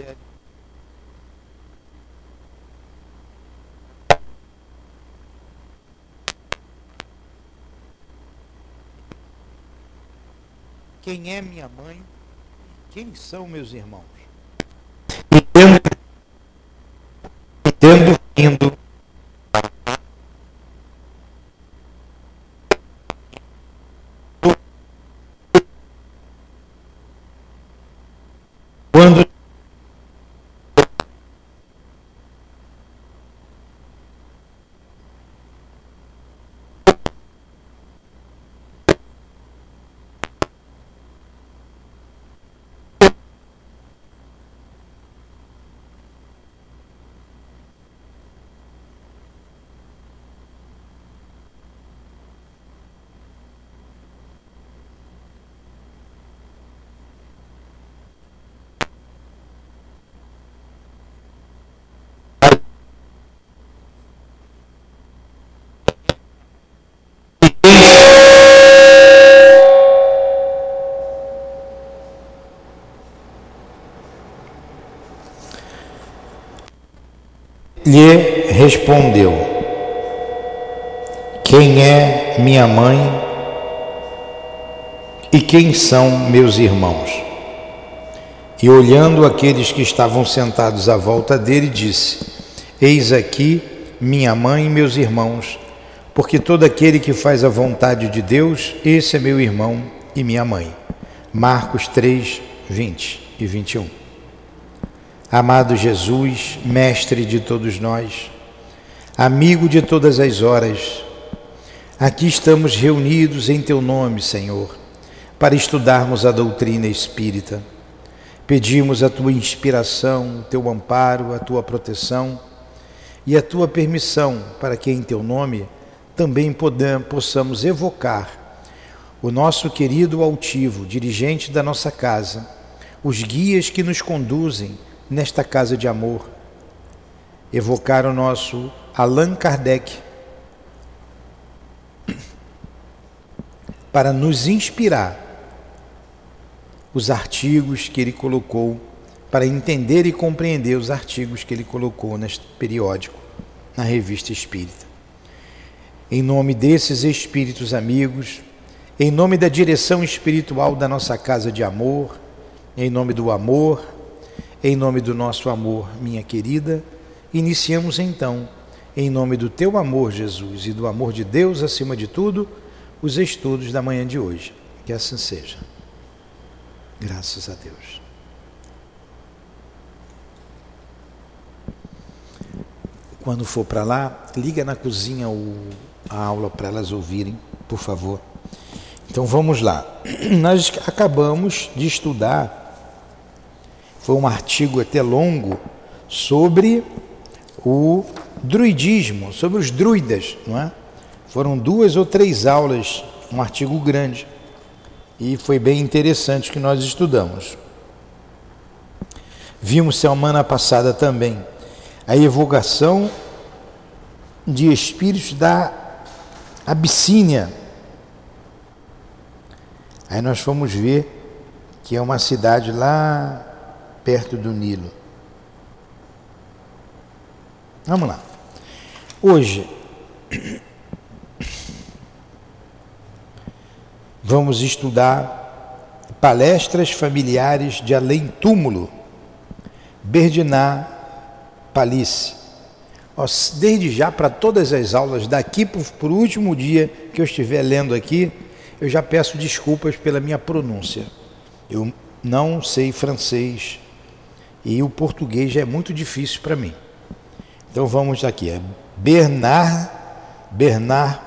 Evangelho. 0.00 0.16
Quem 11.02 11.34
é 11.34 11.42
minha 11.42 11.68
mãe? 11.68 12.02
Quem 12.90 13.14
são 13.14 13.46
meus 13.46 13.72
irmãos? 13.72 14.04
Entendo, 15.30 15.80
entendo 17.64 18.20
indo 18.36 18.78
quando 28.92 29.30
lhe 78.00 78.50
respondeu: 78.50 79.32
Quem 81.44 81.82
é 81.82 82.36
minha 82.38 82.66
mãe 82.66 82.98
e 85.30 85.40
quem 85.40 85.74
são 85.74 86.10
meus 86.30 86.58
irmãos? 86.58 87.10
E 88.62 88.68
olhando 88.68 89.24
aqueles 89.24 89.72
que 89.72 89.82
estavam 89.82 90.24
sentados 90.24 90.88
à 90.88 90.96
volta 90.96 91.36
dele, 91.36 91.68
disse: 91.68 92.18
Eis 92.80 93.12
aqui 93.12 93.62
minha 94.00 94.34
mãe 94.34 94.66
e 94.66 94.70
meus 94.70 94.96
irmãos, 94.96 95.58
porque 96.14 96.38
todo 96.38 96.64
aquele 96.64 96.98
que 96.98 97.12
faz 97.12 97.44
a 97.44 97.48
vontade 97.48 98.08
de 98.08 98.22
Deus, 98.22 98.74
esse 98.84 99.16
é 99.16 99.20
meu 99.20 99.38
irmão 99.38 99.82
e 100.16 100.24
minha 100.24 100.44
mãe. 100.44 100.74
Marcos 101.32 101.86
3, 101.86 102.40
20 102.68 103.20
e 103.38 103.46
21. 103.46 103.99
Amado 105.32 105.76
Jesus, 105.76 106.58
mestre 106.64 107.24
de 107.24 107.38
todos 107.38 107.78
nós, 107.78 108.32
amigo 109.16 109.68
de 109.68 109.80
todas 109.80 110.18
as 110.18 110.42
horas, 110.42 111.04
aqui 112.00 112.26
estamos 112.26 112.74
reunidos 112.74 113.48
em 113.48 113.62
teu 113.62 113.80
nome, 113.80 114.20
Senhor, 114.20 114.76
para 115.38 115.54
estudarmos 115.54 116.26
a 116.26 116.32
doutrina 116.32 116.88
espírita. 116.88 117.62
Pedimos 118.44 119.04
a 119.04 119.08
tua 119.08 119.30
inspiração, 119.30 120.40
o 120.40 120.42
teu 120.42 120.68
amparo, 120.68 121.32
a 121.32 121.38
tua 121.38 121.62
proteção 121.62 122.40
e 123.24 123.36
a 123.36 123.42
tua 123.42 123.68
permissão 123.68 124.42
para 124.60 124.76
que 124.76 124.90
em 124.90 125.00
teu 125.00 125.22
nome 125.22 125.64
também 126.16 126.52
possamos 127.08 127.64
evocar 127.64 128.28
o 129.22 129.30
nosso 129.30 129.70
querido 129.70 130.24
altivo, 130.24 130.84
dirigente 130.84 131.52
da 131.52 131.62
nossa 131.62 131.92
casa, 131.92 132.48
os 133.04 133.22
guias 133.22 133.70
que 133.70 133.84
nos 133.84 134.02
conduzem 134.02 134.76
nesta 135.10 135.42
casa 135.42 135.76
de 135.76 135.88
amor, 135.88 136.30
evocar 137.52 138.06
o 138.06 138.12
nosso 138.12 138.70
Allan 138.94 139.34
Kardec 139.34 139.98
para 143.92 144.12
nos 144.12 144.46
inspirar 144.46 145.26
os 146.94 147.10
artigos 147.10 147.88
que 147.88 148.00
ele 148.00 148.12
colocou, 148.12 148.80
para 149.30 149.46
entender 149.46 150.06
e 150.06 150.12
compreender 150.12 150.76
os 150.76 150.90
artigos 150.90 151.42
que 151.42 151.52
ele 151.54 151.64
colocou 151.64 152.16
neste 152.16 152.46
periódico, 152.58 153.18
na 153.76 153.82
revista 153.82 154.32
Espírita. 154.32 154.86
Em 156.10 156.22
nome 156.22 156.54
desses 156.54 157.04
espíritos 157.04 157.72
amigos, 157.72 158.40
em 158.98 159.10
nome 159.10 159.38
da 159.38 159.48
direção 159.48 160.04
espiritual 160.04 160.76
da 160.76 160.88
nossa 160.88 161.16
casa 161.16 161.50
de 161.50 161.62
amor, 161.62 162.18
em 162.76 162.90
nome 162.90 163.14
do 163.14 163.30
amor, 163.30 163.82
em 164.62 164.76
nome 164.76 165.00
do 165.00 165.14
nosso 165.14 165.48
amor, 165.48 165.88
minha 166.00 166.22
querida, 166.22 166.84
iniciamos 167.32 167.98
então, 167.98 168.48
em 168.96 169.08
nome 169.08 169.36
do 169.36 169.48
teu 169.48 169.78
amor, 169.78 170.12
Jesus, 170.12 170.66
e 170.66 170.72
do 170.72 170.86
amor 170.86 171.12
de 171.12 171.24
Deus 171.24 171.62
acima 171.62 171.96
de 171.96 172.06
tudo, 172.06 172.46
os 173.00 173.16
estudos 173.16 173.72
da 173.72 173.80
manhã 173.80 174.06
de 174.06 174.18
hoje. 174.18 174.52
Que 174.84 174.92
assim 174.92 175.16
seja. 175.16 175.56
Graças 177.00 177.48
a 177.48 177.54
Deus. 177.54 178.00
Quando 183.22 183.44
for 183.44 183.64
para 183.64 183.84
lá, 183.84 184.26
liga 184.36 184.64
na 184.64 184.74
cozinha 184.74 185.28
o, 185.28 185.56
a 186.08 186.22
aula 186.22 186.50
para 186.50 186.68
elas 186.68 186.92
ouvirem, 186.92 187.38
por 187.68 187.78
favor. 187.78 188.20
Então 189.10 189.24
vamos 189.24 189.62
lá. 189.62 189.86
Nós 190.40 190.72
acabamos 190.86 191.70
de 191.74 191.86
estudar 191.86 192.59
foi 194.00 194.16
um 194.16 194.26
artigo 194.26 194.80
até 194.80 195.02
longo 195.02 195.58
sobre 196.08 196.82
o 197.64 198.04
druidismo, 198.42 199.32
sobre 199.32 199.58
os 199.58 199.70
druidas, 199.70 200.36
não 200.46 200.58
é? 200.58 200.72
Foram 201.28 201.56
duas 201.56 201.94
ou 201.96 202.04
três 202.04 202.46
aulas, 202.46 203.04
um 203.32 203.40
artigo 203.40 203.78
grande. 203.78 204.26
E 205.18 205.36
foi 205.36 205.58
bem 205.58 205.78
interessante 205.80 206.50
que 206.50 206.58
nós 206.58 206.82
estudamos. 206.82 207.56
Vimos 209.60 209.98
semana 209.98 210.42
passada 210.42 210.94
também 210.94 211.44
a 212.06 212.16
evocação 212.16 213.10
de 214.46 214.72
espíritos 214.72 215.34
da 215.34 215.72
Abissínia. 216.66 217.52
Aí 220.08 220.22
nós 220.22 220.40
fomos 220.40 220.72
ver 220.72 221.18
que 221.84 221.94
é 221.94 222.00
uma 222.00 222.18
cidade 222.18 222.72
lá 222.72 223.49
perto 224.04 224.36
do 224.36 224.50
Nilo. 224.50 224.90
Vamos 227.84 228.08
lá. 228.08 228.20
Hoje 229.22 229.68
vamos 234.22 234.60
estudar 234.62 236.06
palestras 236.20 236.90
familiares 236.90 237.80
de 237.84 237.94
além 237.94 238.28
túmulo, 238.28 238.90
Berdiná 240.02 240.86
Palice. 241.74 242.34
Desde 243.56 243.90
já, 243.90 244.10
para 244.10 244.30
todas 244.30 244.72
as 244.72 244.94
aulas, 244.94 245.26
daqui 245.26 245.66
para 245.66 246.08
o 246.08 246.14
último 246.14 246.56
dia 246.56 246.90
que 247.12 247.20
eu 247.20 247.24
estiver 247.24 247.62
lendo 247.62 247.94
aqui, 247.94 248.32
eu 248.80 248.88
já 248.88 249.02
peço 249.02 249.36
desculpas 249.36 249.96
pela 249.96 250.20
minha 250.20 250.38
pronúncia. 250.38 251.04
Eu 251.68 251.92
não 252.22 252.62
sei 252.62 252.92
francês, 252.92 253.78
e 254.64 254.82
o 254.82 254.88
português 254.88 255.52
já 255.52 255.60
é 255.62 255.64
muito 255.64 255.94
difícil 255.94 256.40
para 256.40 256.56
mim. 256.56 256.74
Então 257.70 257.86
vamos 257.86 258.24
aqui, 258.24 258.50
é 258.50 258.60
Bernard, 258.96 259.88
Bernard 260.50 261.20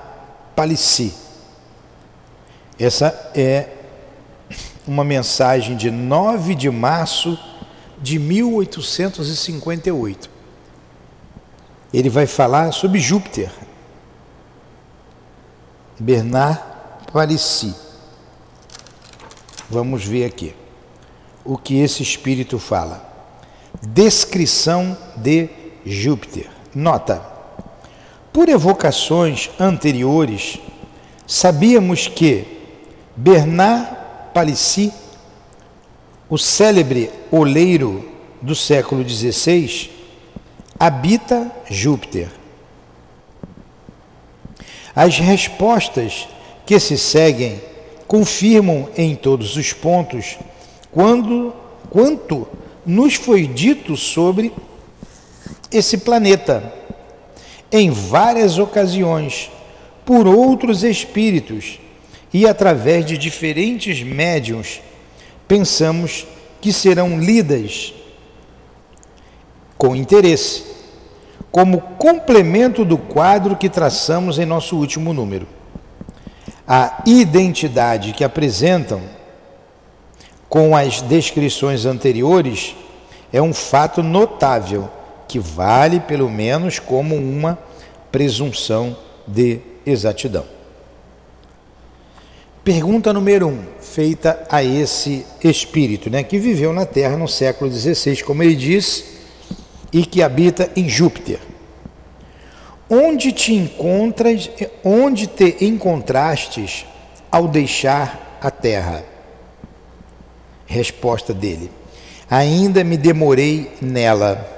Palissy. 0.55 1.13
Essa 2.77 3.31
é 3.33 3.69
uma 4.85 5.03
mensagem 5.03 5.75
de 5.77 5.89
9 5.89 6.53
de 6.55 6.69
março 6.69 7.39
de 8.01 8.19
1858. 8.19 10.29
Ele 11.93 12.09
vai 12.09 12.27
falar 12.27 12.73
sobre 12.73 12.99
Júpiter. 12.99 13.49
Bernard 15.99 16.59
Palissy. 17.11 17.75
Vamos 19.69 20.03
ver 20.03 20.25
aqui 20.25 20.53
o 21.45 21.57
que 21.57 21.79
esse 21.79 22.03
espírito 22.03 22.59
fala. 22.59 23.12
Descrição 23.85 24.97
de 25.17 25.49
Júpiter. 25.85 26.49
Nota: 26.73 27.21
por 28.31 28.47
evocações 28.47 29.49
anteriores, 29.59 30.57
sabíamos 31.27 32.07
que 32.07 32.45
Bernard 33.15 33.95
Palissy, 34.33 34.91
o 36.29 36.37
célebre 36.37 37.11
oleiro 37.29 38.09
do 38.41 38.55
século 38.55 39.07
XVI, 39.07 39.91
habita 40.79 41.51
Júpiter. 41.69 42.31
As 44.95 45.19
respostas 45.19 46.27
que 46.65 46.79
se 46.79 46.97
seguem 46.97 47.61
confirmam 48.07 48.87
em 48.95 49.13
todos 49.13 49.57
os 49.57 49.73
pontos 49.73 50.37
quando, 50.89 51.53
quanto 51.89 52.47
nos 52.85 53.15
foi 53.15 53.47
dito 53.47 53.95
sobre 53.95 54.51
esse 55.71 55.97
planeta 55.99 56.73
em 57.71 57.89
várias 57.89 58.59
ocasiões 58.59 59.49
por 60.05 60.27
outros 60.27 60.83
espíritos 60.83 61.79
e 62.33 62.47
através 62.47 63.05
de 63.05 63.17
diferentes 63.17 64.01
médiums, 64.03 64.81
pensamos 65.47 66.25
que 66.59 66.73
serão 66.73 67.19
lidas 67.19 67.93
com 69.77 69.95
interesse, 69.95 70.63
como 71.51 71.81
complemento 71.81 72.83
do 72.83 72.97
quadro 72.97 73.55
que 73.55 73.69
traçamos 73.69 74.39
em 74.39 74.45
nosso 74.45 74.77
último 74.77 75.13
número. 75.13 75.47
A 76.67 77.03
identidade 77.05 78.13
que 78.13 78.23
apresentam 78.23 79.01
com 80.53 80.75
as 80.75 81.01
descrições 81.01 81.83
anteriores 81.83 82.75
é 83.33 83.41
um 83.41 83.51
fato 83.51 84.03
notável 84.03 84.87
que 85.27 85.39
vale 85.39 85.99
pelo 85.99 86.29
menos 86.29 86.77
como 86.77 87.15
uma 87.15 87.57
presunção 88.11 88.95
de 89.27 89.59
exatidão. 89.83 90.45
Pergunta 92.63 93.11
número 93.11 93.47
um, 93.47 93.63
feita 93.81 94.45
a 94.47 94.63
esse 94.63 95.25
espírito, 95.43 96.11
né, 96.11 96.21
que 96.21 96.37
viveu 96.37 96.71
na 96.71 96.85
Terra 96.85 97.17
no 97.17 97.27
século 97.27 97.71
XVI, 97.71 98.21
como 98.21 98.43
ele 98.43 98.55
diz, 98.55 99.05
e 99.91 100.05
que 100.05 100.21
habita 100.21 100.69
em 100.75 100.87
Júpiter. 100.87 101.39
Onde 102.87 103.31
te 103.31 103.55
encontras, 103.55 104.51
onde 104.83 105.25
te 105.25 105.65
encontrastes 105.65 106.85
ao 107.31 107.47
deixar 107.47 108.37
a 108.39 108.51
terra? 108.51 109.12
Resposta 110.73 111.33
dele: 111.33 111.69
Ainda 112.29 112.83
me 112.83 112.97
demorei 112.97 113.71
nela. 113.79 114.49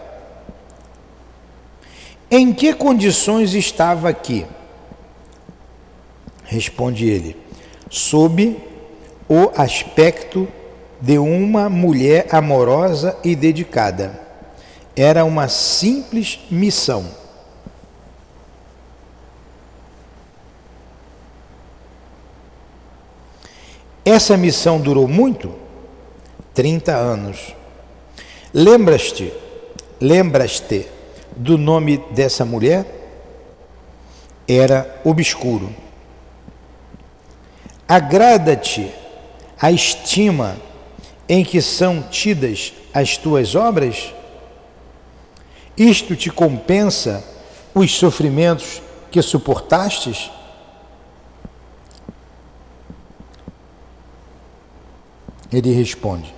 Em 2.32 2.54
que 2.54 2.74
condições 2.74 3.54
estava 3.54 4.08
aqui? 4.08 4.46
Responde 6.46 7.06
ele: 7.06 7.36
Sob 7.90 8.58
o 9.28 9.52
aspecto 9.58 10.48
de 11.02 11.18
uma 11.18 11.70
mulher 11.70 12.28
amorosa 12.32 13.18
e 13.22 13.36
dedicada. 13.36 14.22
Era 14.96 15.26
uma 15.26 15.50
simples 15.50 16.40
missão 16.50 17.06
Essa 24.06 24.38
missão 24.38 24.80
durou 24.80 25.08
muito? 25.08 25.65
30 26.56 26.96
anos. 26.96 27.54
Lembras-te, 28.54 29.31
lembras-te 30.00 30.88
do 31.36 31.57
nome 31.57 31.98
dessa 32.12 32.46
mulher? 32.46 32.86
Era 34.48 35.02
obscuro. 35.04 35.75
Agrada-te 37.88 38.92
a 39.62 39.72
estima 39.72 40.56
em 41.28 41.44
que 41.44 41.62
são 41.62 42.02
tidas 42.02 42.74
as 42.94 43.18
tuas 43.18 43.54
obras? 43.54 44.13
Isto 45.78 46.16
te 46.16 46.30
compensa 46.30 47.24
os 47.74 47.92
sofrimentos 47.94 48.81
que 49.12 49.22
suportastes? 49.22 50.31
Ele 55.51 55.72
responde: 55.74 56.35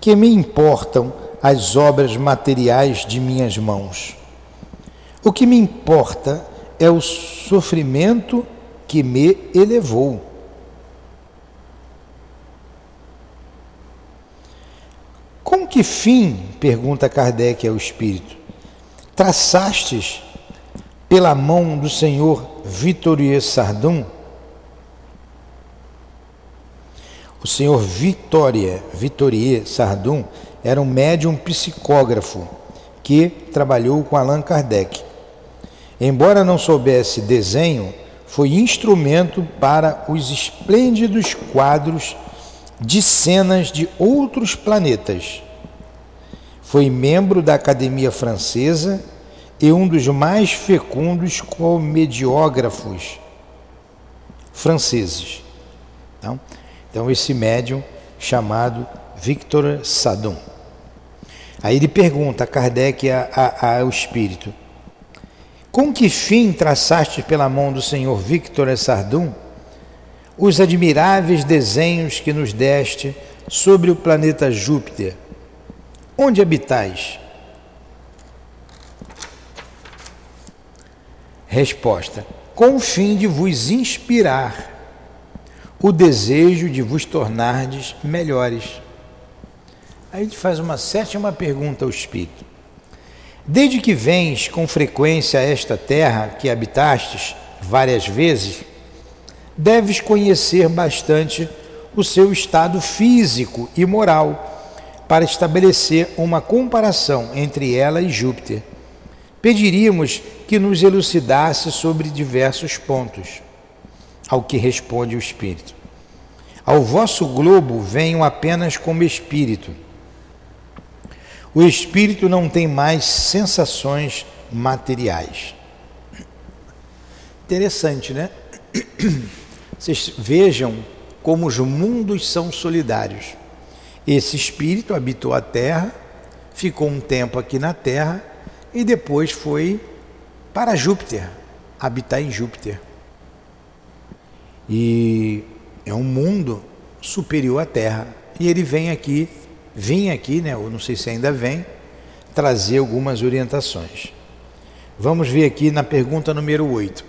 Que 0.00 0.16
me 0.16 0.28
importam 0.28 1.12
as 1.42 1.76
obras 1.76 2.16
materiais 2.16 3.04
de 3.04 3.20
minhas 3.20 3.58
mãos? 3.58 4.16
O 5.22 5.32
que 5.32 5.44
me 5.46 5.56
importa 5.56 6.46
é 6.78 6.88
o 6.88 7.00
sofrimento 7.00 8.46
que 8.88 9.02
me 9.02 9.36
elevou. 9.54 10.20
Com 15.44 15.66
que 15.66 15.82
fim, 15.82 16.48
pergunta 16.58 17.08
Kardec 17.08 17.68
ao 17.68 17.76
Espírito, 17.76 18.36
traçastes 19.14 20.22
pela 21.08 21.34
mão 21.34 21.76
do 21.76 21.90
Senhor 21.90 22.62
Vitorieux 22.64 23.44
Sardum 23.44 24.04
O 27.42 27.46
senhor 27.46 27.78
Vitória, 27.78 28.82
Vitorier 28.92 29.66
Sardum, 29.66 30.24
era 30.62 30.80
um 30.80 30.84
médium 30.84 31.34
psicógrafo 31.34 32.46
que 33.02 33.30
trabalhou 33.30 34.04
com 34.04 34.16
Allan 34.16 34.42
Kardec. 34.42 35.02
Embora 35.98 36.44
não 36.44 36.58
soubesse 36.58 37.22
desenho, 37.22 37.94
foi 38.26 38.50
instrumento 38.50 39.42
para 39.58 40.04
os 40.08 40.30
esplêndidos 40.30 41.34
quadros 41.34 42.14
de 42.78 43.00
cenas 43.00 43.72
de 43.72 43.88
outros 43.98 44.54
planetas. 44.54 45.42
Foi 46.62 46.88
membro 46.88 47.42
da 47.42 47.54
Academia 47.54 48.10
Francesa 48.10 49.02
e 49.60 49.72
um 49.72 49.88
dos 49.88 50.06
mais 50.08 50.52
fecundos 50.52 51.40
comediógrafos 51.40 53.18
franceses. 54.52 55.42
Então, 56.18 56.38
então, 56.90 57.10
esse 57.10 57.32
médium 57.32 57.82
chamado 58.18 58.86
Victor 59.16 59.84
Sadum. 59.84 60.36
Aí 61.62 61.76
ele 61.76 61.88
pergunta 61.88 62.44
a 62.44 62.46
Kardec 62.46 63.06
ao 63.10 63.88
espírito: 63.88 64.52
Com 65.70 65.92
que 65.92 66.08
fim 66.08 66.52
traçaste 66.52 67.22
pela 67.22 67.48
mão 67.48 67.72
do 67.72 67.80
senhor 67.80 68.16
Victor 68.18 68.76
Sardum 68.76 69.32
os 70.36 70.58
admiráveis 70.58 71.44
desenhos 71.44 72.18
que 72.18 72.32
nos 72.32 72.52
deste 72.52 73.14
sobre 73.46 73.90
o 73.90 73.96
planeta 73.96 74.50
Júpiter? 74.50 75.14
Onde 76.18 76.42
habitais? 76.42 77.20
Resposta: 81.46 82.26
Com 82.54 82.76
o 82.76 82.80
fim 82.80 83.16
de 83.16 83.26
vos 83.26 83.70
inspirar 83.70 84.79
o 85.82 85.90
desejo 85.90 86.68
de 86.68 86.82
vos 86.82 87.06
tornardes 87.06 87.96
melhores. 88.04 88.82
Aí 90.12 90.22
ele 90.24 90.36
faz 90.36 90.58
uma 90.58 90.76
sétima 90.76 91.32
pergunta 91.32 91.84
ao 91.86 91.90
Espírito. 91.90 92.44
Desde 93.46 93.80
que 93.80 93.94
vens 93.94 94.48
com 94.48 94.68
frequência 94.68 95.40
a 95.40 95.42
esta 95.42 95.78
terra 95.78 96.36
que 96.38 96.50
habitastes 96.50 97.34
várias 97.62 98.06
vezes, 98.06 98.60
deves 99.56 100.00
conhecer 100.00 100.68
bastante 100.68 101.48
o 101.96 102.04
seu 102.04 102.30
estado 102.30 102.80
físico 102.80 103.68
e 103.74 103.86
moral 103.86 104.46
para 105.08 105.24
estabelecer 105.24 106.10
uma 106.16 106.40
comparação 106.42 107.30
entre 107.34 107.74
ela 107.74 108.02
e 108.02 108.10
Júpiter. 108.10 108.62
Pediríamos 109.40 110.22
que 110.46 110.58
nos 110.58 110.82
elucidasse 110.82 111.72
sobre 111.72 112.10
diversos 112.10 112.76
pontos 112.76 113.40
ao 114.30 114.44
que 114.44 114.56
responde 114.56 115.16
o 115.16 115.18
Espírito. 115.18 115.74
Ao 116.64 116.82
vosso 116.82 117.26
globo 117.26 117.80
venho 117.80 118.22
apenas 118.22 118.76
como 118.76 119.02
espírito. 119.02 119.74
O 121.52 121.62
espírito 121.62 122.28
não 122.28 122.48
tem 122.48 122.68
mais 122.68 123.04
sensações 123.04 124.24
materiais. 124.52 125.52
Interessante, 127.44 128.14
né? 128.14 128.30
Vocês 129.76 130.12
vejam 130.16 130.76
como 131.24 131.48
os 131.48 131.58
mundos 131.58 132.30
são 132.30 132.52
solidários. 132.52 133.34
Esse 134.06 134.36
espírito 134.36 134.94
habitou 134.94 135.34
a 135.34 135.40
Terra, 135.40 135.92
ficou 136.54 136.88
um 136.88 137.00
tempo 137.00 137.36
aqui 137.36 137.58
na 137.58 137.74
Terra 137.74 138.22
e 138.72 138.84
depois 138.84 139.32
foi 139.32 139.80
para 140.54 140.76
Júpiter, 140.76 141.28
habitar 141.80 142.22
em 142.22 142.30
Júpiter. 142.30 142.80
E 144.70 145.42
é 145.84 145.92
um 145.92 146.04
mundo 146.04 146.62
superior 147.02 147.60
à 147.60 147.66
Terra. 147.66 148.06
E 148.38 148.48
ele 148.48 148.62
vem 148.62 148.90
aqui, 148.90 149.28
vem 149.74 150.12
aqui, 150.12 150.40
né, 150.40 150.56
ou 150.56 150.70
não 150.70 150.78
sei 150.78 150.94
se 150.94 151.10
ainda 151.10 151.32
vem, 151.32 151.66
trazer 152.34 152.78
algumas 152.78 153.20
orientações. 153.20 154.12
Vamos 154.98 155.28
ver 155.28 155.44
aqui 155.44 155.70
na 155.72 155.82
pergunta 155.82 156.32
número 156.32 156.70
8. 156.70 157.04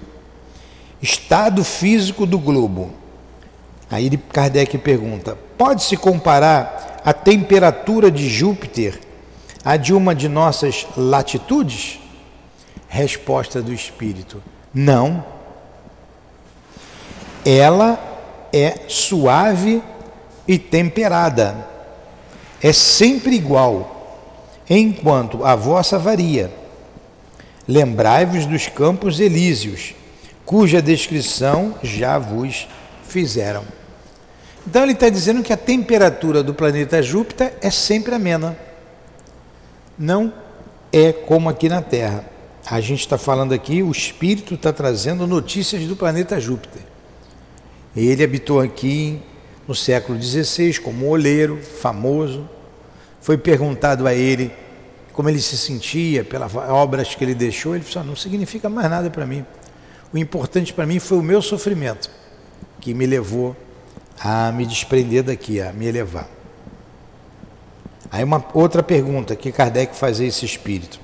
Estado 1.02 1.64
físico 1.64 2.26
do 2.26 2.40
globo. 2.40 2.94
Aí 3.90 4.10
Kardec 4.18 4.78
pergunta: 4.78 5.38
pode-se 5.58 5.98
comparar 5.98 7.02
a 7.04 7.14
temperatura 7.14 8.10
de 8.10 8.28
Júpiter 8.30 9.00
a 9.64 9.78
de 9.78 9.94
uma 9.94 10.16
de 10.16 10.28
nossas 10.28 10.88
latitudes? 10.98 12.00
Resposta 12.88 13.62
do 13.62 13.74
Espírito: 13.74 14.42
Não. 14.74 15.41
Ela 17.46 18.00
é 18.54 18.82
suave 18.88 19.82
e 20.48 20.58
temperada. 20.58 21.68
É 22.62 22.72
sempre 22.74 23.36
igual, 23.36 24.20
enquanto 24.70 25.44
a 25.44 25.56
vossa 25.56 25.98
varia. 25.98 26.52
Lembrai-vos 27.68 28.46
dos 28.46 28.68
campos 28.68 29.20
elíseos, 29.20 29.96
cuja 30.46 30.82
descrição 30.82 31.76
já 31.82 32.20
vos 32.20 32.68
fizeram. 33.04 33.64
Então 34.68 34.84
ele 34.84 34.92
está 34.92 35.10
dizendo 35.10 35.42
que 35.42 35.54
a 35.54 35.58
temperatura 35.58 36.44
do 36.44 36.54
planeta 36.54 37.02
Júpiter 37.02 37.54
é 37.62 37.72
sempre 37.72 38.14
amena. 38.14 38.58
Não 39.98 40.34
é 40.92 41.12
como 41.12 41.50
aqui 41.50 41.68
na 41.68 41.82
Terra. 41.82 42.26
A 42.70 42.80
gente 42.80 43.00
está 43.00 43.18
falando 43.18 43.54
aqui, 43.54 43.82
o 43.82 43.92
espírito 43.92 44.54
está 44.54 44.72
trazendo 44.72 45.26
notícias 45.26 45.84
do 45.84 45.96
planeta 45.96 46.40
Júpiter. 46.40 46.91
Ele 47.96 48.24
habitou 48.24 48.60
aqui 48.60 49.20
no 49.68 49.76
século 49.76 50.22
XVI 50.22 50.80
como 50.80 51.08
oleiro 51.08 51.58
famoso. 51.62 52.50
Foi 53.20 53.38
perguntado 53.38 54.08
a 54.08 54.14
ele 54.14 54.52
como 55.12 55.30
ele 55.30 55.42
se 55.42 55.58
sentia 55.58 56.24
pelas 56.24 56.56
obras 56.56 57.14
que 57.16 57.24
ele 57.24 57.36
deixou. 57.36 57.76
Ele 57.76 57.84
disse: 57.84 58.00
ah, 58.00 58.04
Não 58.04 58.16
significa 58.16 58.70
mais 58.70 58.90
nada 58.90 59.10
para 59.10 59.26
mim. 59.26 59.46
O 60.14 60.18
importante 60.18 60.74
para 60.74 60.86
mim 60.86 61.00
foi 61.00 61.18
o 61.18 61.24
meu 61.24 61.42
sofrimento, 61.42 62.10
que 62.80 62.94
me 62.94 63.06
levou 63.06 63.56
a 64.20 64.52
me 64.52 64.66
desprender 64.66 65.24
daqui, 65.24 65.62
a 65.62 65.72
me 65.72 65.86
elevar. 65.86 66.28
Aí 68.12 68.24
uma 68.24 68.44
outra 68.54 68.84
pergunta 68.84 69.36
que 69.36 69.52
Kardec 69.52 69.96
faz 69.96 70.20
a 70.20 70.26
esse 70.26 70.46
espírito. 70.46 71.00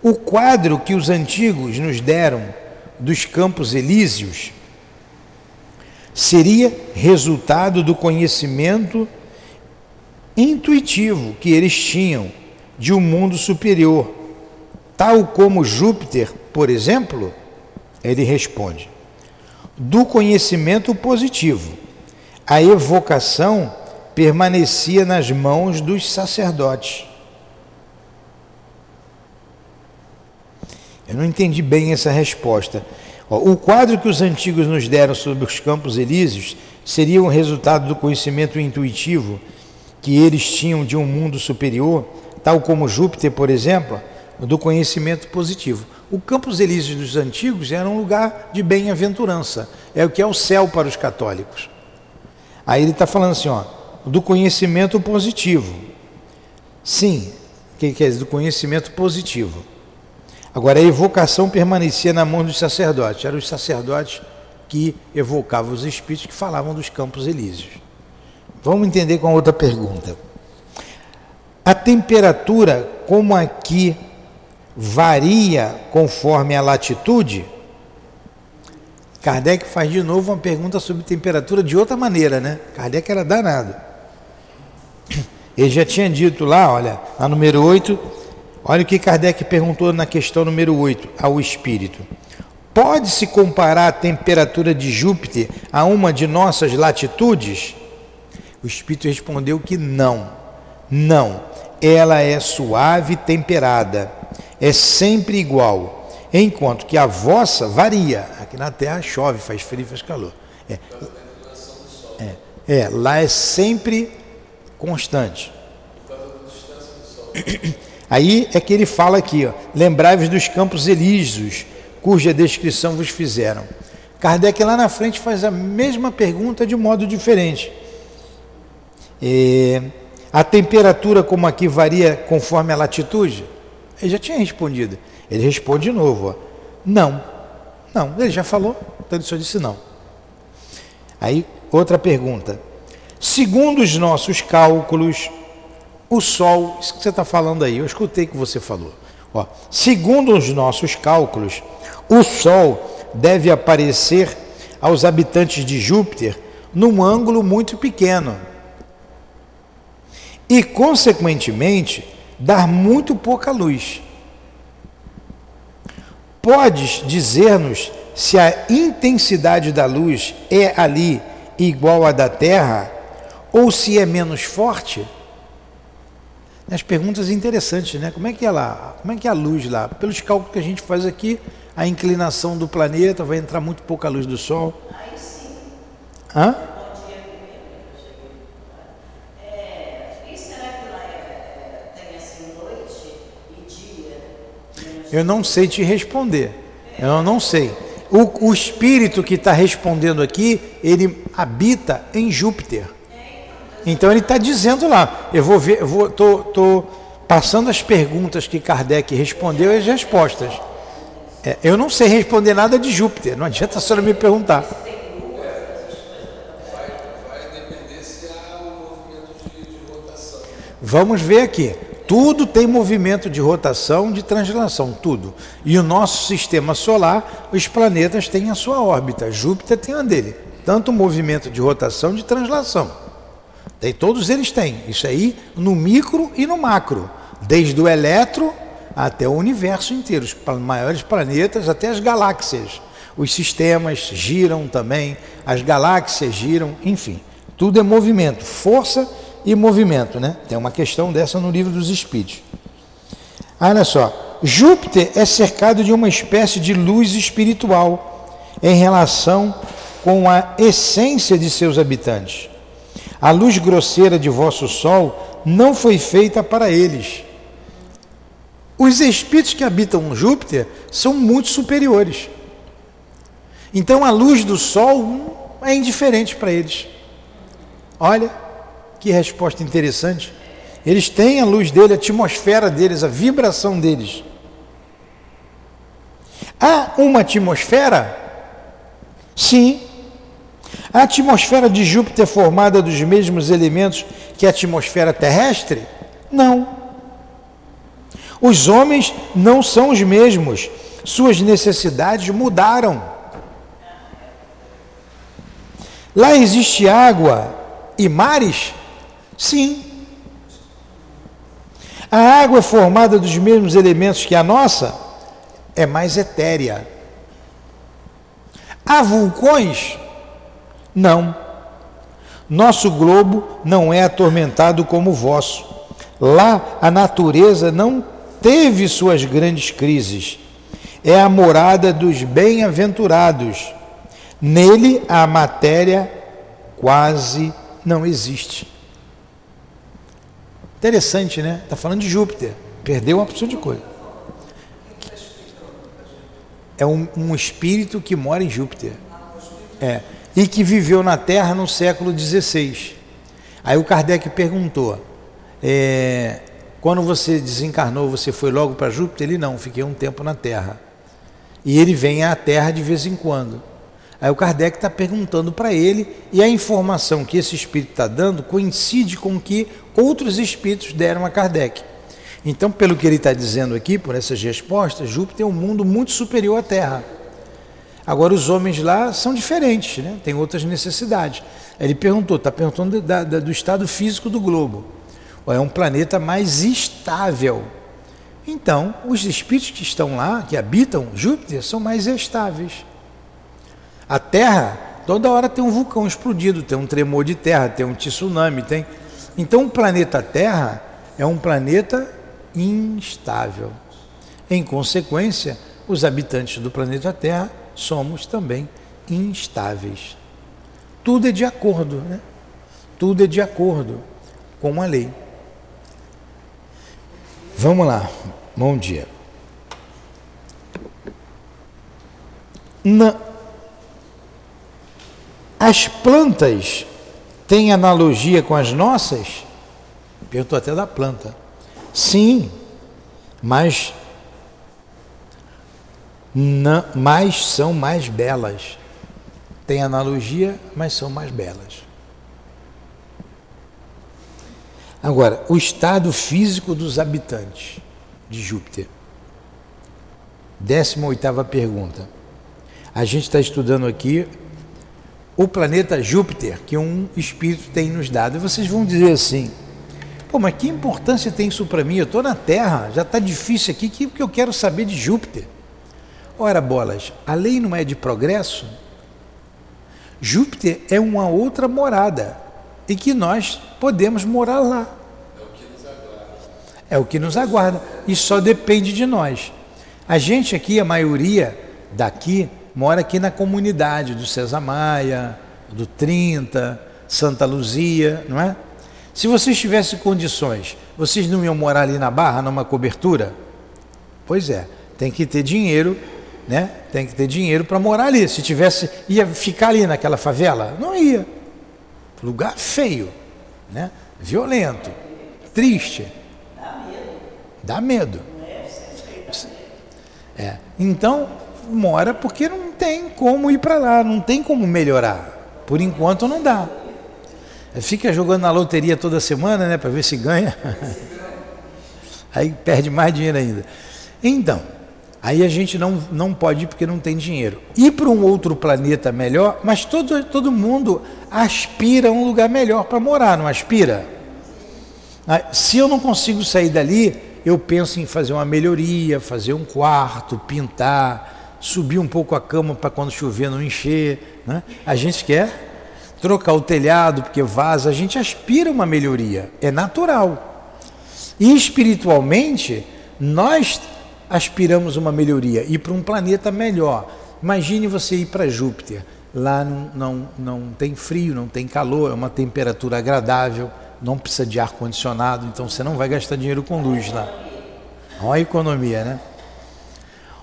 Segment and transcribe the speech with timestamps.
[0.00, 2.54] O quadro que os antigos nos deram
[2.98, 4.52] dos campos elíseos
[6.18, 9.06] seria resultado do conhecimento
[10.36, 12.32] intuitivo que eles tinham
[12.76, 14.12] de um mundo superior,
[14.96, 17.32] tal como Júpiter, por exemplo?
[18.02, 18.90] Ele responde:
[19.76, 21.78] do conhecimento positivo
[22.44, 23.72] a evocação
[24.12, 27.06] permanecia nas mãos dos sacerdotes.
[31.06, 32.84] Eu não entendi bem essa resposta.
[33.30, 37.94] O quadro que os antigos nos deram sobre os campos elíseos seria um resultado do
[37.94, 39.38] conhecimento intuitivo
[40.00, 42.06] que eles tinham de um mundo superior,
[42.42, 44.00] tal como Júpiter, por exemplo,
[44.38, 45.84] do conhecimento positivo.
[46.10, 50.32] O Campos Elíseos dos antigos era um lugar de bem-aventurança, é o que é o
[50.32, 51.68] céu para os católicos.
[52.66, 53.64] Aí ele está falando assim, ó,
[54.06, 55.74] do conhecimento positivo.
[56.82, 57.30] Sim,
[57.78, 58.20] que quer dizer?
[58.20, 59.62] Do conhecimento positivo.
[60.54, 63.24] Agora, a evocação permanecia na mão dos sacerdotes.
[63.24, 64.22] Eram os sacerdotes
[64.68, 67.70] que evocavam os espíritos que falavam dos campos elíseos.
[68.62, 70.16] Vamos entender com a outra pergunta.
[71.64, 73.96] A temperatura, como aqui
[74.76, 77.44] varia conforme a latitude,
[79.22, 82.58] Kardec faz de novo uma pergunta sobre temperatura de outra maneira, né?
[82.74, 83.74] Kardec era danado.
[85.56, 87.98] Ele já tinha dito lá, olha, na número 8,
[88.64, 91.98] olha o que Kardec perguntou na questão número 8 ao espírito.
[92.72, 97.74] Pode-se comparar a temperatura de Júpiter a uma de nossas latitudes?
[98.62, 100.30] O espírito respondeu que não.
[100.90, 101.42] Não.
[101.80, 104.12] Ela é suave e temperada.
[104.60, 108.28] É sempre igual enquanto que a vossa varia.
[108.40, 110.32] Aqui na Terra chove, faz frio, faz calor.
[110.68, 110.78] É,
[112.18, 112.36] é,
[112.68, 114.12] é lá é sempre
[114.78, 115.52] constante.
[118.10, 121.66] Aí é que ele fala aqui, lembrai-vos dos campos elíseos,
[122.00, 123.64] cuja descrição vos fizeram.
[124.18, 127.70] Kardec lá na frente faz a mesma pergunta de modo diferente.
[129.20, 129.82] É,
[130.32, 133.44] a temperatura como aqui varia conforme a latitude?
[134.00, 134.98] Ele já tinha respondido.
[135.30, 136.34] Ele responde de novo: ó,
[136.84, 137.22] não,
[137.94, 138.14] não.
[138.18, 139.76] Ele já falou, então ele só disse não.
[141.20, 142.60] Aí, outra pergunta.
[143.20, 145.30] Segundo os nossos cálculos,
[146.10, 148.92] o Sol, isso que você está falando aí, eu escutei que você falou.
[149.32, 151.62] Ó, segundo os nossos cálculos,
[152.08, 154.36] o Sol deve aparecer
[154.80, 156.38] aos habitantes de Júpiter
[156.72, 158.36] num ângulo muito pequeno
[160.48, 162.06] e, consequentemente,
[162.38, 164.00] dar muito pouca luz.
[166.40, 171.20] Podes dizer-nos se a intensidade da luz é ali
[171.58, 172.90] igual à da Terra
[173.52, 175.06] ou se é menos forte?
[176.70, 178.10] As perguntas interessantes, né?
[178.10, 178.96] Como é que é lá?
[179.00, 179.88] Como é que é a luz lá?
[179.88, 181.40] Pelos cálculos que a gente faz aqui,
[181.74, 184.78] a inclinação do planeta vai entrar muito pouca luz do Sol.
[184.90, 185.48] Aí sim.
[186.36, 186.54] Hã?
[195.10, 196.52] Eu não sei te responder.
[196.98, 197.72] Eu não sei.
[198.10, 202.97] O, o espírito que está respondendo aqui, ele habita em Júpiter.
[203.86, 205.28] Então ele está dizendo lá.
[205.32, 206.84] Eu vou ver, eu vou, tô, tô
[207.26, 210.52] passando as perguntas que Kardec respondeu e as respostas.
[211.44, 213.36] É, eu não sei responder nada de Júpiter.
[213.36, 214.64] Não adianta a senhora me perguntar.
[220.80, 221.74] Vamos ver aqui.
[222.06, 225.34] Tudo tem movimento de rotação, de translação, tudo.
[225.62, 230.34] E o nosso sistema solar, os planetas têm a sua órbita, Júpiter tem a dele.
[230.64, 232.90] Tanto movimento de rotação, de translação.
[233.80, 234.82] Tem, todos eles têm.
[234.88, 237.10] Isso aí no micro e no macro.
[237.42, 238.52] desde o eletro
[238.96, 242.82] até o universo inteiro, os maiores planetas, até as galáxias.
[243.16, 245.16] Os sistemas giram também,
[245.46, 247.20] as galáxias giram, enfim,
[247.56, 249.08] tudo é movimento, força
[249.44, 250.36] e movimento, né?
[250.48, 252.42] Tem uma questão dessa no livro dos Espíritos.
[253.60, 259.54] Olha só, Júpiter é cercado de uma espécie de luz espiritual em relação
[260.04, 262.48] com a essência de seus habitantes.
[263.20, 267.24] A luz grosseira de vosso sol não foi feita para eles.
[268.76, 272.30] Os espíritos que habitam Júpiter são muito superiores.
[273.74, 276.86] Então a luz do sol é indiferente para eles.
[277.98, 278.30] Olha
[279.00, 280.32] que resposta interessante.
[280.86, 284.22] Eles têm a luz dele, a atmosfera deles, a vibração deles.
[286.60, 288.16] Há uma atmosfera?
[289.34, 289.87] Sim.
[290.92, 294.04] A atmosfera de Júpiter é formada dos mesmos elementos
[294.36, 295.86] que a atmosfera terrestre?
[296.30, 296.68] Não.
[298.40, 300.70] Os homens não são os mesmos.
[301.04, 303.02] Suas necessidades mudaram.
[306.14, 307.54] Lá existe água
[307.96, 308.74] e mares?
[309.36, 309.84] Sim.
[312.10, 314.94] A água formada dos mesmos elementos que a nossa?
[315.76, 316.88] É mais etérea.
[318.84, 319.98] Há vulcões?
[320.98, 321.32] Não.
[322.50, 325.64] Nosso globo não é atormentado como o vosso.
[326.20, 328.04] Lá a natureza não
[328.42, 330.40] teve suas grandes crises.
[331.04, 333.72] É a morada dos bem-aventurados.
[334.40, 336.10] Nele a matéria
[336.76, 338.66] quase não existe.
[340.78, 341.60] Interessante, né?
[341.62, 342.54] Está falando de Júpiter.
[342.82, 343.82] Perdeu uma opção de coisa.
[346.76, 348.92] É um, um, espírito que mora em Júpiter.
[349.80, 350.00] É.
[350.38, 352.94] E que viveu na Terra no século XVI.
[353.64, 355.04] Aí o Kardec perguntou:
[355.60, 356.38] é,
[356.80, 359.26] quando você desencarnou, você foi logo para Júpiter?
[359.26, 360.80] Ele não, fiquei um tempo na Terra.
[361.64, 363.60] E ele vem à Terra de vez em quando.
[364.20, 368.44] Aí o Kardec está perguntando para ele, e a informação que esse espírito está dando
[368.44, 371.82] coincide com o que outros espíritos deram a Kardec.
[372.44, 376.12] Então, pelo que ele está dizendo aqui, por essas respostas, Júpiter é um mundo muito
[376.12, 377.17] superior à Terra.
[378.08, 380.18] Agora, os homens lá são diferentes, né?
[380.34, 381.42] outras necessidades.
[381.78, 384.82] Ele perguntou, está perguntando da, da, do estado físico do globo.
[385.46, 387.64] É um planeta mais estável.
[388.46, 392.82] Então, os espíritos que estão lá, que habitam Júpiter, são mais estáveis.
[394.08, 397.92] A Terra, toda hora tem um vulcão explodido, tem um tremor de terra, tem um
[397.92, 398.86] tsunami, tem.
[399.36, 400.82] Então o planeta Terra
[401.18, 402.10] é um planeta
[402.54, 403.70] instável.
[404.48, 408.68] Em consequência, os habitantes do planeta Terra somos também
[409.08, 410.16] instáveis.
[411.04, 412.20] Tudo é de acordo, né?
[412.98, 414.02] Tudo é de acordo
[414.60, 415.10] com a lei.
[417.56, 418.10] Vamos lá.
[418.56, 419.06] Bom dia.
[422.82, 423.14] Na,
[425.58, 426.84] as plantas
[427.46, 429.44] têm analogia com as nossas?
[430.28, 431.34] Perguntou até da planta.
[431.94, 432.50] Sim,
[433.40, 433.94] mas
[436.40, 438.78] não, mas são mais belas.
[439.66, 441.82] Tem analogia, mas são mais belas.
[445.02, 447.80] Agora, o estado físico dos habitantes
[448.30, 448.86] de Júpiter.
[450.60, 452.08] 18 pergunta.
[452.94, 454.28] A gente está estudando aqui
[455.36, 458.36] o planeta Júpiter que um espírito tem nos dado.
[458.36, 459.50] E vocês vão dizer assim:
[460.30, 461.96] pô, mas que importância tem isso para mim?
[461.96, 465.57] Eu estou na Terra, já está difícil aqui, que, que eu quero saber de Júpiter?
[466.38, 468.64] Ora, bolas, a lei não é de progresso?
[470.20, 472.36] Júpiter é uma outra morada
[472.88, 474.86] e que nós podemos morar lá.
[476.90, 477.78] É o que nos aguarda.
[477.78, 479.52] É e só depende de nós.
[480.08, 481.58] A gente aqui, a maioria
[481.92, 485.38] daqui, mora aqui na comunidade do César Maia,
[485.70, 488.56] do 30, Santa Luzia, não é?
[489.12, 493.34] Se vocês tivessem condições, vocês não iam morar ali na Barra, numa cobertura?
[494.26, 495.96] Pois é, tem que ter dinheiro,
[496.48, 496.70] né?
[496.90, 498.26] Tem que ter dinheiro para morar ali.
[498.26, 500.74] Se tivesse, ia ficar ali naquela favela?
[500.80, 501.26] Não ia.
[502.22, 503.10] Lugar feio,
[503.70, 503.90] né?
[504.18, 504.90] Violento,
[505.54, 506.06] triste.
[506.56, 507.20] Dá medo.
[507.62, 508.20] Dá medo.
[510.36, 510.56] É.
[510.78, 511.28] Então,
[511.70, 515.62] mora porque não tem como ir para lá, não tem como melhorar.
[515.66, 516.66] Por enquanto não dá.
[517.80, 520.56] Fica jogando na loteria toda semana, né, para ver se ganha.
[522.34, 523.64] Aí perde mais dinheiro ainda.
[524.22, 524.62] Então,
[525.22, 527.60] aí a gente não, não pode ir porque não tem dinheiro.
[527.76, 532.84] Ir para um outro planeta melhor, mas todo, todo mundo aspira a um lugar melhor
[532.84, 534.06] para morar, não aspira?
[535.26, 539.64] Ah, se eu não consigo sair dali, eu penso em fazer uma melhoria, fazer um
[539.64, 544.42] quarto, pintar, subir um pouco a cama para quando chover não encher.
[544.46, 544.62] Né?
[544.86, 545.68] A gente quer
[546.20, 550.74] trocar o telhado porque vaza, a gente aspira uma melhoria, é natural.
[551.38, 552.84] E espiritualmente,
[553.20, 553.80] nós
[554.28, 557.10] aspiramos uma melhoria, ir para um planeta melhor.
[557.42, 559.04] Imagine você ir para Júpiter.
[559.34, 564.46] Lá não, não, não tem frio, não tem calor, é uma temperatura agradável, não precisa
[564.46, 567.28] de ar-condicionado, então você não vai gastar dinheiro com luz lá.
[568.22, 569.20] Olha a economia, né?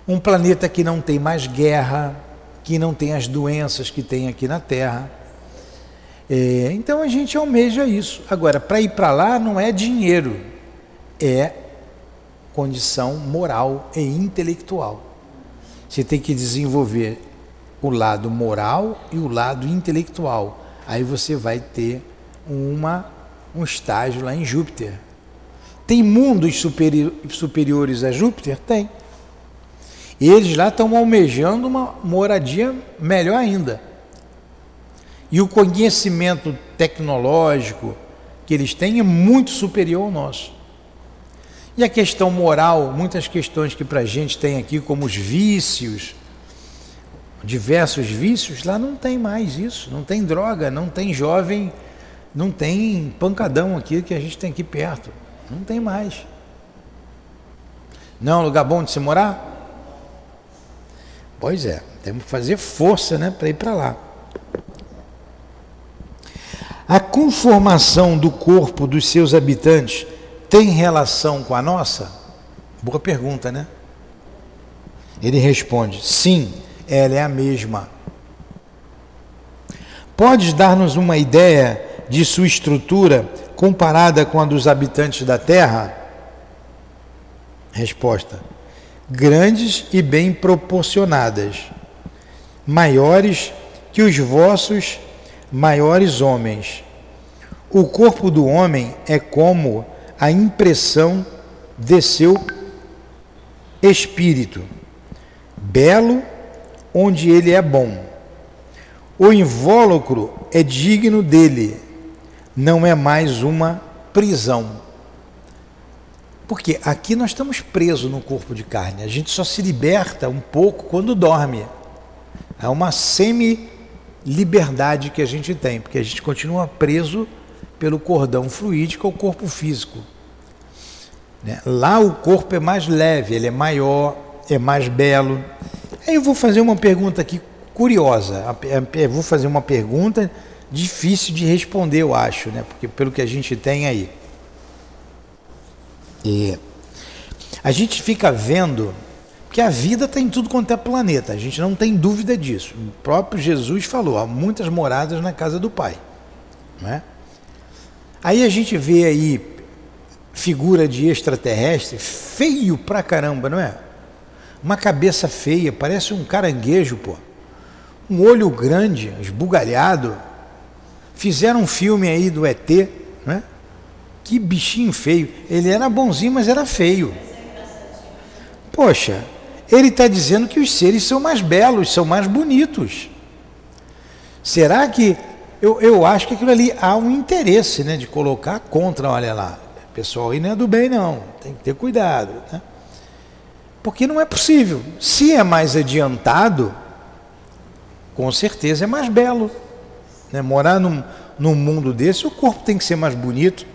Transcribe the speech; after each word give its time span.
Um 0.08 0.20
planeta 0.20 0.70
que 0.70 0.84
não 0.84 1.02
tem 1.02 1.18
mais 1.18 1.48
guerra, 1.48 2.16
que 2.64 2.78
não 2.78 2.94
tem 2.94 3.14
as 3.14 3.28
doenças 3.28 3.90
que 3.90 4.04
tem 4.04 4.28
aqui 4.28 4.48
na 4.48 4.60
Terra. 4.60 5.10
É, 6.30 6.70
então 6.72 7.02
a 7.02 7.08
gente 7.08 7.36
almeja 7.36 7.86
isso. 7.86 8.24
Agora, 8.30 8.60
para 8.60 8.80
ir 8.80 8.90
para 8.90 9.12
lá 9.12 9.40
não 9.40 9.60
é 9.60 9.72
dinheiro, 9.72 10.40
é 11.20 11.52
condição 12.56 13.18
moral 13.18 13.92
e 13.94 14.00
intelectual. 14.00 15.04
Você 15.90 16.04
tem 16.06 16.20
que 16.20 16.34
desenvolver 16.34 17.22
o 17.82 17.90
lado 17.90 18.32
moral 18.32 18.98
e 19.12 19.18
o 19.18 19.28
lado 19.28 19.68
intelectual. 19.68 20.66
Aí 20.88 21.04
você 21.04 21.36
vai 21.36 21.60
ter 21.60 22.02
uma, 22.48 23.12
um 23.54 23.64
estágio 23.64 24.24
lá 24.24 24.34
em 24.34 24.46
Júpiter. 24.46 24.94
Tem 25.86 26.02
mundos 26.02 26.56
superi 26.60 27.14
superiores 27.30 28.04
a 28.04 28.12
Júpiter? 28.12 28.58
Tem. 28.58 28.90
E 30.20 30.32
eles 30.32 30.56
lá 30.56 30.70
estão 30.70 30.96
almejando 30.96 31.68
uma 31.68 31.96
moradia 32.04 32.74
melhor 32.98 33.36
ainda. 33.36 33.82
E 35.30 35.42
o 35.42 35.48
conhecimento 35.48 36.58
tecnológico 36.78 37.98
que 38.46 38.54
eles 38.54 38.74
têm 38.74 39.00
é 39.00 39.04
muito 39.04 39.52
superior 39.52 40.04
ao 40.04 40.12
nosso. 40.12 40.55
E 41.78 41.84
a 41.84 41.90
questão 41.90 42.32
moral, 42.32 42.94
muitas 42.94 43.28
questões 43.28 43.76
que 43.76 43.84
para 43.84 44.00
a 44.00 44.06
gente 44.06 44.38
tem 44.38 44.58
aqui, 44.58 44.80
como 44.80 45.06
os 45.06 45.16
vícios, 45.16 46.16
diversos 47.44 48.08
vícios, 48.08 48.64
lá 48.64 48.80
não 48.80 48.96
tem 48.96 49.18
mais 49.18 49.58
isso, 49.58 49.90
não 49.92 50.02
tem 50.02 50.24
droga, 50.24 50.72
não 50.72 50.88
tem 50.88 51.14
jovem, 51.14 51.74
não 52.34 52.50
tem 52.50 53.14
pancadão 53.20 53.78
aqui 53.78 54.02
que 54.02 54.14
a 54.14 54.20
gente 54.20 54.38
tem 54.38 54.52
aqui 54.52 54.64
perto, 54.64 55.10
não 55.52 55.60
tem 55.60 55.82
mais. 55.82 56.26
Não 58.22 58.32
é 58.32 58.36
um 58.38 58.44
lugar 58.44 58.64
bom 58.64 58.82
de 58.82 58.92
se 58.92 59.00
morar? 59.00 59.52
Pois 61.40 61.66
é, 61.66 61.84
temos 62.02 62.24
que 62.24 62.30
fazer 62.30 62.56
força 62.56 63.18
né, 63.18 63.32
para 63.38 63.50
ir 63.50 63.54
para 63.54 63.74
lá. 63.74 63.98
A 66.88 67.02
conformação 67.02 68.18
do 68.18 68.32
corpo 68.32 68.88
dos 68.88 69.08
seus 69.08 69.34
habitantes 69.34 70.08
tem 70.58 70.70
relação 70.70 71.44
com 71.44 71.54
a 71.54 71.62
nossa? 71.62 72.10
Boa 72.82 72.98
pergunta, 72.98 73.52
né? 73.52 73.68
Ele 75.22 75.38
responde: 75.38 76.02
sim, 76.02 76.54
ela 76.88 77.14
é 77.14 77.22
a 77.22 77.28
mesma. 77.28 77.90
Podes 80.16 80.54
dar-nos 80.54 80.96
uma 80.96 81.18
ideia 81.18 81.86
de 82.08 82.24
sua 82.24 82.48
estrutura 82.48 83.30
comparada 83.58 84.26
com 84.26 84.40
a 84.40 84.46
dos 84.46 84.66
habitantes 84.66 85.28
da 85.28 85.38
Terra? 85.38 85.94
Resposta: 87.74 88.40
grandes 89.10 89.88
e 89.92 90.02
bem 90.02 90.32
proporcionadas, 90.32 91.66
maiores 92.66 93.52
que 93.92 94.02
os 94.02 94.18
vossos 94.18 95.02
maiores 95.52 96.22
homens. 96.22 96.82
O 97.70 97.84
corpo 97.84 98.32
do 98.32 98.46
homem 98.46 98.96
é 99.06 99.20
como 99.20 99.86
a 100.20 100.32
impressão 100.32 101.26
de 101.78 102.02
seu 102.02 102.36
espírito, 103.82 104.64
belo 105.58 106.24
onde 106.94 107.30
ele 107.30 107.52
é 107.52 107.62
bom. 107.62 108.04
O 109.20 109.32
invólucro 109.32 110.34
é 110.52 110.64
digno 110.64 111.22
dele, 111.22 111.80
não 112.56 112.86
é 112.86 112.96
mais 112.96 113.44
uma 113.44 113.82
prisão. 114.14 114.84
Porque 116.48 116.80
aqui 116.84 117.16
nós 117.16 117.32
estamos 117.32 117.60
presos 117.60 118.12
no 118.12 118.22
corpo 118.22 118.54
de 118.54 118.64
carne, 118.64 119.02
a 119.04 119.08
gente 119.08 119.30
só 119.30 119.44
se 119.44 119.62
liberta 119.62 120.30
um 120.30 120.40
pouco 120.40 120.86
quando 120.86 121.14
dorme. 121.16 121.66
É 122.62 122.70
uma 122.70 122.92
semi-liberdade 122.92 125.10
que 125.10 125.22
a 125.22 125.26
gente 125.26 125.56
tem, 125.56 125.82
porque 125.82 125.98
a 125.98 126.04
gente 126.04 126.22
continua 126.22 126.68
preso 126.68 127.28
pelo 127.80 128.00
cordão 128.00 128.50
fluídico 128.50 129.08
ao 129.08 129.14
corpo 129.14 129.48
físico. 129.48 130.00
Né? 131.44 131.62
Lá 131.66 132.00
o 132.00 132.16
corpo 132.16 132.56
é 132.56 132.60
mais 132.60 132.88
leve, 132.88 133.36
ele 133.36 133.48
é 133.48 133.52
maior, 133.52 134.18
é 134.50 134.58
mais 134.58 134.88
belo. 134.88 135.44
Aí 136.08 136.16
eu 136.16 136.22
vou 136.22 136.36
fazer 136.36 136.62
uma 136.62 136.76
pergunta 136.76 137.22
aqui 137.22 137.42
curiosa. 137.74 138.44
Eu 138.94 139.10
vou 139.10 139.22
fazer 139.22 139.48
uma 139.48 139.62
pergunta 139.62 140.32
difícil 140.72 141.34
de 141.34 141.46
responder, 141.46 142.00
eu 142.00 142.16
acho, 142.16 142.50
né? 142.50 142.64
Porque 142.68 142.88
pelo 142.88 143.12
que 143.12 143.22
a 143.22 143.26
gente 143.26 143.56
tem 143.56 143.88
aí. 143.88 144.10
E 146.24 146.58
a 147.64 147.72
gente 147.72 148.02
fica 148.02 148.32
vendo 148.32 148.94
que 149.52 149.62
a 149.62 149.70
vida 149.70 150.06
está 150.06 150.20
em 150.20 150.28
tudo 150.28 150.50
quanto 150.50 150.74
é 150.74 150.78
planeta, 150.78 151.34
a 151.34 151.38
gente 151.38 151.62
não 151.62 151.76
tem 151.76 151.96
dúvida 151.96 152.36
disso. 152.36 152.74
O 152.76 152.92
próprio 153.04 153.42
Jesus 153.42 153.86
falou: 153.86 154.18
há 154.18 154.26
muitas 154.26 154.68
moradas 154.68 155.22
na 155.22 155.32
casa 155.32 155.60
do 155.60 155.70
Pai. 155.70 155.98
Não 156.82 156.90
é? 156.90 157.04
Aí 158.26 158.44
a 158.44 158.50
gente 158.50 158.76
vê 158.76 159.06
aí 159.06 159.40
figura 160.34 160.88
de 160.88 161.08
extraterrestre 161.08 162.00
feio 162.00 162.76
pra 162.76 163.04
caramba, 163.04 163.52
não 163.52 163.60
é? 163.60 163.78
Uma 164.64 164.76
cabeça 164.76 165.28
feia, 165.28 165.72
parece 165.72 166.12
um 166.12 166.26
caranguejo, 166.26 166.98
pô. 166.98 167.18
Um 168.10 168.24
olho 168.24 168.50
grande, 168.50 169.14
esbugalhado. 169.22 170.18
Fizeram 171.14 171.62
um 171.62 171.68
filme 171.68 172.10
aí 172.10 172.32
do 172.32 172.48
ET, 172.48 172.68
né? 173.28 173.44
Que 174.24 174.40
bichinho 174.40 174.92
feio. 174.92 175.30
Ele 175.48 175.70
era 175.70 175.88
bonzinho, 175.88 176.32
mas 176.32 176.48
era 176.48 176.66
feio. 176.66 177.14
Poxa, 178.72 179.24
ele 179.72 179.90
está 179.90 180.08
dizendo 180.08 180.48
que 180.48 180.60
os 180.60 180.74
seres 180.74 181.04
são 181.04 181.20
mais 181.20 181.42
belos, 181.42 181.94
são 181.94 182.04
mais 182.04 182.26
bonitos. 182.26 183.08
Será 184.42 184.88
que 184.88 185.16
eu, 185.66 185.82
eu 185.82 186.06
acho 186.06 186.28
que 186.28 186.36
aquilo 186.36 186.52
ali 186.52 186.72
há 186.80 186.96
um 186.96 187.10
interesse 187.10 187.84
né, 187.84 187.98
de 187.98 188.06
colocar 188.06 188.60
contra, 188.60 189.10
olha 189.10 189.34
lá, 189.34 189.58
pessoal 189.96 190.30
aí 190.30 190.40
não 190.40 190.52
é 190.52 190.56
do 190.56 190.68
bem 190.68 190.88
não, 190.90 191.24
tem 191.42 191.56
que 191.56 191.64
ter 191.64 191.74
cuidado. 191.74 192.34
Né? 192.52 192.62
Porque 193.82 194.06
não 194.06 194.22
é 194.22 194.26
possível. 194.26 194.84
Se 195.00 195.34
é 195.34 195.42
mais 195.42 195.76
adiantado, 195.76 196.72
com 198.14 198.32
certeza 198.32 198.84
é 198.84 198.88
mais 198.88 199.10
belo. 199.10 199.50
Né? 200.32 200.40
Morar 200.40 200.80
num, 200.80 201.04
num 201.40 201.56
mundo 201.56 201.92
desse, 201.92 202.28
o 202.28 202.32
corpo 202.32 202.64
tem 202.64 202.78
que 202.78 202.84
ser 202.84 202.96
mais 202.96 203.16
bonito. 203.16 203.66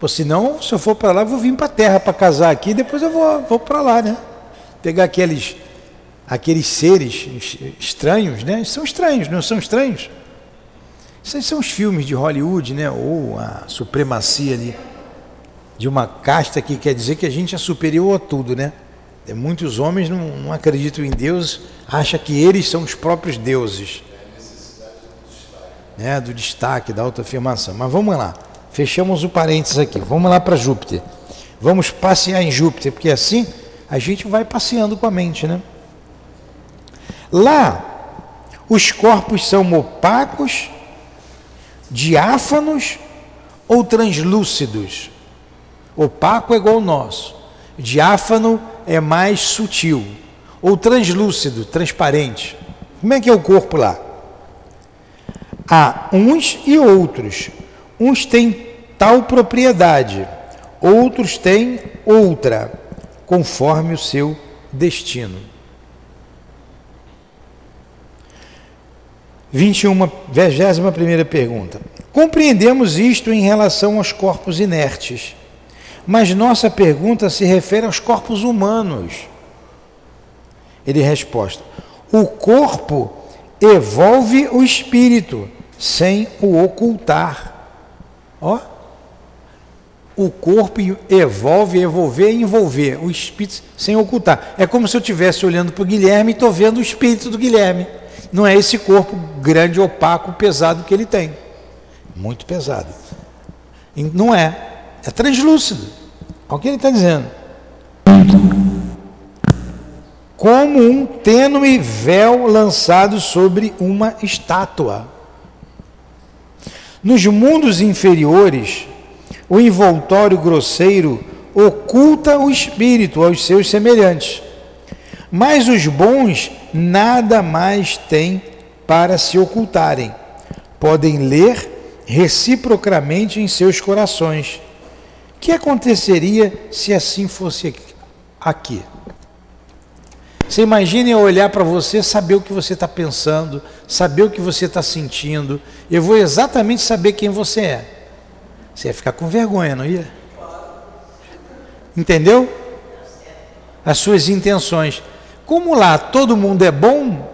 Pô, 0.00 0.08
senão, 0.08 0.62
se 0.62 0.72
eu 0.72 0.78
for 0.78 0.94
para 0.94 1.12
lá, 1.12 1.22
vou 1.22 1.38
vir 1.38 1.54
para 1.54 1.66
a 1.66 1.68
terra 1.68 2.00
para 2.00 2.14
casar 2.14 2.50
aqui, 2.50 2.72
depois 2.72 3.02
eu 3.02 3.10
vou, 3.10 3.42
vou 3.42 3.58
para 3.58 3.82
lá, 3.82 4.00
né? 4.00 4.16
Pegar 4.82 5.04
aqueles 5.04 5.54
aqueles 6.26 6.66
seres 6.66 7.28
estranhos, 7.78 8.42
né? 8.42 8.64
São 8.64 8.84
estranhos, 8.84 9.28
não 9.28 9.42
são 9.42 9.58
estranhos? 9.58 10.10
Esses 11.24 11.46
são 11.46 11.58
os 11.58 11.70
filmes 11.70 12.04
de 12.04 12.14
Hollywood, 12.14 12.74
né? 12.74 12.90
Ou 12.90 13.38
a 13.38 13.64
supremacia 13.66 14.54
ali 14.54 14.76
de 15.78 15.88
uma 15.88 16.06
casta 16.06 16.60
que 16.60 16.76
quer 16.76 16.94
dizer 16.94 17.16
que 17.16 17.26
a 17.26 17.30
gente 17.30 17.54
é 17.54 17.58
superior 17.58 18.16
a 18.16 18.18
tudo, 18.18 18.54
né? 18.54 18.72
Muitos 19.34 19.78
homens 19.78 20.10
não, 20.10 20.36
não 20.36 20.52
acreditam 20.52 21.04
em 21.04 21.10
Deus, 21.10 21.62
acham 21.88 22.20
que 22.20 22.38
eles 22.38 22.68
são 22.68 22.82
os 22.82 22.94
próprios 22.94 23.38
deuses. 23.38 24.02
Né? 25.96 26.20
Do 26.20 26.34
destaque, 26.34 26.92
da 26.92 27.02
autoafirmação. 27.02 27.72
Mas 27.74 27.90
vamos 27.90 28.14
lá, 28.16 28.34
fechamos 28.70 29.24
o 29.24 29.28
parênteses 29.28 29.78
aqui. 29.78 29.98
Vamos 29.98 30.30
lá 30.30 30.38
para 30.38 30.56
Júpiter. 30.56 31.00
Vamos 31.60 31.90
passear 31.90 32.42
em 32.42 32.50
Júpiter, 32.50 32.92
porque 32.92 33.08
assim 33.08 33.46
a 33.88 33.98
gente 33.98 34.26
vai 34.26 34.44
passeando 34.44 34.96
com 34.96 35.06
a 35.06 35.10
mente, 35.10 35.46
né? 35.46 35.62
Lá, 37.36 37.84
os 38.68 38.92
corpos 38.92 39.48
são 39.48 39.72
opacos, 39.72 40.70
diáfanos 41.90 42.96
ou 43.66 43.82
translúcidos. 43.82 45.10
Opaco 45.96 46.54
é 46.54 46.58
igual 46.58 46.76
ao 46.76 46.80
nosso, 46.80 47.34
diáfano 47.76 48.62
é 48.86 49.00
mais 49.00 49.40
sutil, 49.40 50.06
ou 50.62 50.76
translúcido, 50.76 51.64
transparente. 51.64 52.56
Como 53.00 53.12
é 53.12 53.20
que 53.20 53.28
é 53.28 53.32
o 53.32 53.40
corpo 53.40 53.78
lá? 53.78 53.98
Há 55.68 56.10
uns 56.12 56.60
e 56.64 56.78
outros. 56.78 57.50
Uns 57.98 58.24
têm 58.24 58.64
tal 58.96 59.24
propriedade, 59.24 60.24
outros 60.80 61.36
têm 61.36 61.80
outra, 62.06 62.80
conforme 63.26 63.92
o 63.92 63.98
seu 63.98 64.38
destino. 64.72 65.53
21, 69.54 70.10
21 70.32 71.24
pergunta. 71.24 71.80
Compreendemos 72.12 72.98
isto 72.98 73.32
em 73.32 73.42
relação 73.42 73.98
aos 73.98 74.10
corpos 74.10 74.58
inertes, 74.58 75.36
mas 76.04 76.34
nossa 76.34 76.68
pergunta 76.68 77.30
se 77.30 77.44
refere 77.44 77.86
aos 77.86 78.00
corpos 78.00 78.42
humanos. 78.42 79.28
Ele 80.84 81.00
resposta: 81.00 81.62
o 82.10 82.26
corpo 82.26 83.12
evolve 83.60 84.48
o 84.50 84.60
espírito 84.60 85.48
sem 85.78 86.26
o 86.40 86.60
ocultar. 86.60 87.54
Ó, 88.40 88.58
o 90.16 90.30
corpo 90.30 90.80
evolve, 91.08 91.80
evolver 91.80 92.32
e 92.32 92.42
envolver 92.42 92.98
o 93.00 93.08
espírito 93.08 93.62
sem 93.76 93.94
ocultar. 93.94 94.56
É 94.58 94.66
como 94.66 94.88
se 94.88 94.96
eu 94.96 95.00
estivesse 95.00 95.46
olhando 95.46 95.72
para 95.72 95.82
o 95.82 95.86
Guilherme 95.86 96.32
e 96.32 96.34
estou 96.34 96.50
vendo 96.50 96.78
o 96.78 96.82
espírito 96.82 97.30
do 97.30 97.38
Guilherme. 97.38 97.86
Não 98.34 98.44
é 98.44 98.56
esse 98.56 98.78
corpo 98.78 99.14
grande, 99.40 99.80
opaco, 99.80 100.32
pesado 100.32 100.82
que 100.82 100.92
ele 100.92 101.06
tem. 101.06 101.32
Muito 102.16 102.44
pesado. 102.44 102.88
Não 103.94 104.34
é. 104.34 104.58
É 105.04 105.10
translúcido. 105.12 105.86
Olha 106.48 106.56
o 106.56 106.58
que 106.58 106.66
ele 106.66 106.74
está 106.74 106.90
dizendo. 106.90 107.26
Como 110.36 110.80
um 110.80 111.06
tênue 111.06 111.78
véu 111.78 112.48
lançado 112.48 113.20
sobre 113.20 113.72
uma 113.78 114.16
estátua. 114.20 115.06
Nos 117.04 117.24
mundos 117.26 117.80
inferiores, 117.80 118.88
o 119.48 119.60
envoltório 119.60 120.38
grosseiro 120.38 121.22
oculta 121.54 122.36
o 122.36 122.50
espírito 122.50 123.22
aos 123.22 123.46
seus 123.46 123.70
semelhantes. 123.70 124.42
Mas 125.36 125.66
os 125.66 125.84
bons 125.88 126.48
nada 126.72 127.42
mais 127.42 127.96
têm 127.96 128.40
para 128.86 129.18
se 129.18 129.36
ocultarem. 129.36 130.14
Podem 130.78 131.26
ler 131.26 132.02
reciprocamente 132.06 133.40
em 133.40 133.48
seus 133.48 133.80
corações. 133.80 134.60
O 135.34 135.40
que 135.40 135.50
aconteceria 135.50 136.68
se 136.70 136.94
assim 136.94 137.26
fosse 137.26 137.74
aqui? 138.40 138.80
Você 140.48 140.62
imagina 140.62 141.10
eu 141.10 141.18
olhar 141.18 141.50
para 141.50 141.64
você, 141.64 142.00
saber 142.00 142.36
o 142.36 142.40
que 142.40 142.52
você 142.52 142.74
está 142.74 142.86
pensando, 142.86 143.60
saber 143.88 144.22
o 144.22 144.30
que 144.30 144.40
você 144.40 144.66
está 144.66 144.82
sentindo. 144.82 145.60
Eu 145.90 146.00
vou 146.00 146.16
exatamente 146.16 146.80
saber 146.80 147.10
quem 147.10 147.28
você 147.28 147.60
é. 147.60 147.84
Você 148.72 148.86
ia 148.86 148.94
ficar 148.94 149.10
com 149.10 149.26
vergonha, 149.26 149.74
não 149.74 149.84
ia? 149.84 150.06
Entendeu? 151.96 152.48
As 153.84 153.98
suas 153.98 154.28
intenções. 154.28 155.02
Como 155.46 155.74
lá 155.74 155.98
todo 155.98 156.36
mundo 156.36 156.64
é 156.64 156.70
bom, 156.70 157.30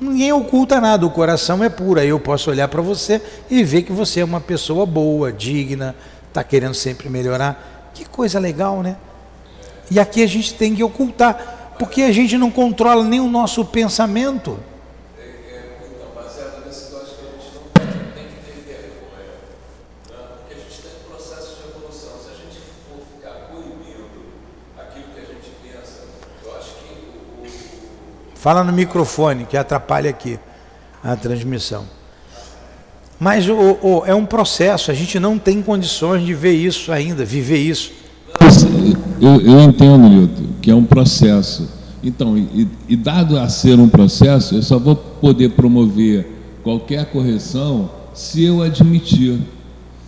ninguém 0.00 0.32
oculta 0.32 0.80
nada, 0.80 1.06
o 1.06 1.10
coração 1.10 1.62
é 1.64 1.68
puro. 1.68 2.00
Aí 2.00 2.08
eu 2.08 2.20
posso 2.20 2.50
olhar 2.50 2.68
para 2.68 2.82
você 2.82 3.20
e 3.50 3.64
ver 3.64 3.82
que 3.82 3.92
você 3.92 4.20
é 4.20 4.24
uma 4.24 4.40
pessoa 4.40 4.84
boa, 4.84 5.32
digna, 5.32 5.94
está 6.28 6.44
querendo 6.44 6.74
sempre 6.74 7.08
melhorar. 7.08 7.90
Que 7.94 8.04
coisa 8.04 8.38
legal, 8.38 8.82
né? 8.82 8.96
E 9.90 9.98
aqui 9.98 10.22
a 10.22 10.26
gente 10.26 10.54
tem 10.54 10.74
que 10.74 10.84
ocultar, 10.84 11.74
porque 11.78 12.02
a 12.02 12.12
gente 12.12 12.38
não 12.38 12.50
controla 12.50 13.04
nem 13.04 13.20
o 13.20 13.28
nosso 13.28 13.64
pensamento. 13.64 14.58
Fala 28.40 28.64
no 28.64 28.72
microfone, 28.72 29.44
que 29.44 29.54
atrapalha 29.54 30.08
aqui 30.08 30.38
a 31.04 31.14
transmissão. 31.14 31.84
Mas 33.18 33.46
o, 33.46 34.02
é 34.06 34.14
um 34.14 34.24
processo, 34.24 34.90
a 34.90 34.94
gente 34.94 35.20
não 35.20 35.38
tem 35.38 35.60
condições 35.60 36.24
de 36.24 36.32
ver 36.32 36.54
isso 36.54 36.90
ainda, 36.90 37.22
viver 37.22 37.58
isso. 37.58 37.92
Eu, 39.20 39.42
eu 39.42 39.60
entendo, 39.60 40.08
Nilton, 40.08 40.44
que 40.62 40.70
é 40.70 40.74
um 40.74 40.84
processo. 40.84 41.68
Então, 42.02 42.38
e, 42.38 42.66
e, 42.88 42.96
dado 42.96 43.38
a 43.38 43.46
ser 43.50 43.78
um 43.78 43.90
processo, 43.90 44.54
eu 44.54 44.62
só 44.62 44.78
vou 44.78 44.96
poder 44.96 45.50
promover 45.50 46.26
qualquer 46.62 47.04
correção 47.10 47.90
se 48.14 48.42
eu 48.42 48.62
admitir. 48.62 49.38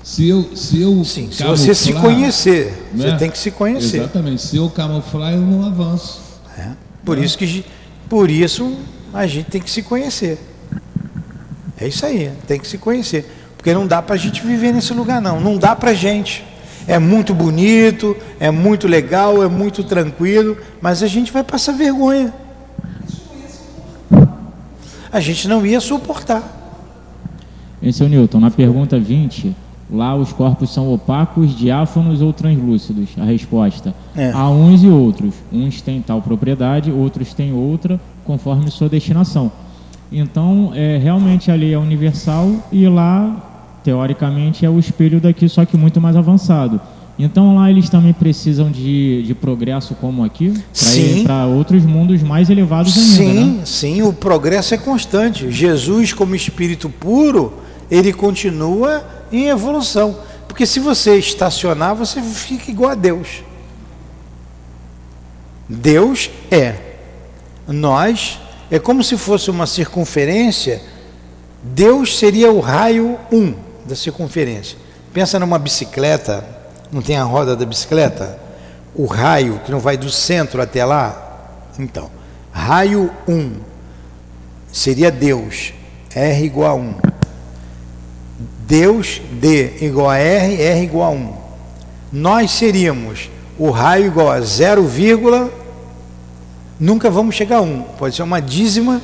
Se 0.03 0.27
eu, 0.27 0.57
se 0.57 0.81
eu 0.81 1.05
Sim, 1.05 1.31
se 1.31 1.45
você 1.45 1.75
se 1.75 1.93
conhecer, 1.93 2.89
né? 2.95 3.11
você 3.11 3.17
tem 3.19 3.31
que 3.31 3.37
se 3.37 3.51
conhecer. 3.51 3.99
Exatamente. 3.99 4.41
Se 4.41 4.57
eu 4.57 4.71
camuflar, 4.71 5.35
eu 5.35 5.43
não 5.43 5.67
avanço. 5.67 6.23
É. 6.57 6.71
Por 7.05 7.19
né? 7.19 7.25
isso 7.27 7.37
que 7.37 7.63
por 8.13 8.31
isso 8.31 8.77
a 9.11 9.27
gente 9.27 9.47
tem 9.47 9.59
que 9.59 9.71
se 9.71 9.81
conhecer. 9.81 10.39
É 11.81 11.89
isso 11.89 12.05
aí, 12.05 12.31
tem 12.47 12.61
que 12.61 12.69
se 12.69 12.77
conhecer. 12.77 13.25
Porque 13.57 13.73
não 13.73 13.87
dá 13.87 14.03
para 14.03 14.17
a 14.17 14.19
gente 14.19 14.43
viver 14.43 14.71
nesse 14.71 14.93
lugar, 14.93 15.19
não. 15.19 15.41
Não 15.41 15.57
dá 15.57 15.75
para 15.75 15.93
a 15.93 15.95
gente. 15.95 16.45
É 16.87 16.99
muito 16.99 17.33
bonito, 17.33 18.15
é 18.39 18.51
muito 18.51 18.87
legal, 18.87 19.43
é 19.43 19.49
muito 19.49 19.83
tranquilo, 19.83 20.59
mas 20.79 21.03
a 21.03 21.07
gente 21.07 21.33
vai 21.33 21.43
passar 21.43 21.73
vergonha. 21.73 22.35
A 25.11 25.19
gente 25.19 25.49
não 25.49 25.65
ia 25.65 25.81
suportar. 25.81 26.77
Esse 27.83 28.03
é 28.03 28.05
o 28.05 28.11
Newton. 28.11 28.41
Na 28.41 28.51
pergunta 28.51 29.01
20, 29.01 29.57
Lá 29.93 30.17
os 30.17 30.33
corpos 30.33 30.73
são 30.73 30.93
opacos, 30.93 31.55
diáfanos 31.55 32.23
ou 32.23 32.33
translúcidos? 32.33 33.11
A 33.19 33.25
resposta: 33.25 33.95
é. 34.17 34.31
há 34.33 34.49
uns 34.49 34.83
e 34.83 34.89
outros. 34.89 35.35
Uns 35.53 35.83
têm 35.83 36.01
tal 36.01 36.23
propriedade, 36.23 36.91
outros 36.91 37.35
têm 37.35 37.53
outra, 37.53 38.01
conforme 38.25 38.71
sua 38.71 38.89
destinação. 38.89 39.53
Então, 40.11 40.73
é, 40.75 40.99
realmente 40.99 41.51
a 41.51 41.55
lei 41.55 41.75
é 41.75 41.79
universal 41.79 42.51
e 42.73 42.89
lá, 42.89 43.81
teoricamente, 43.85 44.65
é 44.65 44.71
o 44.71 44.79
espelho 44.79 45.21
daqui, 45.21 45.47
só 45.47 45.65
que 45.67 45.77
muito 45.77 46.01
mais 46.01 46.17
avançado. 46.17 46.81
Então 47.19 47.57
lá 47.57 47.71
eles 47.71 47.91
também 47.91 48.13
precisam 48.13 48.71
de, 48.71 49.23
de 49.23 49.35
progresso 49.35 49.95
como 49.95 50.25
aqui, 50.25 50.53
para 50.73 50.97
ir 50.97 51.23
para 51.23 51.47
outros 51.47 51.85
mundos 51.85 52.23
mais 52.23 52.49
elevados 52.49 52.97
ainda. 52.97 53.15
Sim, 53.15 53.57
né? 53.59 53.63
sim, 53.67 54.03
o 54.03 54.13
progresso 54.13 54.75
é 54.75 54.79
constante. 54.79 55.51
Jesus, 55.51 56.13
como 56.13 56.35
espírito 56.35 56.89
puro, 56.89 57.53
ele 57.93 58.11
continua 58.11 59.05
em 59.31 59.49
evolução. 59.49 60.19
Porque 60.49 60.65
se 60.65 60.81
você 60.81 61.19
estacionar, 61.19 61.95
você 61.95 62.23
fica 62.23 62.71
igual 62.71 62.93
a 62.93 62.95
Deus. 62.95 63.45
Deus 65.69 66.31
é. 66.51 66.75
Nós 67.69 68.41
é 68.71 68.79
como 68.79 69.05
se 69.05 69.19
fosse 69.19 69.51
uma 69.51 69.67
circunferência. 69.67 70.81
Deus 71.63 72.19
seria 72.19 72.51
o 72.51 72.61
raio 72.61 73.19
1 73.31 73.37
um 73.37 73.55
da 73.85 73.95
circunferência. 73.95 74.79
Pensa 75.13 75.39
numa 75.39 75.59
bicicleta, 75.59 76.43
não 76.91 77.03
tem 77.03 77.19
a 77.19 77.25
roda 77.25 77.55
da 77.55 77.67
bicicleta? 77.67 78.39
O 78.95 79.05
raio 79.05 79.61
que 79.67 79.71
não 79.71 79.79
vai 79.79 79.99
do 79.99 80.11
centro 80.11 80.63
até 80.63 80.83
lá? 80.83 81.69
Então, 81.79 82.11
raio 82.51 83.13
1 83.29 83.33
um 83.35 83.53
seria 84.73 85.11
Deus, 85.11 85.75
R 86.15 86.43
igual 86.43 86.71
a 86.71 86.75
1. 86.75 87.12
Deus, 88.67 89.21
D 89.33 89.85
igual 89.85 90.11
a 90.11 90.19
R, 90.19 90.61
R 90.61 90.83
igual 90.83 91.13
a 91.13 91.15
1. 91.15 91.35
Nós 92.13 92.51
seríamos 92.51 93.31
o 93.59 93.71
raio 93.71 94.07
igual 94.07 94.31
a 94.31 94.41
0, 94.41 94.89
nunca 96.79 97.11
vamos 97.11 97.35
chegar 97.35 97.59
a 97.59 97.63
1. 97.63 97.83
Pode 97.99 98.17
ser 98.17 98.23
uma 98.23 98.41
dízima 98.41 99.01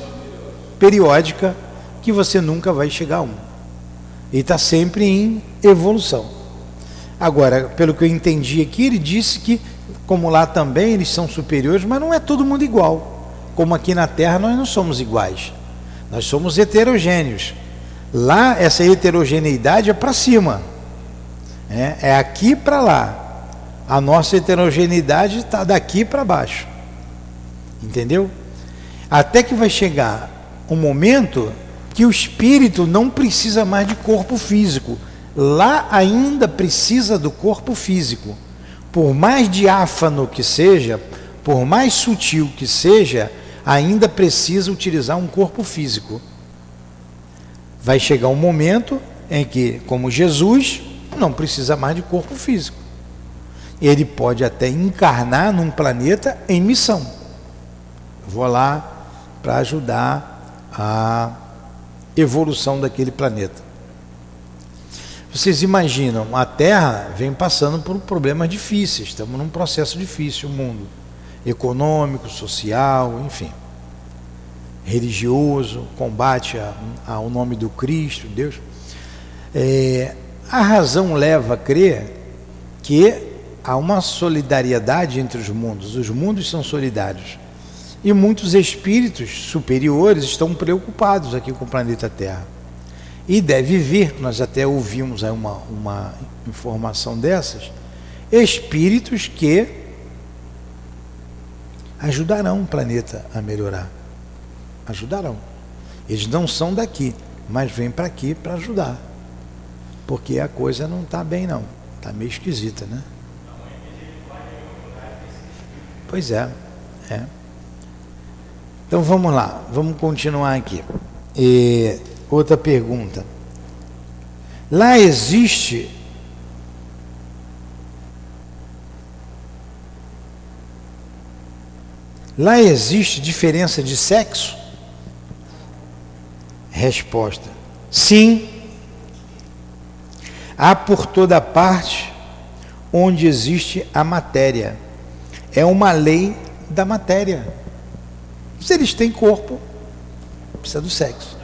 periódica 0.77 1.55
que 2.01 2.11
você 2.11 2.39
nunca 2.41 2.71
vai 2.71 2.89
chegar 2.89 3.17
a 3.17 3.21
1. 3.21 3.29
E 4.31 4.39
está 4.39 4.57
sempre 4.57 5.05
em 5.05 5.41
evolução. 5.63 6.25
Agora, 7.19 7.65
pelo 7.75 7.93
que 7.93 8.03
eu 8.03 8.07
entendi 8.07 8.61
aqui, 8.61 8.85
ele 8.85 8.99
disse 8.99 9.39
que, 9.39 9.59
como 10.07 10.29
lá 10.29 10.45
também 10.45 10.93
eles 10.93 11.09
são 11.09 11.27
superiores, 11.27 11.83
mas 11.83 11.99
não 11.99 12.13
é 12.13 12.19
todo 12.19 12.45
mundo 12.45 12.63
igual. 12.63 13.33
Como 13.55 13.75
aqui 13.75 13.93
na 13.93 14.07
Terra 14.07 14.39
nós 14.39 14.55
não 14.55 14.65
somos 14.65 15.01
iguais. 15.01 15.51
Nós 16.09 16.25
somos 16.25 16.57
heterogêneos. 16.57 17.53
Lá, 18.13 18.59
essa 18.59 18.83
heterogeneidade 18.83 19.89
é 19.89 19.93
para 19.93 20.13
cima, 20.13 20.61
é, 21.69 21.95
é 22.01 22.15
aqui 22.17 22.55
para 22.55 22.81
lá. 22.81 23.25
A 23.87 24.01
nossa 24.01 24.37
heterogeneidade 24.37 25.39
está 25.39 25.63
daqui 25.63 26.03
para 26.03 26.25
baixo, 26.25 26.67
entendeu? 27.81 28.29
Até 29.09 29.43
que 29.43 29.53
vai 29.53 29.69
chegar 29.69 30.29
um 30.69 30.75
momento 30.75 31.51
que 31.93 32.05
o 32.05 32.09
espírito 32.09 32.85
não 32.85 33.09
precisa 33.09 33.65
mais 33.65 33.87
de 33.87 33.95
corpo 33.95 34.37
físico. 34.37 34.97
Lá 35.35 35.87
ainda 35.91 36.47
precisa 36.47 37.17
do 37.17 37.31
corpo 37.31 37.73
físico. 37.75 38.37
Por 38.91 39.13
mais 39.13 39.49
diáfano 39.49 40.27
que 40.27 40.43
seja, 40.43 40.99
por 41.43 41.65
mais 41.65 41.93
sutil 41.93 42.51
que 42.57 42.67
seja, 42.67 43.31
ainda 43.65 44.09
precisa 44.09 44.71
utilizar 44.71 45.17
um 45.17 45.27
corpo 45.27 45.63
físico 45.63 46.21
vai 47.89 47.99
chegar 47.99 48.27
um 48.27 48.35
momento 48.35 49.01
em 49.31 49.43
que, 49.43 49.79
como 49.87 50.11
Jesus, 50.11 50.79
não 51.17 51.33
precisa 51.33 51.75
mais 51.75 51.95
de 51.95 52.03
corpo 52.03 52.35
físico. 52.35 52.77
ele 53.81 54.05
pode 54.05 54.45
até 54.45 54.69
encarnar 54.69 55.51
num 55.51 55.71
planeta 55.71 56.37
em 56.47 56.61
missão. 56.61 57.03
vou 58.27 58.45
lá 58.45 59.07
para 59.41 59.55
ajudar 59.55 60.69
a 60.71 61.31
evolução 62.15 62.79
daquele 62.79 63.09
planeta. 63.09 63.59
Vocês 65.33 65.63
imaginam, 65.63 66.27
a 66.35 66.45
Terra 66.45 67.11
vem 67.17 67.33
passando 67.33 67.79
por 67.79 67.97
problemas 68.01 68.49
difíceis, 68.49 69.07
estamos 69.07 69.35
num 69.35 69.49
processo 69.49 69.97
difícil, 69.97 70.47
o 70.47 70.51
mundo 70.51 70.85
econômico, 71.43 72.29
social, 72.29 73.19
enfim, 73.25 73.51
religioso, 74.89 75.87
combate 75.95 76.59
ao 77.05 77.29
nome 77.29 77.55
do 77.55 77.69
Cristo, 77.69 78.27
Deus. 78.27 78.59
É, 79.53 80.15
a 80.49 80.61
razão 80.61 81.13
leva 81.13 81.53
a 81.53 81.57
crer 81.57 82.11
que 82.81 83.13
há 83.63 83.77
uma 83.77 84.01
solidariedade 84.01 85.19
entre 85.19 85.39
os 85.39 85.49
mundos, 85.49 85.95
os 85.95 86.09
mundos 86.09 86.49
são 86.49 86.63
solidários. 86.63 87.37
E 88.03 88.11
muitos 88.13 88.55
espíritos 88.55 89.29
superiores 89.29 90.23
estão 90.23 90.55
preocupados 90.55 91.35
aqui 91.35 91.51
com 91.51 91.65
o 91.65 91.67
planeta 91.67 92.09
Terra. 92.09 92.47
E 93.27 93.41
deve 93.41 93.77
vir, 93.77 94.15
nós 94.19 94.41
até 94.41 94.65
ouvimos 94.65 95.21
uma, 95.21 95.61
uma 95.69 96.15
informação 96.47 97.15
dessas, 97.15 97.71
espíritos 98.31 99.27
que 99.27 99.67
ajudarão 101.99 102.63
o 102.63 102.65
planeta 102.65 103.23
a 103.35 103.41
melhorar. 103.41 103.98
Ajudarão. 104.89 105.37
Eles 106.09 106.25
não 106.25 106.47
são 106.47 106.73
daqui, 106.73 107.15
mas 107.47 107.71
vêm 107.71 107.91
para 107.91 108.07
aqui 108.07 108.33
para 108.33 108.55
ajudar. 108.55 108.97
Porque 110.07 110.39
a 110.39 110.47
coisa 110.47 110.87
não 110.87 111.03
está 111.03 111.23
bem 111.23 111.45
não. 111.45 111.63
Está 111.97 112.11
meio 112.11 112.29
esquisita, 112.29 112.85
né? 112.87 113.03
Pois 116.07 116.31
é, 116.31 116.49
é. 117.11 117.23
Então 118.87 119.03
vamos 119.03 119.31
lá, 119.31 119.63
vamos 119.71 119.95
continuar 119.99 120.55
aqui. 120.55 120.83
E, 121.35 121.99
outra 122.27 122.57
pergunta. 122.57 123.23
Lá 124.71 124.97
existe 124.97 125.95
Lá 132.35 132.57
existe 132.57 133.19
diferença 133.19 133.83
de 133.83 133.97
sexo? 133.97 134.58
Resposta: 136.79 137.49
Sim. 137.91 138.47
Há 140.57 140.73
por 140.73 141.05
toda 141.05 141.41
parte 141.41 142.13
onde 142.91 143.27
existe 143.27 143.85
a 143.93 144.01
matéria. 144.01 144.77
É 145.53 145.65
uma 145.65 145.91
lei 145.91 146.37
da 146.69 146.85
matéria. 146.85 147.45
Se 148.61 148.73
eles 148.73 148.93
têm 148.93 149.11
corpo, 149.11 149.59
precisa 150.61 150.79
do 150.79 150.89
sexo. 150.89 151.37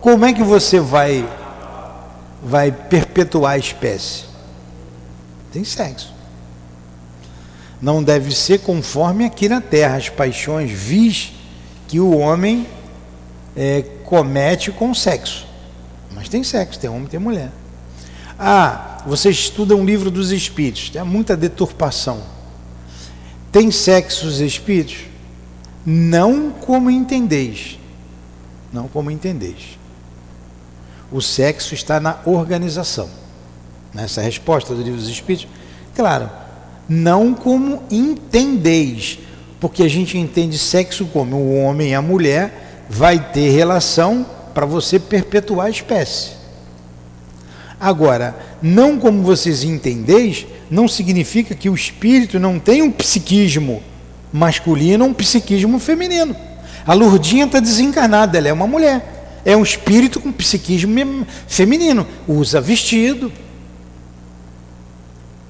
Como 0.00 0.24
é 0.24 0.32
que 0.32 0.44
você 0.44 0.78
vai 0.78 1.28
vai 2.44 2.70
perpetuar 2.70 3.54
a 3.54 3.58
espécie? 3.58 4.24
Tem 5.52 5.64
sexo. 5.64 6.14
Não 7.82 8.04
deve 8.04 8.32
ser 8.32 8.60
conforme 8.60 9.24
aqui 9.24 9.48
na 9.48 9.60
terra 9.60 9.96
as 9.96 10.08
paixões 10.08 10.70
vis 10.70 11.32
que 11.88 11.98
o 11.98 12.16
homem 12.16 12.66
é, 13.56 13.82
comete 14.04 14.70
com 14.70 14.94
sexo. 14.94 15.46
Mas 16.12 16.28
tem 16.28 16.42
sexo, 16.42 16.78
tem 16.78 16.90
homem, 16.90 17.06
tem 17.06 17.20
mulher. 17.20 17.50
Ah, 18.38 19.02
você 19.06 19.30
estuda 19.30 19.76
um 19.76 19.84
livro 19.84 20.10
dos 20.10 20.30
espíritos, 20.32 20.90
tem 20.90 21.02
muita 21.04 21.36
deturpação 21.36 22.34
tem 23.54 23.70
sexo 23.70 24.26
os 24.26 24.40
espíritos? 24.40 25.04
Não 25.86 26.50
como 26.50 26.90
entendeis. 26.90 27.78
Não 28.72 28.88
como 28.88 29.12
entendeis. 29.12 29.78
O 31.12 31.22
sexo 31.22 31.72
está 31.72 32.00
na 32.00 32.18
organização. 32.24 33.08
Nessa 33.94 34.20
resposta 34.20 34.74
do 34.74 34.82
livro 34.82 34.98
dos 34.98 35.08
Espíritos, 35.08 35.46
claro, 35.94 36.28
não 36.88 37.32
como 37.32 37.84
entendeis, 37.88 39.20
porque 39.60 39.84
a 39.84 39.88
gente 39.88 40.18
entende 40.18 40.58
sexo 40.58 41.06
como 41.06 41.36
o 41.36 41.62
homem 41.62 41.90
e 41.90 41.94
a 41.94 42.02
mulher 42.02 42.63
vai 42.88 43.18
ter 43.32 43.50
relação 43.50 44.26
para 44.52 44.66
você 44.66 44.98
perpetuar 44.98 45.66
a 45.66 45.70
espécie. 45.70 46.32
Agora, 47.80 48.36
não 48.62 48.98
como 48.98 49.22
vocês 49.22 49.64
entendeis, 49.64 50.46
não 50.70 50.88
significa 50.88 51.54
que 51.54 51.68
o 51.68 51.74
espírito 51.74 52.38
não 52.38 52.58
tem 52.58 52.82
um 52.82 52.90
psiquismo 52.90 53.82
masculino 54.34 55.04
um 55.04 55.14
psiquismo 55.14 55.78
feminino. 55.78 56.34
A 56.84 56.92
Lourdinha 56.92 57.44
está 57.44 57.60
desencarnada, 57.60 58.36
ela 58.36 58.48
é 58.48 58.52
uma 58.52 58.66
mulher. 58.66 59.40
É 59.44 59.56
um 59.56 59.62
espírito 59.62 60.18
com 60.18 60.32
psiquismo 60.32 61.24
feminino. 61.46 62.04
Usa 62.26 62.60
vestido. 62.60 63.32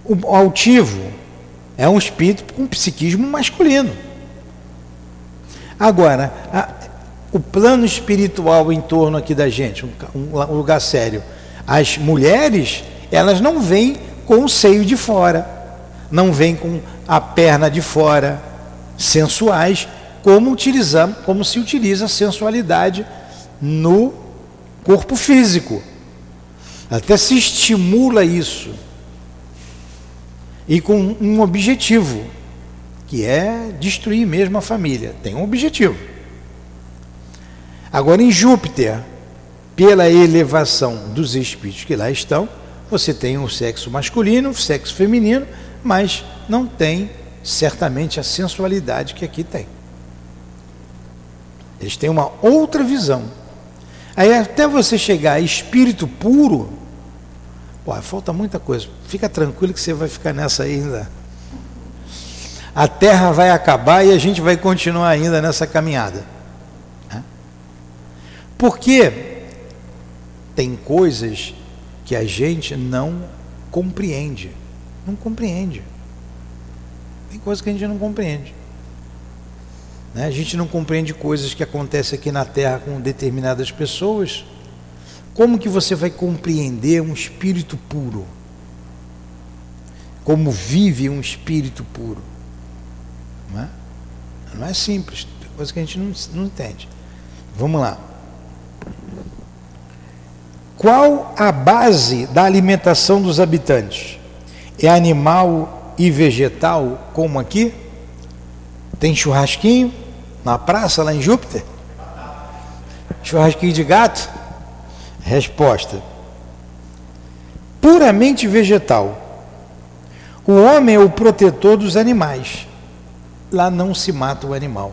O 0.05 0.35
altivo 0.35 1.01
é 1.79 1.89
um 1.89 1.97
espírito 1.97 2.53
com 2.53 2.67
psiquismo 2.67 3.27
masculino. 3.27 3.93
Agora, 5.81 6.33
a, 6.53 6.69
o 7.35 7.41
plano 7.41 7.85
espiritual 7.85 8.73
em 8.73 8.81
torno 8.81 9.19
aqui 9.19 9.35
da 9.35 9.49
gente, 9.49 9.85
um, 10.15 10.55
lugar 10.55 10.81
sério. 10.81 11.21
As 11.67 11.99
mulheres, 11.99 12.85
elas 13.11 13.41
não 13.41 13.61
vêm 13.61 13.97
com 14.25 14.45
o 14.45 14.49
seio 14.49 14.85
de 14.85 14.97
fora, 14.97 15.45
não 16.13 16.33
vem 16.33 16.55
com 16.55 16.81
a 17.09 17.21
perna 17.21 17.69
de 17.69 17.83
fora, 17.83 18.41
sensuais, 18.97 19.89
como 20.23 20.53
utilizamos, 20.53 21.17
como 21.27 21.45
se 21.45 21.59
utiliza 21.59 22.05
a 22.05 22.09
sensualidade 22.09 23.05
no 23.61 24.15
corpo 24.85 25.17
físico. 25.17 25.83
Até 26.89 27.17
se 27.17 27.37
estimula 27.37 28.25
isso. 28.25 28.71
E 30.69 30.81
com 30.81 31.17
um 31.21 31.41
objetivo, 31.41 32.23
que 33.09 33.25
é 33.25 33.73
destruir 33.81 34.25
mesmo 34.25 34.57
a 34.57 34.61
família. 34.63 35.17
Tem 35.21 35.35
um 35.35 35.43
objetivo. 35.43 36.14
Agora 37.95 38.21
em 38.21 38.33
Júpiter, 38.33 38.99
pela 39.77 40.11
elevação 40.11 41.11
dos 41.11 41.37
espíritos 41.37 41.85
que 41.85 41.95
lá 41.95 42.11
estão, 42.11 42.49
você 42.91 43.15
tem 43.15 43.39
o 43.39 43.49
sexo 43.49 43.89
masculino, 43.89 44.51
o 44.51 44.55
sexo 44.55 44.93
feminino, 44.97 45.47
mas 45.81 46.25
não 46.49 46.67
tem 46.67 47.09
certamente 47.45 48.19
a 48.19 48.25
sensualidade 48.25 49.15
que 49.15 49.25
aqui 49.25 49.45
tem. 49.45 49.69
Eles 51.81 51.97
têm 51.97 52.11
uma 52.11 52.33
outra 52.43 52.83
visão. 52.83 53.27
Aí 54.17 54.35
até 54.35 54.67
você 54.67 54.99
chegar 54.99 55.35
a 55.35 55.41
espírito 55.41 56.09
puro, 56.09 56.73
pô, 57.85 57.95
falta 58.03 58.33
muita 58.33 58.59
coisa. 58.59 58.89
Fica 59.07 59.29
tranquilo 59.29 59.73
que 59.73 59.79
você 59.79 59.95
vai 59.95 60.09
ficar 60.09 60.33
nessa 60.33 60.65
ainda. 60.65 61.09
A 62.75 62.89
terra 62.89 63.31
vai 63.31 63.51
acabar 63.51 64.05
e 64.05 64.11
a 64.11 64.19
gente 64.19 64.41
vai 64.41 64.57
continuar 64.57 65.11
ainda 65.11 65.41
nessa 65.41 65.65
caminhada. 65.65 66.34
Porque 68.57 69.43
tem 70.55 70.77
coisas 70.77 71.55
que 72.05 72.15
a 72.15 72.25
gente 72.25 72.77
não 72.77 73.25
compreende. 73.71 74.51
Não 75.07 75.17
compreende. 75.17 75.83
Tem 77.31 77.41
coisas 77.41 77.61
que 77.61 77.71
a 77.71 77.73
gente 77.73 77.87
não 77.87 77.99
compreende. 77.99 78.55
Né? 80.15 80.27
A 80.27 80.31
gente 80.31 80.57
não 80.57 80.67
compreende 80.67 81.13
coisas 81.13 81.53
que 81.53 81.63
acontecem 81.63 82.19
aqui 82.19 82.31
na 82.31 82.45
Terra 82.45 82.79
com 82.79 83.01
determinadas 83.01 83.71
pessoas. 83.71 84.45
Como 85.35 85.59
que 85.59 85.69
você 85.69 85.97
vai 85.97 86.11
compreender 86.11 87.03
um 87.03 87.13
espírito 87.13 87.77
puro? 87.77 88.25
Como 90.23 90.51
vive 90.51 91.11
um 91.11 91.21
espírito 91.21 91.83
puro? 91.85 92.23
Não 93.53 93.61
é, 93.61 93.69
não 94.55 94.67
é 94.67 94.73
simples, 94.73 95.27
tem 95.41 95.51
coisa 95.57 95.73
que 95.73 95.79
a 95.81 95.85
gente 95.85 95.99
não, 95.99 96.13
não 96.33 96.47
entende. 96.47 96.89
Vamos 97.57 97.81
lá. 97.81 98.14
Qual 100.85 101.33
a 101.39 101.51
base 101.51 102.27
da 102.27 102.45
alimentação 102.45 103.23
dos 103.23 103.41
habitantes? 103.41 104.19
É 104.79 104.87
animal 104.87 105.95
e 105.97 106.11
vegetal, 106.11 107.09
como 107.15 107.39
aqui? 107.39 107.73
Tem 109.01 109.15
churrasquinho 109.15 109.95
na 110.45 110.59
praça 110.59 111.03
lá 111.03 111.15
em 111.15 111.23
Júpiter? 111.23 111.65
Churrasquinho 113.23 113.73
de 113.73 113.83
gato? 113.83 114.29
Resposta: 115.23 116.03
puramente 117.81 118.47
vegetal. 118.47 119.49
O 120.47 120.53
homem 120.53 120.97
é 120.97 120.99
o 120.99 121.09
protetor 121.09 121.79
dos 121.79 121.97
animais. 121.97 122.69
Lá 123.51 123.71
não 123.71 123.95
se 123.95 124.13
mata 124.13 124.47
o 124.47 124.53
animal. 124.53 124.93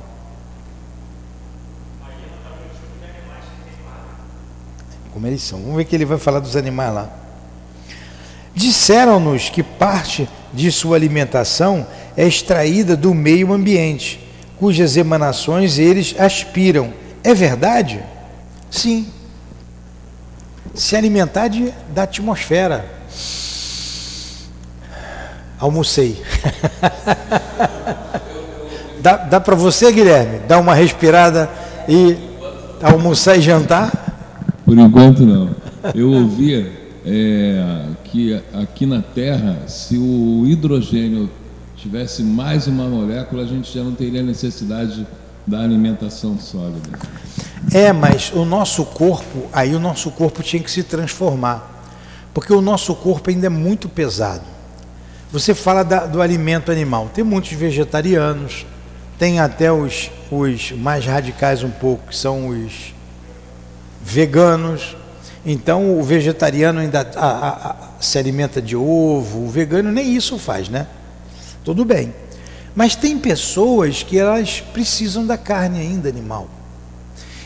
Como 5.13 5.27
eles 5.27 5.41
são. 5.41 5.59
Vamos 5.59 5.77
ver 5.77 5.85
que 5.85 5.95
ele 5.95 6.05
vai 6.05 6.17
falar 6.17 6.39
dos 6.39 6.55
animais 6.55 6.93
lá. 6.93 7.09
Disseram-nos 8.53 9.49
que 9.49 9.63
parte 9.63 10.27
de 10.53 10.71
sua 10.71 10.95
alimentação 10.95 11.87
é 12.17 12.27
extraída 12.27 12.95
do 12.97 13.13
meio 13.13 13.53
ambiente, 13.53 14.19
cujas 14.59 14.97
emanações 14.97 15.77
eles 15.79 16.15
aspiram. 16.19 16.93
É 17.23 17.33
verdade? 17.33 18.03
Sim. 18.69 19.07
Se 20.73 20.95
alimentar 20.95 21.47
de, 21.47 21.73
da 21.89 22.03
atmosfera. 22.03 22.85
Almocei. 25.59 26.21
dá 28.99 29.17
dá 29.17 29.39
para 29.39 29.55
você, 29.55 29.91
Guilherme, 29.91 30.39
dar 30.39 30.59
uma 30.59 30.73
respirada 30.73 31.49
e 31.87 32.17
almoçar 32.81 33.37
e 33.37 33.41
jantar? 33.41 34.00
Por 34.71 34.79
enquanto 34.79 35.25
não. 35.25 35.53
Eu 35.93 36.13
ouvia 36.13 36.71
é, 37.05 37.87
que 38.05 38.41
aqui 38.53 38.85
na 38.85 39.01
Terra, 39.01 39.63
se 39.67 39.97
o 39.97 40.47
hidrogênio 40.47 41.29
tivesse 41.75 42.23
mais 42.23 42.67
uma 42.67 42.87
molécula, 42.87 43.43
a 43.43 43.45
gente 43.45 43.69
já 43.69 43.83
não 43.83 43.91
teria 43.91 44.23
necessidade 44.23 45.05
da 45.45 45.59
alimentação 45.59 46.39
sólida. 46.39 46.97
É, 47.73 47.91
mas 47.91 48.31
o 48.33 48.45
nosso 48.45 48.85
corpo, 48.85 49.49
aí 49.51 49.75
o 49.75 49.79
nosso 49.79 50.09
corpo 50.09 50.41
tinha 50.41 50.63
que 50.63 50.71
se 50.71 50.83
transformar, 50.83 51.83
porque 52.33 52.53
o 52.53 52.61
nosso 52.61 52.95
corpo 52.95 53.29
ainda 53.29 53.47
é 53.47 53.49
muito 53.49 53.89
pesado. 53.89 54.45
Você 55.33 55.53
fala 55.53 55.83
da, 55.83 56.05
do 56.05 56.21
alimento 56.21 56.71
animal, 56.71 57.11
tem 57.13 57.25
muitos 57.25 57.51
vegetarianos, 57.51 58.65
tem 59.19 59.37
até 59.41 59.69
os, 59.69 60.09
os 60.31 60.71
mais 60.71 61.05
radicais 61.05 61.61
um 61.61 61.71
pouco, 61.71 62.07
que 62.07 62.15
são 62.15 62.47
os 62.47 62.93
veganos. 64.03 64.95
Então 65.45 65.99
o 65.99 66.03
vegetariano 66.03 66.79
ainda 66.79 67.09
a, 67.15 67.25
a, 67.25 67.71
a, 67.71 67.75
se 67.99 68.17
alimenta 68.17 68.61
de 68.61 68.75
ovo, 68.75 69.45
o 69.45 69.49
vegano 69.49 69.91
nem 69.91 70.15
isso 70.15 70.37
faz, 70.37 70.69
né? 70.69 70.87
Tudo 71.63 71.85
bem. 71.85 72.13
Mas 72.75 72.95
tem 72.95 73.17
pessoas 73.17 74.03
que 74.03 74.17
elas 74.17 74.61
precisam 74.61 75.25
da 75.25 75.37
carne 75.37 75.79
ainda 75.79 76.07
animal. 76.07 76.47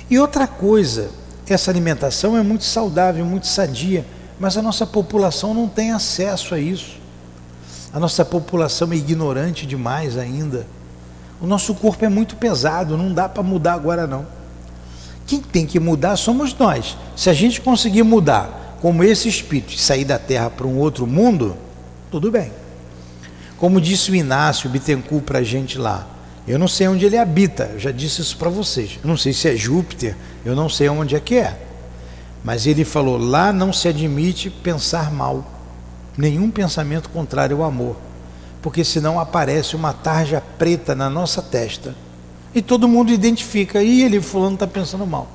E 0.10 0.20
outra 0.20 0.46
coisa, 0.46 1.10
essa 1.48 1.72
alimentação 1.72 2.38
é 2.38 2.44
muito 2.44 2.64
saudável, 2.64 3.26
muito 3.26 3.48
sadia, 3.48 4.06
mas 4.40 4.58
a 4.58 4.62
nossa 4.62 4.86
população 4.86 5.54
não 5.54 5.68
tem 5.68 5.92
acesso 5.92 6.54
a 6.54 6.60
isso. 6.60 6.98
A 7.94 8.00
nossa 8.00 8.24
população 8.26 8.92
é 8.92 8.96
ignorante 8.96 9.66
demais 9.66 10.18
ainda. 10.18 10.68
O 11.42 11.48
nosso 11.48 11.74
corpo 11.74 12.04
é 12.06 12.10
muito 12.10 12.36
pesado, 12.36 12.98
não 12.98 13.14
dá 13.14 13.28
para 13.28 13.42
mudar 13.42 13.74
agora 13.74 14.06
não. 14.06 14.28
Quem 15.26 15.42
tem 15.42 15.66
que 15.66 15.80
mudar 15.80 16.16
somos 16.16 16.54
nós. 16.54 16.98
Se 17.16 17.30
a 17.30 17.34
gente 17.34 17.62
conseguir 17.62 18.04
mudar 18.04 18.78
como 18.82 19.04
esse 19.04 19.28
espírito 19.28 19.74
e 19.74 19.78
sair 19.78 20.06
da 20.06 20.20
terra 20.20 20.50
para 20.50 20.68
um 20.68 20.78
outro 20.78 21.08
mundo, 21.08 21.58
tudo 22.12 22.32
bem. 22.32 22.52
Como 23.58 23.82
disse 23.82 24.12
o 24.12 24.16
Inácio 24.16 24.70
Bittencourt 24.70 25.24
para 25.24 25.40
a 25.40 25.44
gente 25.44 25.78
lá, 25.78 26.08
eu 26.48 26.60
não 26.60 26.68
sei 26.68 26.88
onde 26.88 27.06
ele 27.06 27.18
habita, 27.18 27.72
eu 27.74 27.80
já 27.80 27.92
disse 27.92 28.22
isso 28.22 28.38
para 28.38 28.50
vocês. 28.50 29.00
Eu 29.04 29.08
não 29.08 29.18
sei 29.18 29.34
se 29.34 29.50
é 29.50 29.56
Júpiter, 29.56 30.16
eu 30.46 30.56
não 30.56 30.70
sei 30.70 30.88
onde 30.90 31.16
é 31.16 31.20
que 31.20 31.36
é. 31.36 31.58
Mas 32.44 32.68
ele 32.68 32.86
falou: 32.86 33.18
lá 33.18 33.52
não 33.52 33.74
se 33.74 33.88
admite 33.88 34.52
pensar 34.52 35.12
mal, 35.12 35.44
nenhum 36.16 36.52
pensamento 36.52 37.10
contrário 37.10 37.58
ao 37.58 37.64
amor, 37.64 37.96
porque 38.62 38.84
senão 38.84 39.20
aparece 39.20 39.76
uma 39.76 39.94
tarja 39.94 40.44
preta 40.60 40.94
na 40.94 41.10
nossa 41.10 41.42
testa 41.42 41.96
e 42.56 42.62
todo 42.62 42.88
mundo 42.88 43.12
identifica, 43.12 43.84
e 43.84 44.02
ele, 44.02 44.22
fulano, 44.22 44.54
está 44.54 44.66
pensando 44.66 45.06
mal. 45.06 45.28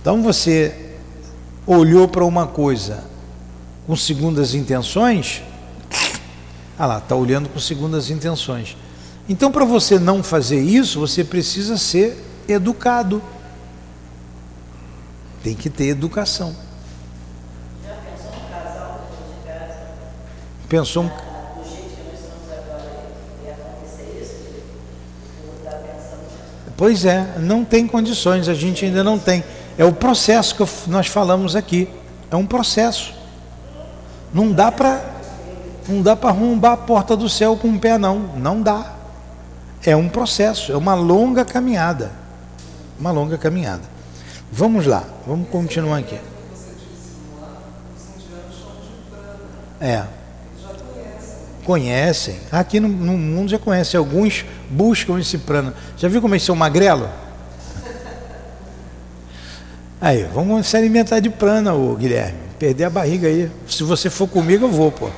Então 0.00 0.20
você 0.22 0.96
olhou 1.64 2.08
para 2.08 2.24
uma 2.24 2.48
coisa 2.48 3.04
com 3.86 3.94
segundas 3.94 4.54
intenções, 4.54 5.42
ah 6.76 6.86
lá, 6.86 6.98
está 6.98 7.14
olhando 7.14 7.48
com 7.48 7.60
segundas 7.60 8.10
intenções. 8.10 8.76
Então, 9.28 9.52
para 9.52 9.64
você 9.64 9.98
não 9.98 10.22
fazer 10.22 10.60
isso, 10.60 10.98
você 10.98 11.22
precisa 11.22 11.76
ser 11.76 12.16
educado. 12.48 13.22
Tem 15.42 15.54
que 15.54 15.68
ter 15.68 15.88
educação. 15.88 16.56
Já 17.84 17.94
pensou 17.94 18.30
um 18.30 18.50
casal 18.50 19.06
de 19.28 19.46
casa? 19.46 19.74
Pensou 20.68 21.02
um 21.04 21.27
Pois 26.78 27.04
é, 27.04 27.34
não 27.40 27.64
tem 27.64 27.88
condições, 27.88 28.48
a 28.48 28.54
gente 28.54 28.84
ainda 28.84 29.02
não 29.02 29.18
tem. 29.18 29.42
É 29.76 29.84
o 29.84 29.92
processo 29.92 30.54
que 30.54 30.88
nós 30.88 31.08
falamos 31.08 31.56
aqui. 31.56 31.88
É 32.30 32.36
um 32.36 32.46
processo. 32.46 33.12
Não 34.32 34.52
dá 34.52 34.70
para 34.70 35.16
não 35.88 36.02
dá 36.02 36.14
para 36.14 36.30
arrombar 36.30 36.72
a 36.72 36.76
porta 36.76 37.16
do 37.16 37.28
céu 37.28 37.56
com 37.56 37.66
um 37.66 37.78
pé 37.78 37.98
não, 37.98 38.18
não 38.36 38.62
dá. 38.62 38.92
É 39.84 39.96
um 39.96 40.08
processo, 40.08 40.70
é 40.70 40.76
uma 40.76 40.94
longa 40.94 41.44
caminhada. 41.44 42.12
Uma 43.00 43.10
longa 43.10 43.36
caminhada. 43.36 43.82
Vamos 44.52 44.86
lá, 44.86 45.02
vamos 45.26 45.48
continuar 45.48 45.98
aqui. 45.98 46.20
É 49.80 50.04
conhecem. 51.68 52.40
Aqui 52.50 52.80
no, 52.80 52.88
no, 52.88 53.12
mundo 53.18 53.50
já 53.50 53.58
conhecem. 53.58 53.98
Alguns 53.98 54.42
buscam 54.70 55.20
esse 55.20 55.36
prana. 55.36 55.74
Já 55.98 56.08
viu 56.08 56.22
como 56.22 56.34
eles 56.34 56.42
são 56.42 56.56
magrelo? 56.56 57.06
Aí, 60.00 60.26
vamos 60.32 60.66
se 60.66 60.74
alimentar 60.78 61.20
de 61.20 61.28
prana, 61.28 61.74
ô 61.74 61.94
Guilherme. 61.94 62.38
Perder 62.58 62.84
a 62.84 62.90
barriga 62.90 63.28
aí. 63.28 63.50
Se 63.68 63.82
você 63.82 64.08
for 64.08 64.26
comigo, 64.26 64.64
eu 64.64 64.70
vou, 64.70 64.90
pô. 64.90 65.10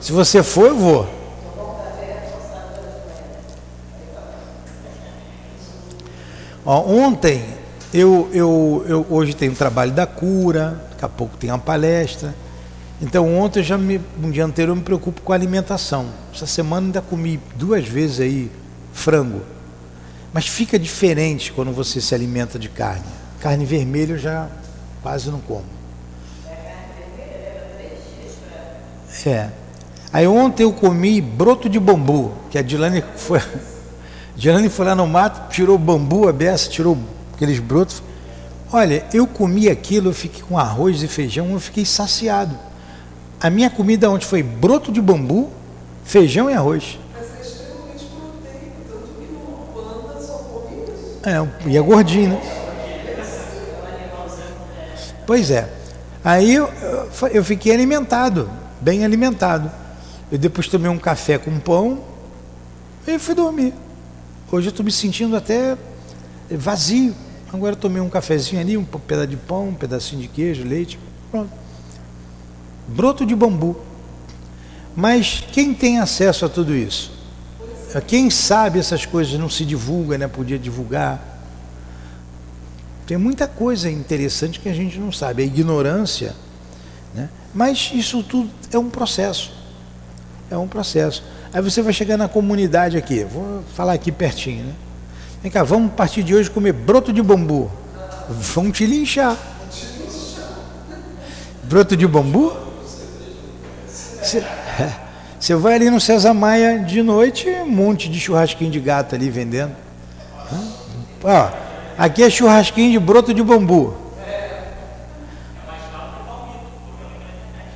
Se 0.00 0.10
você 0.10 0.42
for, 0.42 0.66
eu 0.66 0.76
vou. 0.76 1.08
Ó, 6.66 6.80
ontem, 6.90 7.44
eu, 7.94 8.28
eu, 8.32 8.84
eu 8.88 9.06
hoje 9.08 9.32
tenho 9.32 9.54
trabalho 9.54 9.92
da 9.92 10.06
cura, 10.06 10.82
daqui 10.90 11.04
a 11.04 11.08
pouco 11.08 11.36
tem 11.36 11.50
uma 11.50 11.58
palestra. 11.58 12.34
Então 13.00 13.38
ontem 13.38 13.60
eu 13.60 13.64
já 13.64 13.78
me, 13.78 14.00
um 14.22 14.30
dia 14.30 14.44
anterior 14.44 14.72
eu 14.72 14.76
me 14.76 14.82
preocupo 14.82 15.22
com 15.22 15.32
a 15.32 15.36
alimentação. 15.36 16.06
Essa 16.34 16.46
semana 16.46 16.86
ainda 16.86 17.00
comi 17.00 17.40
duas 17.54 17.86
vezes 17.86 18.20
aí 18.20 18.50
frango. 18.92 19.42
Mas 20.32 20.46
fica 20.46 20.78
diferente 20.78 21.52
quando 21.52 21.72
você 21.72 22.00
se 22.00 22.14
alimenta 22.14 22.58
de 22.58 22.68
carne. 22.68 23.04
Carne 23.40 23.64
vermelha 23.64 24.14
eu 24.14 24.18
já 24.18 24.48
quase 25.02 25.30
não 25.30 25.40
como. 25.40 25.64
É. 29.26 29.48
Aí 30.12 30.26
ontem 30.26 30.62
eu 30.62 30.72
comi 30.72 31.20
broto 31.20 31.68
de 31.68 31.78
bambu, 31.78 32.32
que 32.50 32.58
a 32.58 32.62
Dilane 32.62 33.02
foi. 33.16 33.40
Dilane 34.36 34.68
foi 34.68 34.86
lá 34.86 34.94
no 34.94 35.06
mato, 35.06 35.50
tirou 35.50 35.76
bambu, 35.76 36.28
a 36.28 36.32
beça, 36.32 36.68
tirou 36.68 36.96
aqueles 37.34 37.58
brotos. 37.58 38.02
Olha, 38.72 39.04
eu 39.12 39.26
comi 39.26 39.68
aquilo, 39.68 40.10
eu 40.10 40.14
fiquei 40.14 40.42
com 40.42 40.58
arroz 40.58 41.02
e 41.02 41.08
feijão, 41.08 41.50
eu 41.50 41.60
fiquei 41.60 41.84
saciado. 41.84 42.56
A 43.40 43.50
minha 43.50 43.70
comida 43.70 44.10
ontem 44.10 44.26
foi 44.26 44.42
broto 44.42 44.90
de 44.90 45.00
bambu, 45.00 45.48
feijão 46.02 46.50
e 46.50 46.54
arroz. 46.54 46.98
Mas 47.14 47.22
é 47.22 47.40
extremamente 47.40 48.04
proteico, 48.06 48.76
tanto 48.90 49.06
que 49.14 49.32
no 49.32 49.68
panda 49.72 50.20
só 50.20 50.38
come 50.38 50.82
isso. 50.82 51.20
É, 51.22 51.70
e 51.70 51.76
é 51.76 51.80
gordinho, 51.80 52.30
né? 52.30 52.40
Pois 55.24 55.52
é. 55.52 55.72
Aí 56.24 56.52
eu, 56.52 56.68
eu 57.30 57.44
fiquei 57.44 57.72
alimentado, 57.72 58.50
bem 58.80 59.04
alimentado. 59.04 59.70
Eu 60.32 60.38
depois 60.38 60.66
tomei 60.66 60.90
um 60.90 60.98
café 60.98 61.38
com 61.38 61.60
pão 61.60 62.00
e 63.06 63.20
fui 63.20 63.36
dormir. 63.36 63.72
Hoje 64.50 64.66
eu 64.66 64.70
estou 64.70 64.84
me 64.84 64.90
sentindo 64.90 65.36
até 65.36 65.76
vazio. 66.50 67.14
Agora 67.52 67.72
eu 67.72 67.76
tomei 67.76 68.02
um 68.02 68.08
cafezinho 68.08 68.60
ali, 68.60 68.76
um 68.76 68.84
pedaço 68.84 69.28
de 69.28 69.36
pão, 69.36 69.68
um 69.68 69.74
pedacinho 69.74 70.20
de 70.22 70.28
queijo, 70.28 70.66
leite. 70.66 70.98
Pronto 71.30 71.67
broto 72.88 73.24
de 73.24 73.36
bambu. 73.36 73.76
Mas 74.96 75.44
quem 75.52 75.72
tem 75.72 76.00
acesso 76.00 76.44
a 76.44 76.48
tudo 76.48 76.74
isso? 76.74 77.12
Quem 78.06 78.28
sabe 78.30 78.78
essas 78.78 79.06
coisas 79.06 79.38
não 79.38 79.48
se 79.48 79.64
divulga, 79.64 80.18
né? 80.18 80.26
Podia 80.26 80.58
divulgar. 80.58 81.22
Tem 83.06 83.16
muita 83.16 83.46
coisa 83.46 83.90
interessante 83.90 84.60
que 84.60 84.68
a 84.68 84.74
gente 84.74 84.98
não 84.98 85.10
sabe, 85.10 85.42
a 85.42 85.46
ignorância, 85.46 86.34
né? 87.14 87.30
Mas 87.54 87.90
isso 87.94 88.22
tudo 88.22 88.50
é 88.70 88.78
um 88.78 88.90
processo. 88.90 89.52
É 90.50 90.56
um 90.56 90.68
processo. 90.68 91.22
Aí 91.52 91.62
você 91.62 91.80
vai 91.80 91.92
chegar 91.94 92.18
na 92.18 92.28
comunidade 92.28 92.96
aqui, 92.98 93.24
vou 93.24 93.62
falar 93.74 93.94
aqui 93.94 94.12
pertinho, 94.12 94.64
né? 94.64 94.74
Vem 95.42 95.50
cá, 95.50 95.62
vamos 95.62 95.92
a 95.92 95.94
partir 95.94 96.22
de 96.22 96.34
hoje 96.34 96.50
comer 96.50 96.72
broto 96.72 97.12
de 97.12 97.22
bambu. 97.22 97.70
Vão 98.28 98.70
te 98.70 98.84
linchar. 98.84 99.36
Broto 101.62 101.96
de 101.96 102.06
bambu? 102.06 102.67
Você 105.38 105.54
vai 105.54 105.74
ali 105.74 105.90
no 105.90 106.00
César 106.00 106.34
Maia 106.34 106.80
de 106.80 107.02
noite, 107.02 107.48
um 107.48 107.70
monte 107.70 108.08
de 108.08 108.18
churrasquinho 108.18 108.70
de 108.70 108.80
gato 108.80 109.14
ali 109.14 109.30
vendendo. 109.30 109.72
Ó, 111.22 111.50
aqui 111.96 112.22
é 112.22 112.30
churrasquinho 112.30 112.92
de 112.92 112.98
broto 112.98 113.32
de 113.32 113.42
bambu. 113.42 113.94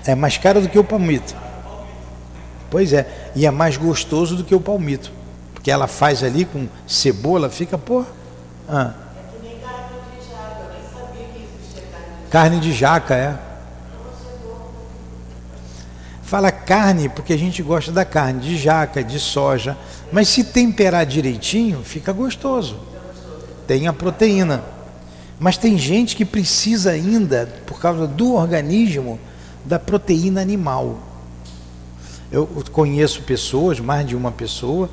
É 0.05 0.15
mais 0.15 0.37
caro 0.37 0.61
do 0.61 0.69
que 0.69 0.79
o 0.79 0.85
palmito. 0.85 1.37
Pois 2.69 2.93
é, 2.93 3.07
e 3.37 3.47
é 3.47 3.51
mais 3.51 3.77
gostoso 3.77 4.37
do 4.37 4.43
que 4.43 4.55
o 4.55 4.61
palmito. 4.61 5.13
Porque 5.55 5.71
ela 5.71 5.87
faz 5.87 6.25
ali 6.25 6.45
com 6.45 6.67
cebola, 6.87 7.49
fica, 7.49 7.79
pô. 7.79 8.05
Ah. 8.69 8.95
Carne 12.29 12.59
de 12.59 12.73
jaca, 12.73 13.15
é. 13.15 13.52
Fala 16.33 16.51
carne 16.51 17.11
porque 17.11 17.35
a 17.35 17.37
gente 17.37 17.63
gosta 17.63 17.93
da 17.93 18.07
carne 18.07 18.41
de 18.41 18.57
jaca, 18.57 19.05
de 19.05 19.21
soja, 19.21 19.77
mas 20.11 20.29
se 20.29 20.43
temperar 20.43 21.05
direitinho, 21.05 21.83
fica 21.85 22.11
gostoso. 22.11 22.81
Tem 23.67 23.87
a 23.87 23.93
proteína. 23.93 24.65
Mas 25.39 25.59
tem 25.59 25.77
gente 25.77 26.17
que 26.17 26.25
precisa 26.25 26.93
ainda, 26.93 27.47
por 27.67 27.79
causa 27.79 28.07
do 28.07 28.33
organismo, 28.33 29.21
da 29.63 29.79
proteína 29.79 30.41
animal. 30.41 31.01
Eu 32.31 32.49
conheço 32.73 33.25
pessoas, 33.25 33.79
mais 33.79 34.09
de 34.09 34.17
uma 34.17 34.33
pessoa, 34.33 34.89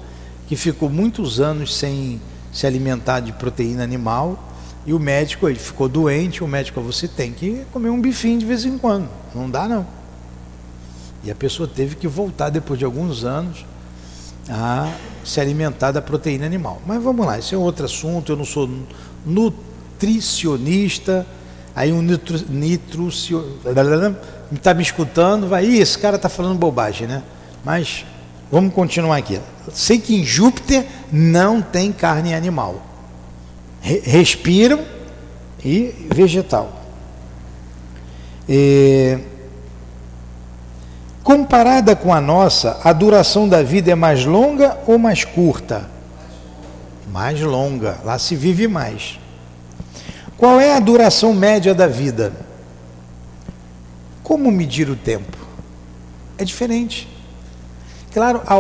que 0.46 0.58
ficou 0.58 0.90
muitos 0.90 1.40
anos 1.40 1.74
sem 1.74 2.20
se 2.52 2.68
alimentar 2.68 3.22
de 3.22 3.32
proteína 3.32 3.82
animal 3.82 4.38
e 4.86 4.94
o 4.94 5.00
médico 5.00 5.48
ele 5.48 5.58
ficou 5.58 5.88
doente, 5.88 6.44
o 6.44 6.48
médico 6.50 6.82
você 6.82 7.08
tem 7.08 7.32
que 7.32 7.62
comer 7.72 7.92
um 7.92 8.02
bifinho 8.02 8.40
de 8.40 8.46
vez 8.46 8.66
em 8.66 8.78
quando, 8.78 9.08
não 9.34 9.50
dá 9.50 9.70
não. 9.70 9.99
E 11.24 11.32
a 11.32 11.36
pessoa 11.36 11.68
teve 11.68 11.96
que 11.96 12.08
voltar 12.08 12.50
depois 12.50 12.80
de 12.80 12.86
alguns 12.86 13.24
anos 13.24 13.66
a 14.50 14.92
se 15.24 15.40
alimentar 15.40 15.92
da 15.92 16.02
proteína 16.02 16.46
animal. 16.46 16.82
Mas 16.86 17.04
vamos 17.04 17.26
lá, 17.26 17.38
esse 17.38 17.54
é 17.54 17.58
outro 17.58 17.86
assunto, 17.86 18.32
eu 18.32 18.38
não 18.38 18.46
sou 18.46 18.70
nutricionista, 19.26 21.26
aí 21.76 21.92
um 21.92 22.02
nitru, 22.02 23.10
está 24.52 24.74
me 24.74 24.82
escutando, 24.82 25.48
vai, 25.48 25.66
Ih, 25.66 25.80
esse 25.80 25.98
cara 25.98 26.16
está 26.16 26.30
falando 26.30 26.58
bobagem, 26.58 27.08
né? 27.08 27.22
Mas 27.64 28.06
vamos 28.52 28.74
continuar 28.74 29.18
aqui. 29.18 29.40
Sei 29.74 30.00
que 30.00 30.16
em 30.16 30.24
Júpiter 30.24 30.86
não 31.12 31.62
tem 31.62 31.92
carne 31.92 32.34
animal. 32.34 32.82
Re 33.82 34.00
respiram 34.00 34.84
e 35.64 36.08
vegetal. 36.12 36.82
E, 38.48 39.20
comparada 41.30 41.96
com 41.96 42.12
a 42.12 42.20
nossa, 42.20 42.80
a 42.84 42.92
duração 42.92 43.48
da 43.48 43.62
vida 43.62 43.92
é 43.92 43.94
mais 43.94 44.26
longa 44.26 44.80
ou 44.88 44.98
mais 44.98 45.24
curta? 45.24 45.88
Mais 47.14 47.40
longa. 47.40 48.00
Lá 48.04 48.18
se 48.18 48.36
vive 48.36 48.68
mais. 48.68 49.20
Qual 50.36 50.60
é 50.60 50.76
a 50.76 50.80
duração 50.80 51.32
média 51.32 51.76
da 51.76 51.86
vida? 51.86 52.34
Como 54.24 54.52
medir 54.52 54.90
o 54.90 54.96
tempo? 54.96 55.38
É 56.36 56.44
diferente. 56.44 57.08
Claro, 58.12 58.42
a, 58.48 58.58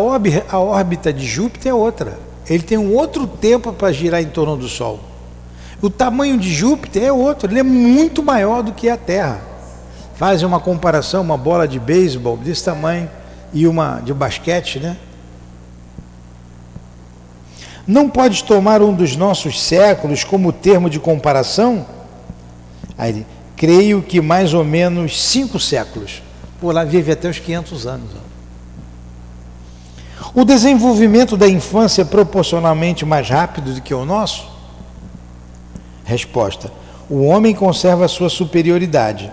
órbita 0.59 1.11
de 1.11 1.26
Júpiter 1.26 1.72
é 1.72 1.74
outra. 1.74 2.20
Ele 2.47 2.61
tem 2.61 2.78
um 2.78 2.93
outro 2.93 3.26
tempo 3.26 3.74
para 3.74 3.91
girar 3.91 4.22
em 4.22 4.30
torno 4.30 4.55
do 4.55 4.67
Sol. 4.67 4.99
O 5.82 5.89
tamanho 5.89 6.38
de 6.38 6.53
Júpiter 6.53 7.01
é 7.01 7.11
outro, 7.11 7.49
ele 7.49 7.61
é 7.61 7.63
muito 7.63 8.22
maior 8.22 8.61
do 8.61 8.74
que 8.74 8.88
a 8.88 8.95
Terra. 8.95 9.48
Faz 10.20 10.43
uma 10.43 10.59
comparação, 10.59 11.22
uma 11.22 11.38
bola 11.38 11.65
de 11.65 11.80
beisebol 11.80 12.36
desse 12.36 12.65
tamanho 12.65 13.09
e 13.53 13.65
uma 13.65 14.01
de 14.01 14.13
basquete, 14.13 14.78
né? 14.78 14.97
Não 17.88 18.09
pode 18.09 18.43
tomar 18.43 18.82
um 18.82 18.93
dos 18.93 19.15
nossos 19.15 19.57
séculos 19.61 20.26
como 20.26 20.51
termo 20.51 20.89
de 20.89 20.99
comparação? 20.99 21.86
Aí 22.97 23.11
ele, 23.11 23.28
creio 23.55 24.01
que 24.01 24.20
mais 24.20 24.53
ou 24.53 24.65
menos 24.65 25.22
cinco 25.22 25.57
séculos. 25.57 26.22
Por 26.59 26.76
lá 26.76 26.84
vive 26.84 27.13
até 27.13 27.30
os 27.30 27.39
500 27.39 27.88
anos. 27.88 28.09
O 30.36 30.43
desenvolvimento 30.43 31.38
da 31.38 31.47
infância 31.47 32.01
é 32.01 32.05
proporcionalmente 32.05 33.05
mais 33.05 33.30
rápido 33.30 33.74
do 33.74 33.82
que 33.82 33.93
o 33.93 34.03
nosso? 34.03 34.51
Resposta: 36.03 36.70
O 37.09 37.24
homem 37.24 37.55
conserva 37.55 38.03
a 38.03 38.09
sua 38.09 38.30
superioridade. 38.30 39.32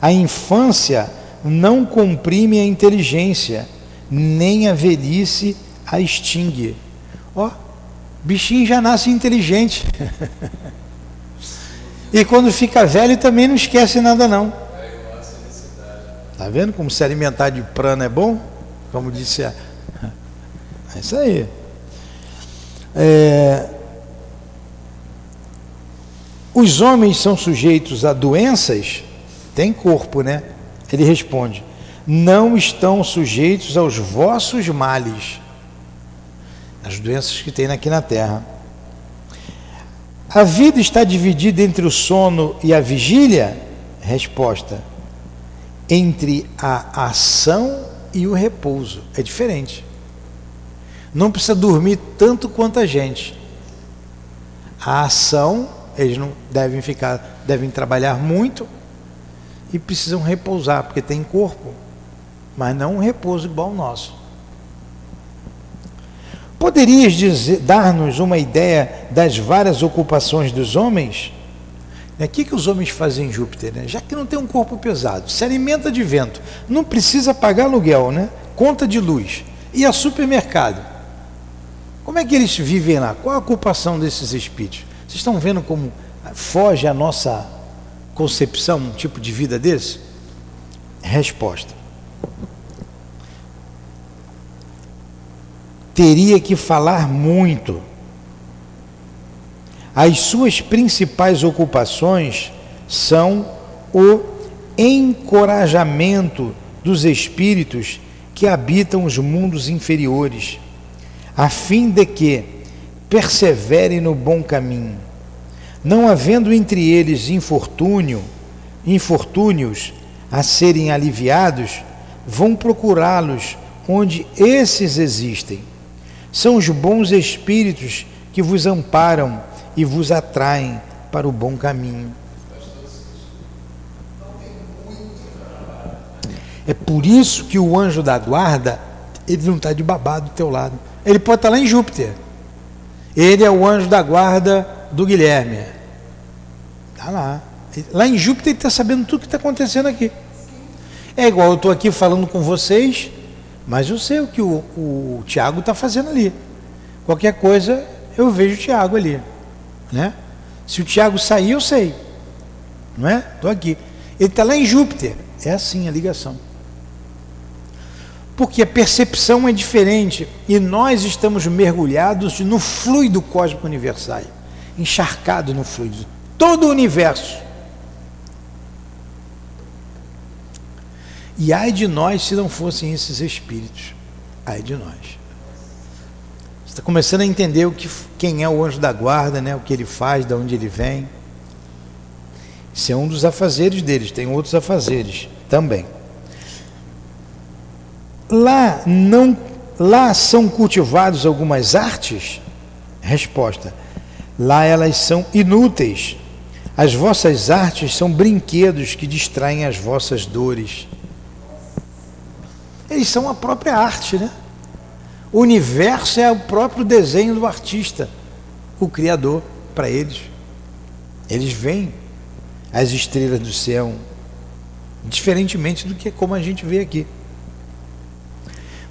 A 0.00 0.12
infância 0.12 1.10
não 1.44 1.84
comprime 1.84 2.58
a 2.58 2.64
inteligência, 2.64 3.68
nem 4.10 4.68
a 4.68 4.74
velhice 4.74 5.56
a 5.86 6.00
extingue. 6.00 6.76
Ó, 7.34 7.50
bichinho 8.22 8.66
já 8.66 8.80
nasce 8.80 9.10
inteligente. 9.10 9.84
E 12.12 12.24
quando 12.24 12.52
fica 12.52 12.86
velho 12.86 13.16
também 13.16 13.48
não 13.48 13.56
esquece 13.56 14.00
nada 14.00 14.28
não. 14.28 14.52
Tá 16.38 16.48
vendo 16.48 16.72
como 16.72 16.90
se 16.90 17.02
alimentar 17.02 17.50
de 17.50 17.62
prana 17.62 18.04
é 18.04 18.08
bom? 18.08 18.40
Como 18.92 19.10
disse 19.10 19.44
a... 19.44 19.52
É 20.94 21.00
isso 21.00 21.16
aí. 21.16 21.46
É... 22.94 23.66
Os 26.54 26.80
homens 26.80 27.18
são 27.18 27.36
sujeitos 27.36 28.04
a 28.04 28.14
doenças? 28.14 29.02
Tem 29.56 29.72
corpo, 29.72 30.20
né? 30.20 30.42
Ele 30.92 31.02
responde: 31.02 31.64
Não 32.06 32.58
estão 32.58 33.02
sujeitos 33.02 33.74
aos 33.78 33.96
vossos 33.96 34.68
males, 34.68 35.40
as 36.84 37.00
doenças 37.00 37.40
que 37.40 37.50
tem 37.50 37.66
aqui 37.66 37.88
na 37.88 38.02
terra. 38.02 38.44
A 40.28 40.44
vida 40.44 40.78
está 40.78 41.02
dividida 41.04 41.62
entre 41.62 41.86
o 41.86 41.90
sono 41.90 42.54
e 42.62 42.74
a 42.74 42.80
vigília? 42.80 43.56
Resposta: 44.02 44.84
entre 45.88 46.48
a 46.58 47.06
ação 47.06 47.86
e 48.12 48.26
o 48.26 48.34
repouso. 48.34 49.02
É 49.16 49.22
diferente. 49.22 49.82
Não 51.14 51.30
precisa 51.30 51.54
dormir 51.54 51.98
tanto 52.18 52.46
quanto 52.46 52.78
a 52.78 52.84
gente. 52.84 53.34
A 54.84 55.04
ação, 55.04 55.66
eles 55.96 56.18
não 56.18 56.32
devem 56.50 56.82
ficar, 56.82 57.40
devem 57.46 57.70
trabalhar 57.70 58.16
muito 58.16 58.68
e 59.72 59.78
precisam 59.78 60.22
repousar, 60.22 60.84
porque 60.84 61.02
tem 61.02 61.22
corpo, 61.22 61.72
mas 62.56 62.74
não 62.76 62.96
um 62.96 62.98
repouso 62.98 63.46
igual 63.46 63.68
ao 63.68 63.74
nosso. 63.74 64.14
Poderias 66.58 67.14
dar-nos 67.60 68.18
uma 68.18 68.38
ideia 68.38 69.06
das 69.10 69.36
várias 69.36 69.82
ocupações 69.82 70.52
dos 70.52 70.74
homens? 70.74 71.32
O 72.18 72.22
né, 72.22 72.26
que, 72.26 72.44
que 72.44 72.54
os 72.54 72.66
homens 72.66 72.88
fazem 72.88 73.26
em 73.26 73.32
Júpiter? 73.32 73.74
Né? 73.74 73.84
Já 73.86 74.00
que 74.00 74.14
não 74.14 74.24
tem 74.24 74.38
um 74.38 74.46
corpo 74.46 74.78
pesado, 74.78 75.30
se 75.30 75.44
alimenta 75.44 75.92
de 75.92 76.02
vento, 76.02 76.40
não 76.66 76.82
precisa 76.82 77.34
pagar 77.34 77.64
aluguel, 77.64 78.10
né? 78.10 78.30
conta 78.56 78.88
de 78.88 78.98
luz, 78.98 79.44
e 79.74 79.84
a 79.84 79.92
supermercado. 79.92 80.82
Como 82.02 82.18
é 82.18 82.24
que 82.24 82.34
eles 82.34 82.56
vivem 82.56 82.98
lá? 82.98 83.14
Qual 83.22 83.34
a 83.34 83.38
ocupação 83.38 83.98
desses 83.98 84.32
espíritos? 84.32 84.86
Vocês 85.06 85.16
estão 85.16 85.38
vendo 85.38 85.60
como 85.60 85.92
foge 86.32 86.86
a 86.86 86.94
nossa 86.94 87.46
concepção, 88.16 88.78
um 88.78 88.90
tipo 88.90 89.20
de 89.20 89.30
vida 89.30 89.60
desse? 89.60 90.00
Resposta. 91.02 91.86
teria 95.96 96.38
que 96.38 96.54
falar 96.54 97.08
muito. 97.08 97.80
As 99.94 100.20
suas 100.20 100.60
principais 100.60 101.42
ocupações 101.42 102.52
são 102.86 103.50
o 103.94 104.20
encorajamento 104.76 106.54
dos 106.84 107.06
espíritos 107.06 107.98
que 108.34 108.46
habitam 108.46 109.04
os 109.04 109.16
mundos 109.16 109.70
inferiores, 109.70 110.60
a 111.34 111.48
fim 111.48 111.88
de 111.88 112.04
que 112.04 112.44
perseverem 113.08 113.98
no 113.98 114.14
bom 114.14 114.42
caminho, 114.42 114.98
não 115.86 116.08
havendo 116.08 116.52
entre 116.52 116.90
eles 116.90 117.28
infortúnio, 117.28 118.20
infortúnios 118.84 119.92
a 120.32 120.42
serem 120.42 120.90
aliviados, 120.90 121.84
vão 122.26 122.56
procurá-los 122.56 123.56
onde 123.88 124.26
esses 124.36 124.98
existem 124.98 125.60
são 126.32 126.56
os 126.56 126.68
bons 126.68 127.12
espíritos 127.12 128.04
que 128.32 128.42
vos 128.42 128.66
amparam 128.66 129.40
e 129.76 129.84
vos 129.84 130.10
atraem 130.10 130.80
para 131.12 131.28
o 131.28 131.30
bom 131.30 131.56
caminho. 131.56 132.12
É 136.66 136.74
por 136.74 137.06
isso 137.06 137.44
que 137.44 137.60
o 137.60 137.78
anjo 137.78 138.02
da 138.02 138.18
guarda, 138.18 138.80
ele 139.28 139.46
não 139.46 139.56
está 139.56 139.72
de 139.72 139.84
babado 139.84 140.30
do 140.30 140.32
teu 140.32 140.50
lado. 140.50 140.76
Ele 141.04 141.20
pode 141.20 141.38
estar 141.38 141.48
lá 141.48 141.60
em 141.60 141.66
Júpiter. 141.66 142.12
Ele 143.16 143.44
é 143.44 143.50
o 143.50 143.64
anjo 143.64 143.88
da 143.88 144.02
guarda 144.02 144.68
do 144.90 145.06
Guilherme. 145.06 145.75
Está 146.96 147.10
lá. 147.10 147.42
Lá 147.92 148.08
em 148.08 148.16
Júpiter 148.16 148.52
ele 148.52 148.58
está 148.58 148.70
sabendo 148.70 149.04
tudo 149.04 149.20
que 149.20 149.26
está 149.26 149.36
acontecendo 149.36 149.86
aqui. 149.86 150.10
É 151.14 151.26
igual 151.26 151.48
eu 151.48 151.54
estou 151.56 151.70
aqui 151.70 151.90
falando 151.90 152.26
com 152.26 152.40
vocês, 152.40 153.10
mas 153.66 153.90
eu 153.90 153.98
sei 153.98 154.20
o 154.20 154.26
que 154.26 154.40
o, 154.40 154.64
o 154.76 155.22
Tiago 155.26 155.60
está 155.60 155.74
fazendo 155.74 156.08
ali. 156.08 156.32
Qualquer 157.04 157.34
coisa, 157.34 157.86
eu 158.16 158.30
vejo 158.30 158.54
o 158.54 158.58
Tiago 158.58 158.96
ali. 158.96 159.20
Né? 159.92 160.14
Se 160.66 160.80
o 160.80 160.84
Tiago 160.84 161.18
sair, 161.18 161.50
eu 161.50 161.60
sei. 161.60 161.94
Não 162.96 163.08
é? 163.08 163.24
Estou 163.34 163.50
aqui. 163.50 163.76
Ele 164.18 164.30
está 164.30 164.42
lá 164.42 164.56
em 164.56 164.64
Júpiter. 164.64 165.14
É 165.44 165.52
assim 165.52 165.86
a 165.86 165.90
ligação. 165.90 166.36
Porque 168.36 168.62
a 168.62 168.66
percepção 168.66 169.46
é 169.46 169.52
diferente 169.52 170.26
e 170.48 170.58
nós 170.58 171.04
estamos 171.04 171.46
mergulhados 171.46 172.40
no 172.40 172.58
fluido 172.58 173.22
cósmico 173.22 173.66
universal, 173.66 174.22
encharcado 174.78 175.54
no 175.54 175.64
fluido. 175.64 176.15
Todo 176.38 176.66
o 176.66 176.70
universo. 176.70 177.38
E 181.38 181.52
ai 181.52 181.70
de 181.70 181.86
nós 181.86 182.22
se 182.22 182.34
não 182.34 182.48
fossem 182.48 182.92
esses 182.92 183.20
espíritos. 183.20 183.94
Ai 184.44 184.62
de 184.62 184.74
nós. 184.74 185.18
Você 186.64 186.72
está 186.72 186.82
começando 186.82 187.20
a 187.22 187.26
entender 187.26 187.66
o 187.66 187.72
que, 187.72 187.88
quem 188.18 188.42
é 188.42 188.48
o 188.48 188.64
anjo 188.64 188.78
da 188.78 188.92
guarda, 188.92 189.40
né? 189.40 189.54
o 189.54 189.60
que 189.60 189.72
ele 189.72 189.84
faz, 189.84 190.24
de 190.24 190.34
onde 190.34 190.54
ele 190.54 190.68
vem. 190.68 191.08
Isso 192.72 192.92
é 192.92 192.96
um 192.96 193.08
dos 193.08 193.24
afazeres 193.24 193.82
deles, 193.82 194.10
tem 194.10 194.26
outros 194.26 194.54
afazeres 194.54 195.28
também. 195.48 195.86
Lá 198.28 198.82
não 198.86 199.36
lá 199.78 200.12
são 200.12 200.48
cultivados 200.48 201.24
algumas 201.24 201.74
artes? 201.74 202.40
Resposta: 203.00 203.72
Lá 204.38 204.64
elas 204.64 204.96
são 204.96 205.24
inúteis. 205.32 206.16
As 206.76 206.92
vossas 206.92 207.48
artes 207.48 207.96
são 207.96 208.12
brinquedos 208.12 208.94
que 208.94 209.06
distraem 209.06 209.64
as 209.64 209.78
vossas 209.78 210.26
dores. 210.26 210.86
Eles 212.90 213.08
são 213.08 213.28
a 213.28 213.34
própria 213.34 213.76
arte, 213.76 214.18
né? 214.18 214.30
O 215.32 215.40
universo 215.40 216.20
é 216.20 216.30
o 216.30 216.38
próprio 216.38 216.84
desenho 216.84 217.34
do 217.34 217.46
artista, 217.46 218.08
o 218.78 218.88
criador 218.88 219.42
para 219.74 219.88
eles. 219.88 220.20
Eles 221.28 221.52
veem 221.52 221.92
as 222.72 222.90
estrelas 222.90 223.40
do 223.40 223.52
céu 223.52 223.94
diferentemente 225.02 225.86
do 225.86 225.94
que 225.94 226.10
como 226.10 226.34
a 226.34 226.42
gente 226.42 226.66
vê 226.66 226.80
aqui. 226.80 227.06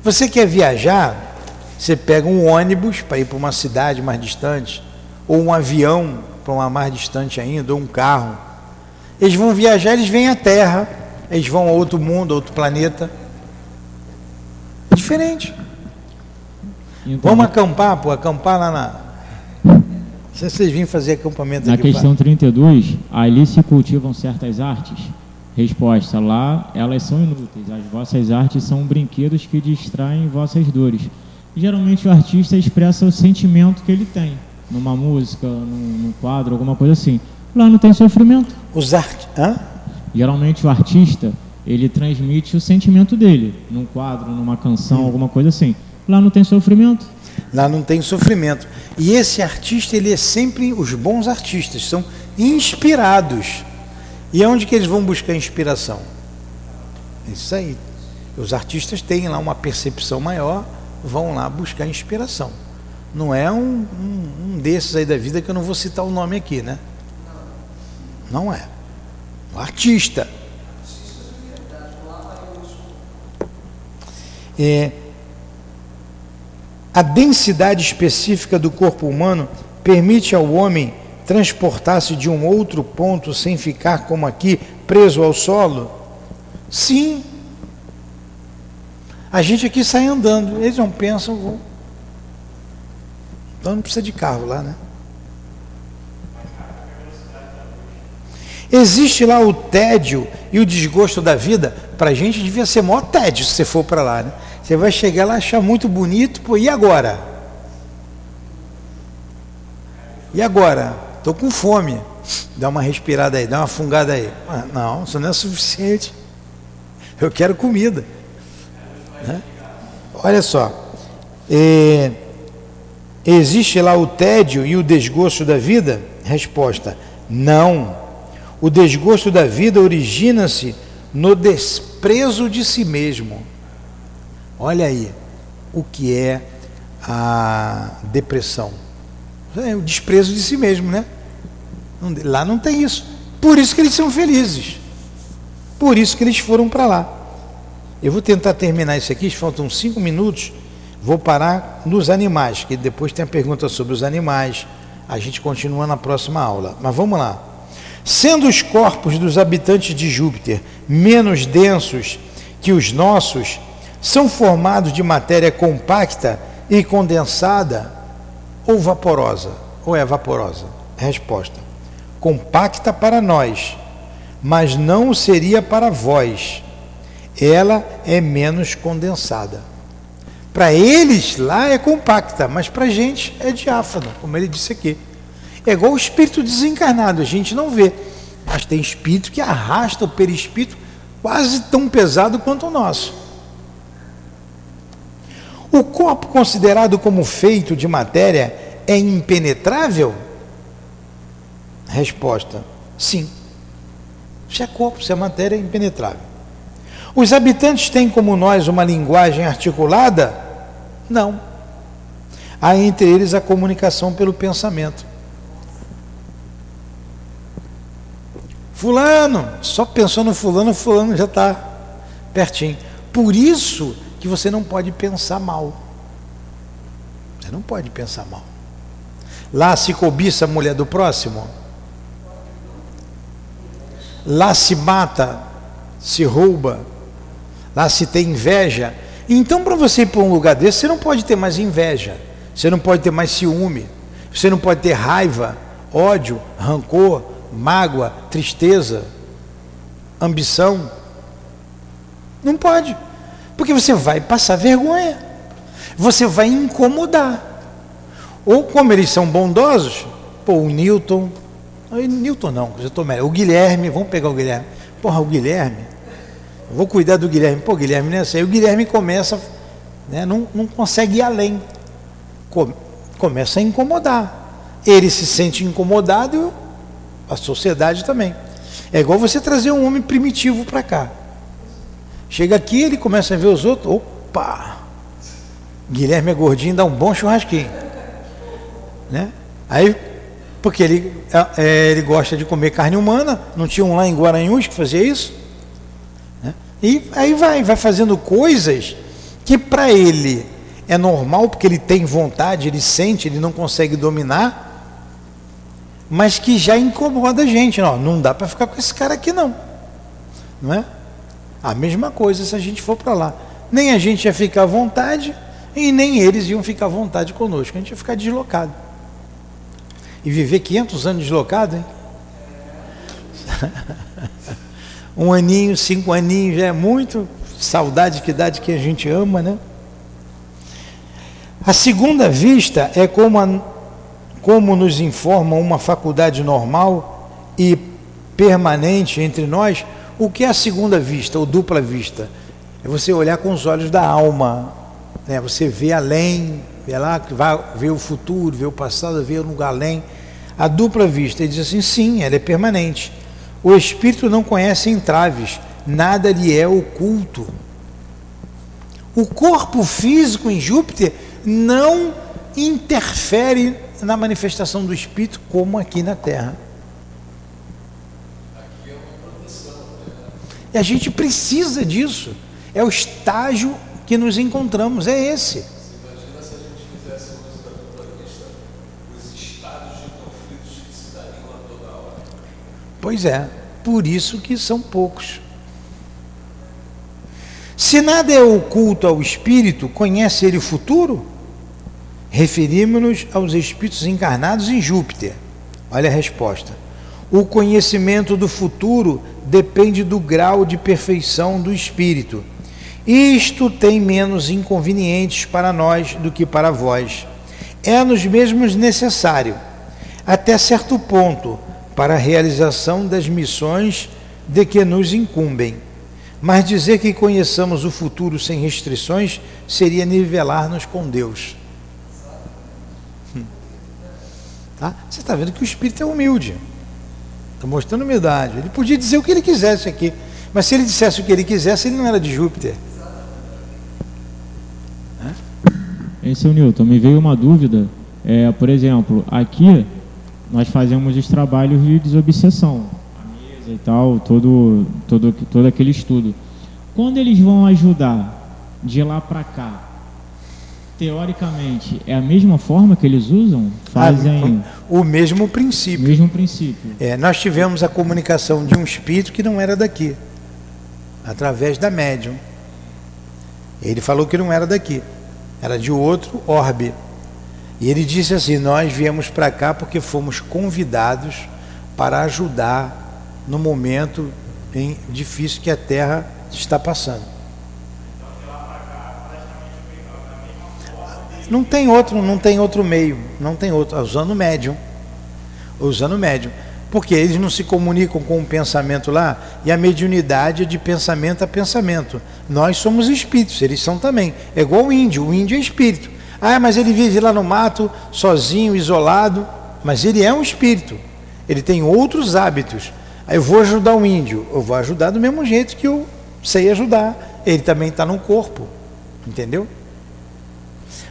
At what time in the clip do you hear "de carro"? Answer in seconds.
94.03-94.45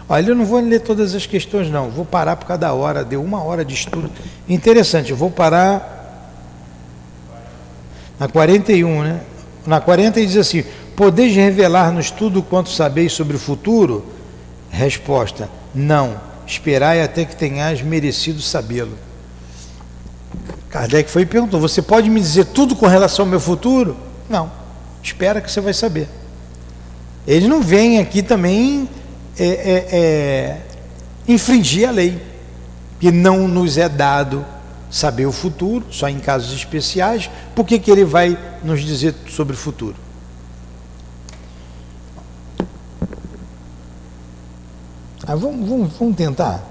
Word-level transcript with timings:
Olha, 0.08 0.30
eu 0.30 0.36
não 0.36 0.44
vou 0.44 0.60
ler 0.60 0.80
todas 0.82 1.16
as 1.16 1.26
questões, 1.26 1.68
não. 1.68 1.90
Vou 1.90 2.04
parar 2.04 2.36
por 2.36 2.46
cada 2.46 2.72
hora, 2.72 3.04
deu 3.04 3.20
uma 3.20 3.42
hora 3.42 3.64
de 3.64 3.74
estudo. 3.74 4.08
Interessante, 4.48 5.10
eu 5.10 5.16
vou 5.16 5.32
parar 5.32 6.30
na 8.20 8.28
41, 8.28 9.02
né? 9.02 9.20
Na 9.66 9.80
40 9.80 10.20
ele 10.20 10.28
diz 10.28 10.36
assim: 10.36 10.62
Podeis 10.94 11.34
revelar-nos 11.34 12.12
tudo 12.12 12.40
quanto 12.40 12.70
sabeis 12.70 13.12
sobre 13.12 13.34
o 13.34 13.40
futuro? 13.40 14.13
Resposta: 14.74 15.48
Não. 15.74 16.20
Esperai 16.46 17.02
até 17.02 17.24
que 17.24 17.34
tenhas 17.34 17.80
merecido 17.80 18.42
sabê-lo. 18.42 18.98
Kardec 20.68 21.08
foi 21.08 21.22
e 21.22 21.26
perguntou: 21.26 21.60
Você 21.60 21.80
pode 21.80 22.10
me 22.10 22.20
dizer 22.20 22.46
tudo 22.46 22.74
com 22.76 22.86
relação 22.86 23.24
ao 23.24 23.30
meu 23.30 23.40
futuro? 23.40 23.96
Não. 24.28 24.50
Espera 25.02 25.40
que 25.40 25.50
você 25.50 25.60
vai 25.60 25.72
saber. 25.72 26.08
Eles 27.26 27.48
não 27.48 27.62
vêm 27.62 27.98
aqui 27.98 28.22
também 28.22 28.88
é, 29.38 29.46
é, 29.46 29.88
é, 29.92 30.60
infringir 31.26 31.88
a 31.88 31.92
lei, 31.92 32.20
que 33.00 33.10
não 33.10 33.48
nos 33.48 33.78
é 33.78 33.88
dado 33.88 34.44
saber 34.90 35.26
o 35.26 35.32
futuro, 35.32 35.86
só 35.90 36.08
em 36.08 36.18
casos 36.18 36.52
especiais. 36.54 37.30
Por 37.54 37.64
que, 37.64 37.78
que 37.78 37.90
ele 37.90 38.04
vai 38.04 38.38
nos 38.62 38.82
dizer 38.82 39.14
sobre 39.28 39.54
o 39.54 39.58
futuro? 39.58 40.03
Ah, 45.26 45.34
vamos, 45.34 45.68
vamos, 45.68 45.92
vamos 45.98 46.16
tentar. 46.16 46.62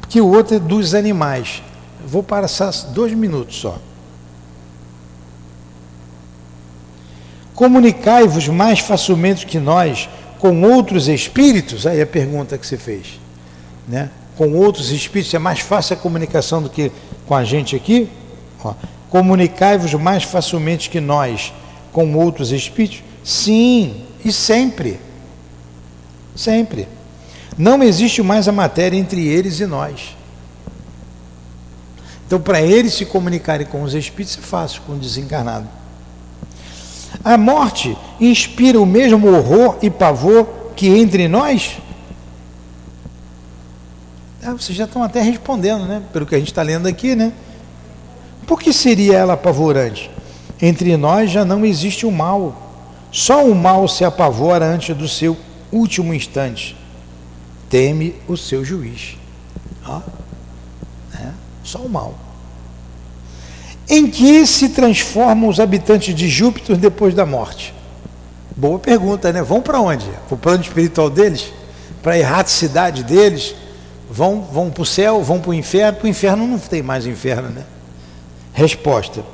Porque 0.00 0.20
o 0.20 0.28
outro 0.28 0.56
é 0.56 0.58
dos 0.58 0.94
animais. 0.94 1.62
Vou 2.06 2.22
passar 2.22 2.72
dois 2.92 3.12
minutos 3.14 3.56
só. 3.56 3.78
Comunicai-vos 7.54 8.48
mais 8.48 8.80
facilmente 8.80 9.46
que 9.46 9.58
nós 9.58 10.08
com 10.38 10.62
outros 10.62 11.06
espíritos? 11.06 11.86
Aí 11.86 12.02
a 12.02 12.06
pergunta 12.06 12.58
que 12.58 12.66
você 12.66 12.76
fez. 12.76 13.20
Né? 13.86 14.10
Com 14.36 14.52
outros 14.54 14.90
espíritos 14.90 15.32
é 15.32 15.38
mais 15.38 15.60
fácil 15.60 15.94
a 15.94 15.96
comunicação 15.96 16.60
do 16.60 16.68
que 16.68 16.90
com 17.26 17.34
a 17.34 17.44
gente 17.44 17.76
aqui? 17.76 18.08
Comunicai-vos 19.08 19.94
mais 19.94 20.24
facilmente 20.24 20.90
que 20.90 21.00
nós 21.00 21.52
com 21.92 22.14
outros 22.16 22.50
espíritos? 22.50 23.02
Sim, 23.22 24.04
e 24.24 24.32
sempre. 24.32 24.98
Sempre. 26.34 26.88
Não 27.56 27.82
existe 27.82 28.22
mais 28.22 28.48
a 28.48 28.52
matéria 28.52 28.96
entre 28.96 29.26
eles 29.26 29.60
e 29.60 29.66
nós. 29.66 30.16
Então, 32.26 32.40
para 32.40 32.62
eles 32.62 32.94
se 32.94 33.04
comunicarem 33.04 33.66
com 33.66 33.82
os 33.82 33.94
espíritos 33.94 34.38
é 34.38 34.40
fácil, 34.40 34.82
com 34.86 34.92
o 34.92 34.98
desencarnado. 34.98 35.68
A 37.22 37.36
morte 37.36 37.96
inspira 38.18 38.80
o 38.80 38.86
mesmo 38.86 39.28
horror 39.28 39.76
e 39.82 39.90
pavor 39.90 40.46
que 40.74 40.88
entre 40.88 41.28
nós? 41.28 41.78
Ah, 44.42 44.52
vocês 44.52 44.76
já 44.76 44.84
estão 44.84 45.02
até 45.02 45.20
respondendo, 45.20 45.84
né? 45.84 46.02
Pelo 46.12 46.24
que 46.24 46.34
a 46.34 46.38
gente 46.38 46.48
está 46.48 46.62
lendo 46.62 46.88
aqui, 46.88 47.14
né? 47.14 47.32
Por 48.46 48.60
que 48.60 48.72
seria 48.72 49.18
ela 49.18 49.34
apavorante? 49.34 50.10
Entre 50.60 50.96
nós 50.96 51.30
já 51.30 51.44
não 51.44 51.66
existe 51.66 52.06
o 52.06 52.10
mal. 52.10 52.70
Só 53.12 53.44
o 53.44 53.54
mal 53.54 53.86
se 53.86 54.06
apavora 54.06 54.64
antes 54.64 54.96
do 54.96 55.06
seu 55.06 55.36
último 55.70 56.14
instante 56.14 56.81
teme 57.72 58.14
o 58.28 58.36
seu 58.36 58.62
juiz. 58.62 59.16
Ó, 59.86 60.02
né? 61.14 61.32
Só 61.64 61.78
o 61.78 61.88
mal. 61.88 62.14
Em 63.88 64.10
que 64.10 64.46
se 64.46 64.68
transformam 64.68 65.48
os 65.48 65.58
habitantes 65.58 66.14
de 66.14 66.28
Júpiter 66.28 66.76
depois 66.76 67.14
da 67.14 67.24
morte? 67.24 67.72
Boa 68.54 68.78
pergunta, 68.78 69.32
né? 69.32 69.42
Vão 69.42 69.62
para 69.62 69.80
onde? 69.80 70.04
Para 70.28 70.34
o 70.34 70.38
plano 70.38 70.62
espiritual 70.62 71.08
deles? 71.08 71.50
Para 72.02 72.12
a 72.12 72.18
erraticidade 72.18 73.02
deles? 73.04 73.54
Vão, 74.10 74.42
vão 74.42 74.70
para 74.70 74.82
o 74.82 74.86
céu? 74.86 75.22
Vão 75.22 75.40
para 75.40 75.50
o 75.50 75.54
inferno? 75.54 75.98
Para 75.98 76.06
o 76.06 76.10
inferno 76.10 76.46
não 76.46 76.58
tem 76.58 76.82
mais 76.82 77.06
inferno, 77.06 77.48
né? 77.48 77.64
Resposta. 78.52 79.24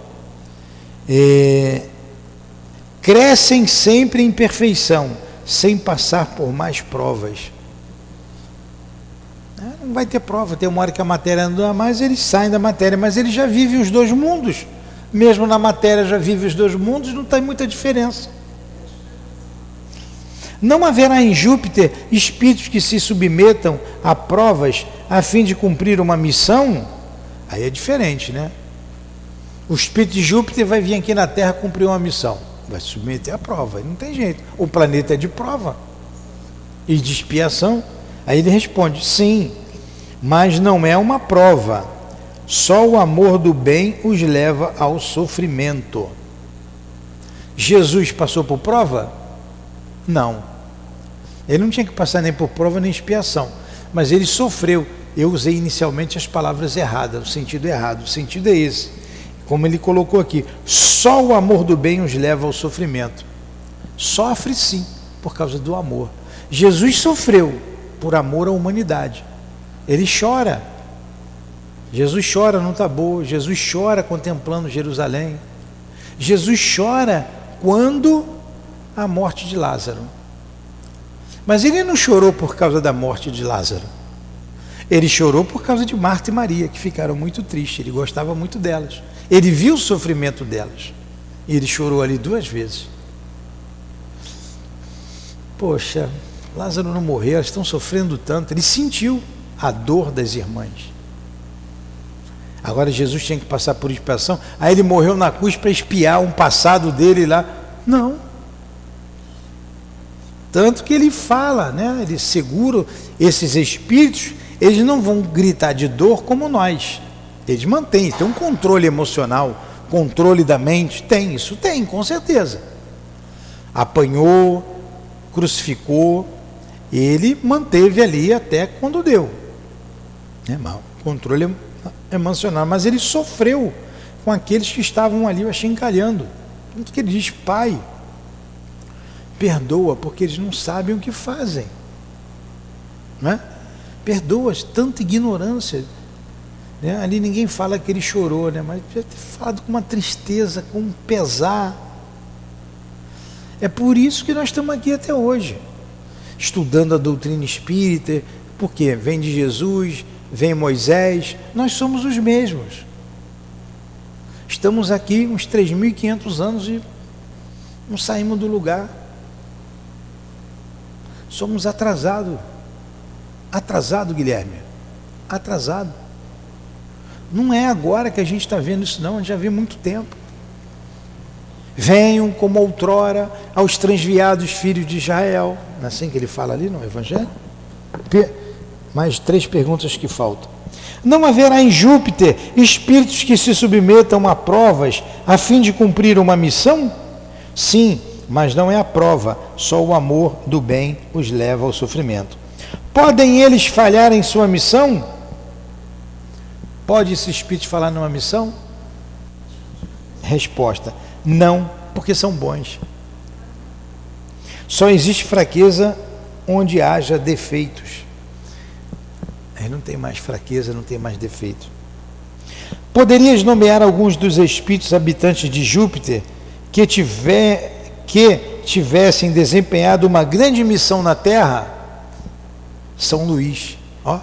É, 1.09 1.87
crescem 3.03 3.67
sempre 3.67 4.23
em 4.23 4.31
perfeição, 4.31 5.11
sem 5.45 5.77
passar 5.77 6.37
por 6.37 6.53
mais 6.53 6.81
provas 6.81 7.51
não 9.89 9.95
vai 9.95 10.07
ter 10.07 10.21
prova. 10.21 10.55
Tem 10.57 10.69
uma 10.69 10.83
hora 10.83 10.93
que 10.93 11.01
a 11.01 11.05
matéria 11.05 11.49
não 11.49 11.57
dá 11.57 11.73
mais, 11.73 12.01
eles 12.01 12.21
saem 12.21 12.51
da 12.51 12.59
matéria, 12.59 12.97
mas 12.97 13.17
eles 13.17 13.33
já 13.33 13.47
vivem 13.47 13.81
os 13.81 13.91
dois 13.91 14.13
mundos. 14.13 14.67
Mesmo 15.13 15.47
na 15.47 15.59
matéria 15.59 16.05
já 16.05 16.19
vive 16.19 16.47
os 16.47 16.55
dois 16.55 16.75
mundos, 16.75 17.15
não 17.15 17.25
tem 17.25 17.41
muita 17.41 17.67
diferença. 17.67 18.29
Não 20.61 20.85
haverá 20.85 21.23
em 21.23 21.33
Júpiter 21.35 21.91
espíritos 22.13 22.69
que 22.69 22.81
se 22.81 23.01
submetam 23.01 23.81
a 24.05 24.15
provas 24.15 24.87
a 25.09 25.23
fim 25.23 25.45
de 25.45 25.55
cumprir 25.55 26.01
uma 26.01 26.17
missão? 26.17 26.87
Aí 27.49 27.63
é 27.63 27.71
diferente, 27.71 28.33
né? 28.33 28.51
O 29.69 29.75
espírito 29.75 30.13
de 30.13 30.23
Júpiter 30.23 30.67
vai 30.67 30.81
vir 30.81 30.95
aqui 30.95 31.15
na 31.15 31.27
Terra 31.27 31.53
cumprir 31.53 31.87
uma 31.87 31.99
missão. 31.99 32.39
Vai 32.69 32.81
se 32.81 32.89
submeter 32.89 33.33
à 33.33 33.39
prova. 33.39 33.81
Não 33.81 33.95
tem 33.95 34.13
jeito. 34.13 34.43
O 34.59 34.67
planeta 34.67 35.15
é 35.15 35.17
de 35.17 35.29
prova 35.29 35.77
e 36.87 36.97
de 36.97 37.13
expiação. 37.13 37.83
Aí 38.27 38.41
ele 38.41 38.51
responde: 38.51 39.05
sim, 39.05 39.53
mas 40.23 40.59
não 40.59 40.85
é 40.85 40.97
uma 40.97 41.19
prova. 41.19 41.87
Só 42.47 42.87
o 42.87 42.99
amor 42.99 43.39
do 43.39 43.53
bem 43.53 43.97
os 44.03 44.21
leva 44.23 44.75
ao 44.79 44.99
sofrimento. 44.99 46.09
Jesus 47.57 48.11
passou 48.11 48.43
por 48.43 48.59
prova? 48.59 49.13
Não. 50.07 50.43
Ele 51.49 51.59
não 51.59 51.71
tinha 51.71 51.85
que 51.85 51.93
passar 51.93 52.23
nem 52.23 52.33
por 52.33 52.49
prova 52.49 52.81
nem 52.81 52.91
expiação, 52.91 53.51
mas 53.93 54.13
ele 54.13 54.27
sofreu. 54.27 54.87
Eu 55.17 55.31
usei 55.31 55.57
inicialmente 55.57 56.17
as 56.17 56.27
palavras 56.27 56.77
erradas, 56.77 57.29
o 57.29 57.31
sentido 57.31 57.67
errado. 57.67 58.03
O 58.03 58.07
sentido 58.07 58.49
é 58.49 58.57
esse. 58.57 58.91
Como 59.47 59.67
ele 59.67 59.79
colocou 59.79 60.21
aqui, 60.21 60.45
só 60.65 61.23
o 61.23 61.35
amor 61.35 61.65
do 61.65 61.77
bem 61.77 62.01
os 62.01 62.15
leva 62.15 62.47
ao 62.47 62.53
sofrimento. 62.53 63.25
Sofre 63.97 64.55
sim, 64.55 64.87
por 65.21 65.35
causa 65.35 65.59
do 65.59 65.75
amor. 65.75 66.09
Jesus 66.51 66.99
sofreu 66.99 67.59
por 67.99 68.15
amor 68.15 68.47
à 68.47 68.51
humanidade. 68.51 69.25
Ele 69.89 70.07
chora. 70.07 70.63
Jesus 71.91 72.31
chora 72.31 72.61
no 72.61 72.75
Tabor, 72.75 73.25
Jesus 73.25 73.59
chora 73.73 74.03
contemplando 74.03 74.69
Jerusalém. 74.69 75.41
Jesus 76.19 76.61
chora 76.77 77.27
quando 77.63 78.27
a 78.95 79.09
morte 79.09 79.49
de 79.49 79.57
Lázaro. 79.57 80.03
Mas 81.47 81.65
ele 81.65 81.83
não 81.83 81.97
chorou 81.97 82.31
por 82.31 82.55
causa 82.55 82.79
da 82.79 82.93
morte 82.93 83.31
de 83.31 83.43
Lázaro. 83.43 83.87
Ele 84.91 85.09
chorou 85.09 85.45
por 85.45 85.63
causa 85.63 85.85
de 85.87 85.97
Marta 85.97 86.31
e 86.31 86.33
Maria, 86.33 86.69
que 86.69 86.79
ficaram 86.79 87.15
muito 87.17 87.43
tristes. 87.43 87.81
Ele 87.81 87.91
gostava 87.91 88.35
muito 88.35 88.59
delas. 88.59 89.03
Ele 89.31 89.51
viu 89.51 89.75
o 89.75 89.79
sofrimento 89.79 90.45
delas. 90.45 90.93
E 91.47 91.57
ele 91.57 91.67
chorou 91.67 92.03
ali 92.03 92.19
duas 92.19 92.47
vezes. 92.47 92.89
Poxa, 95.57 96.11
Lázaro 96.55 96.93
não 96.93 97.01
morreu, 97.01 97.35
elas 97.35 97.47
estão 97.47 97.65
sofrendo 97.65 98.19
tanto. 98.19 98.53
Ele 98.53 98.63
sentiu 98.63 99.23
a 99.61 99.71
dor 99.71 100.11
das 100.11 100.35
irmãs. 100.35 100.93
Agora 102.63 102.91
Jesus 102.91 103.25
tinha 103.25 103.39
que 103.39 103.45
passar 103.45 103.75
por 103.75 103.91
expiação. 103.91 104.39
Aí 104.59 104.73
ele 104.73 104.83
morreu 104.83 105.17
na 105.17 105.31
cruz 105.31 105.57
para 105.57 105.71
espiar 105.71 106.21
um 106.21 106.31
passado 106.31 106.93
dele 106.93 107.27
lá. 107.27 107.45
Não. 107.87 108.17
Tanto 110.53 110.85
que 110.85 110.95
ele 110.95 111.11
fala, 111.11 111.73
né? 111.73 112.01
Ele 112.03 112.19
segura 112.19 112.85
esses 113.19 113.55
espíritos, 113.55 114.33
eles 114.61 114.85
não 114.85 115.01
vão 115.01 115.21
gritar 115.21 115.73
de 115.73 115.89
dor 115.89 116.23
como 116.25 116.49
nós. 116.49 117.01
Eles 117.47 117.65
mantêm, 117.65 118.11
tem 118.11 118.27
um 118.27 118.33
controle 118.33 118.87
emocional, 118.87 119.57
controle 119.91 120.45
da 120.45 120.59
mente, 120.59 121.03
tem, 121.03 121.35
isso 121.35 121.57
tem, 121.57 121.85
com 121.85 122.03
certeza. 122.03 122.61
Apanhou, 123.75 124.83
crucificou, 125.33 126.29
ele 126.93 127.39
manteve 127.43 128.03
ali 128.03 128.33
até 128.33 128.67
quando 128.67 129.03
deu 129.03 129.48
né, 130.49 130.57
mal, 130.57 130.83
controle 131.05 131.55
emocional, 132.11 132.65
mas 132.65 132.87
ele 132.87 132.99
sofreu 132.99 133.73
com 134.25 134.33
aqueles 134.33 134.71
que 134.73 134.81
estavam 134.81 135.29
ali 135.29 135.47
achincalhando. 135.47 136.27
Tanto 136.75 136.93
que 136.93 137.01
ele 137.01 137.11
diz, 137.11 137.31
Pai, 137.31 137.79
perdoa, 139.39 139.95
porque 139.95 140.25
eles 140.25 140.39
não 140.39 140.53
sabem 140.53 140.95
o 140.95 140.99
que 140.99 141.13
fazem. 141.13 141.67
Né? 143.21 143.41
Perdoa 144.05 144.53
tanta 144.75 145.03
ignorância. 145.03 145.85
Né? 146.83 146.97
Ali 146.99 147.21
ninguém 147.21 147.47
fala 147.47 147.79
que 147.79 147.91
ele 147.91 148.01
chorou, 148.01 148.51
né? 148.51 148.63
mas 148.63 148.83
devia 148.87 149.03
ter 149.03 149.17
falado 149.17 149.63
com 149.63 149.69
uma 149.69 149.83
tristeza, 149.83 150.65
com 150.73 150.79
um 150.79 150.93
pesar. 151.07 151.77
É 153.61 153.69
por 153.69 153.99
isso 153.99 154.25
que 154.25 154.33
nós 154.33 154.45
estamos 154.45 154.75
aqui 154.75 154.93
até 154.93 155.13
hoje, 155.13 155.59
estudando 156.39 156.95
a 156.95 156.99
doutrina 156.99 157.45
espírita, 157.45 158.23
porque 158.57 158.95
vem 158.95 159.19
de 159.19 159.33
Jesus, 159.33 160.05
vem 160.33 160.55
Moisés, 160.55 161.37
nós 161.55 161.73
somos 161.73 162.05
os 162.05 162.17
mesmos. 162.19 162.87
Estamos 164.49 164.91
aqui 164.91 165.27
uns 165.27 165.47
3.500 165.47 166.41
anos 166.41 166.69
e 166.69 166.83
não 167.89 167.99
saímos 167.99 168.39
do 168.39 168.47
lugar. 168.47 168.89
Somos 171.29 171.67
atrasados. 171.67 172.39
Atrasado, 173.53 174.15
Guilherme. 174.15 174.59
Atrasado. 175.29 175.93
Não 177.31 177.53
é 177.53 177.67
agora 177.67 178.11
que 178.11 178.21
a 178.21 178.25
gente 178.25 178.41
está 178.41 178.59
vendo 178.59 178.83
isso, 178.83 179.03
não, 179.03 179.17
a 179.17 179.19
gente 179.19 179.29
já 179.29 179.37
vê 179.37 179.51
muito 179.51 179.77
tempo. 179.77 180.17
Venham 181.77 182.33
como 182.33 182.59
outrora 182.59 183.31
aos 183.55 183.77
transviados 183.77 184.51
filhos 184.51 184.87
de 184.87 184.97
Israel. 184.97 185.57
Não 185.79 185.85
é 185.85 185.89
assim 185.89 186.09
que 186.11 186.17
ele 186.17 186.27
fala 186.27 186.55
ali 186.55 186.71
no 186.71 186.83
Evangelho? 186.83 187.29
Mais 188.95 189.19
três 189.19 189.47
perguntas 189.47 189.97
que 189.97 190.09
faltam. 190.09 190.51
Não 191.05 191.25
haverá 191.25 191.63
em 191.63 191.71
Júpiter 191.71 192.37
espíritos 192.57 193.23
que 193.23 193.37
se 193.37 193.55
submetam 193.55 194.29
a 194.29 194.35
provas 194.35 195.03
a 195.27 195.39
fim 195.39 195.61
de 195.61 195.73
cumprir 195.73 196.19
uma 196.19 196.37
missão? 196.37 196.93
Sim, 197.55 198.01
mas 198.29 198.55
não 198.55 198.71
é 198.71 198.77
a 198.77 198.85
prova, 198.85 199.39
só 199.57 199.83
o 199.83 199.95
amor 199.95 200.37
do 200.47 200.61
bem 200.61 200.99
os 201.15 201.31
leva 201.31 201.65
ao 201.65 201.73
sofrimento. 201.73 202.37
Podem 202.93 203.41
eles 203.41 203.67
falhar 203.67 204.13
em 204.13 204.23
sua 204.23 204.49
missão? 204.49 205.05
Pode 206.87 207.13
esse 207.13 207.31
espírito 207.31 207.69
falar 207.69 207.91
numa 207.91 208.09
missão? 208.09 208.53
Resposta: 210.23 210.93
não, 211.25 211.71
porque 211.95 212.15
são 212.15 212.33
bons. 212.33 212.81
Só 214.67 214.91
existe 214.91 215.25
fraqueza 215.25 215.97
onde 216.47 216.83
haja 216.83 217.19
defeitos. 217.19 218.05
Aí 219.59 219.69
não 219.69 219.81
tem 219.81 219.97
mais 219.97 220.19
fraqueza, 220.19 220.73
não 220.73 220.83
tem 220.83 220.99
mais 220.99 221.17
defeito. 221.17 221.69
Poderias 222.93 223.43
nomear 223.43 223.83
alguns 223.83 224.17
dos 224.17 224.39
espíritos 224.39 224.93
habitantes 224.93 225.51
de 225.51 225.65
Júpiter 225.65 226.23
que, 226.71 226.87
tiver, 226.87 228.03
que 228.07 228.37
tivessem 228.65 229.33
desempenhado 229.33 230.07
uma 230.07 230.23
grande 230.23 230.63
missão 230.63 231.03
na 231.03 231.15
Terra? 231.15 231.75
São 232.97 233.25
Luís, 233.25 233.79
ó, 234.05 234.21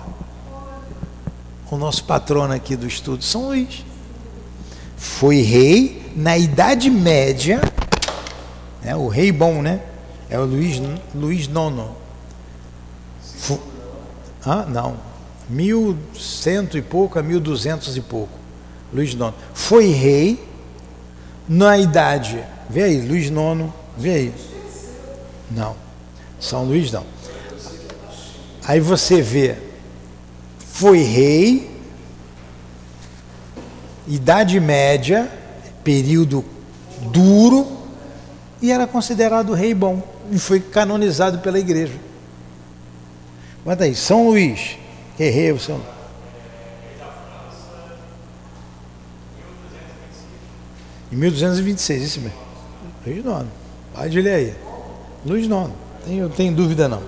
o 1.71 1.77
nosso 1.77 2.03
patrono 2.05 2.53
aqui 2.53 2.75
do 2.75 2.87
estudo, 2.87 3.23
São 3.23 3.47
Luís. 3.47 3.85
Foi 4.97 5.41
rei 5.41 6.11
na 6.15 6.37
Idade 6.37 6.89
Média, 6.89 7.61
né, 8.81 8.95
o 8.95 9.07
rei 9.07 9.31
bom, 9.31 9.61
né? 9.61 9.81
É 10.29 10.39
o 10.39 10.45
Luís, 10.45 10.81
Luís 11.13 11.45
IX. 11.45 11.89
Fu 13.37 13.59
ah, 14.45 14.63
não, 14.67 14.95
mil 15.49 15.97
cento 16.13 16.77
e 16.77 16.81
pouco 16.81 17.19
a 17.19 17.23
mil 17.23 17.39
duzentos 17.39 17.95
e 17.97 18.01
pouco. 18.01 18.37
Luís 18.93 19.11
IX. 19.11 19.33
Foi 19.53 19.87
rei 19.87 20.43
na 21.47 21.77
idade. 21.77 22.43
Vê 22.69 22.83
aí, 22.83 23.01
Luís 23.01 23.25
IX, 23.25 23.71
vê 23.97 24.09
aí. 24.11 24.33
Não, 25.51 25.75
São 26.39 26.63
Luís 26.65 26.91
não. 26.91 27.05
Aí 28.67 28.79
você 28.79 29.21
vê, 29.21 29.55
foi 30.57 30.97
rei, 31.03 31.69
idade 34.07 34.59
média, 34.59 35.31
período 35.83 36.43
duro, 37.11 37.77
e 38.59 38.71
era 38.71 38.87
considerado 38.87 39.53
rei 39.53 39.73
bom, 39.75 40.01
e 40.31 40.39
foi 40.39 40.59
canonizado 40.59 41.39
pela 41.39 41.59
igreja. 41.59 41.93
Bota 43.63 43.83
aí, 43.83 43.93
São 43.93 44.27
Luís, 44.27 44.77
rei, 45.23 45.57
São 45.57 45.75
Luís. 45.77 45.85
Em 51.11 51.15
1226, 51.15 52.03
isso 52.03 52.19
mesmo. 52.19 52.37
Luís 53.05 53.19
IX. 53.19 53.45
Pode 53.93 54.21
ler 54.21 54.33
aí. 54.33 54.53
Luís 55.25 55.45
IX. 55.45 55.71
Tenho, 56.05 56.29
tenho 56.29 56.53
dúvida 56.53 56.87
não. 56.89 57.01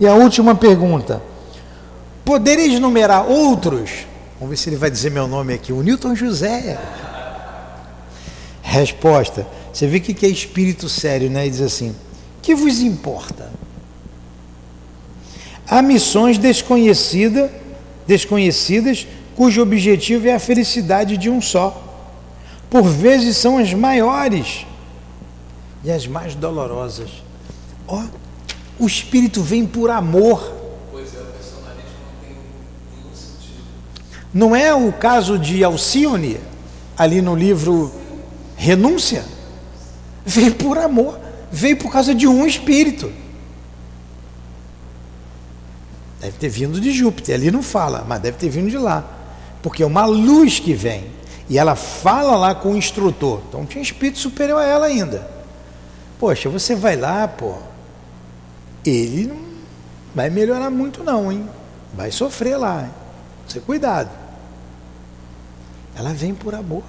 E 0.00 0.06
a 0.06 0.14
última 0.14 0.54
pergunta. 0.54 1.22
Podereis 2.24 2.80
numerar 2.80 3.26
outros? 3.26 4.06
Vamos 4.40 4.50
ver 4.50 4.56
se 4.56 4.70
ele 4.70 4.76
vai 4.76 4.90
dizer 4.90 5.10
meu 5.10 5.28
nome 5.28 5.54
aqui. 5.54 5.72
O 5.72 5.82
Newton 5.82 6.14
José. 6.14 6.78
Resposta. 8.62 9.46
Você 9.72 9.86
vê 9.86 10.00
que 10.00 10.24
é 10.24 10.28
espírito 10.28 10.88
sério, 10.88 11.28
né? 11.28 11.42
Ele 11.42 11.50
diz 11.50 11.60
assim: 11.60 11.94
que 12.40 12.54
vos 12.54 12.80
importa? 12.80 13.50
Há 15.74 15.82
missões 15.82 16.38
desconhecidas, 16.38 17.50
desconhecidas 18.06 19.08
cujo 19.34 19.60
objetivo 19.60 20.28
é 20.28 20.34
a 20.34 20.38
felicidade 20.38 21.16
de 21.16 21.28
um 21.28 21.42
só. 21.42 21.82
Por 22.70 22.84
vezes 22.84 23.36
são 23.36 23.58
as 23.58 23.74
maiores 23.74 24.64
e 25.82 25.90
as 25.90 26.06
mais 26.06 26.36
dolorosas. 26.36 27.10
Ó, 27.88 28.04
o 28.78 28.86
espírito 28.86 29.42
vem 29.42 29.66
por 29.66 29.90
amor. 29.90 30.48
Pois 30.92 31.12
é, 31.12 31.18
o 31.18 31.24
personalismo 31.24 31.90
não 32.04 32.22
tem 32.22 32.36
nenhum 32.92 33.16
sentido. 33.16 33.64
Não 34.32 34.54
é 34.54 34.72
o 34.72 34.92
caso 34.92 35.36
de 35.36 35.64
Alcione, 35.64 36.38
ali 36.96 37.20
no 37.20 37.34
livro 37.34 37.92
Renúncia? 38.54 39.24
Veio 40.24 40.54
por 40.54 40.78
amor, 40.78 41.18
veio 41.50 41.76
por 41.76 41.90
causa 41.90 42.14
de 42.14 42.28
um 42.28 42.46
espírito. 42.46 43.23
Deve 46.24 46.38
ter 46.38 46.48
vindo 46.48 46.80
de 46.80 46.90
Júpiter, 46.90 47.34
ali 47.34 47.50
não 47.50 47.62
fala, 47.62 48.02
mas 48.08 48.18
deve 48.18 48.38
ter 48.38 48.48
vindo 48.48 48.70
de 48.70 48.78
lá. 48.78 49.04
Porque 49.62 49.82
é 49.82 49.86
uma 49.86 50.06
luz 50.06 50.58
que 50.58 50.72
vem. 50.72 51.04
E 51.50 51.58
ela 51.58 51.76
fala 51.76 52.34
lá 52.34 52.54
com 52.54 52.72
o 52.72 52.76
instrutor. 52.78 53.42
Então 53.46 53.66
tinha 53.66 53.82
espírito 53.82 54.18
superior 54.18 54.58
a 54.58 54.64
ela 54.64 54.86
ainda. 54.86 55.30
Poxa, 56.18 56.48
você 56.48 56.74
vai 56.74 56.96
lá, 56.96 57.28
pô, 57.28 57.56
ele 58.86 59.26
não 59.26 59.36
vai 60.14 60.30
melhorar 60.30 60.70
muito 60.70 61.04
não, 61.04 61.30
hein? 61.30 61.46
Vai 61.92 62.10
sofrer 62.10 62.56
lá. 62.56 62.84
Hein? 62.84 62.90
Você 63.46 63.60
cuidado. 63.60 64.08
Ela 65.94 66.14
vem 66.14 66.34
por 66.34 66.54
amor. 66.54 66.84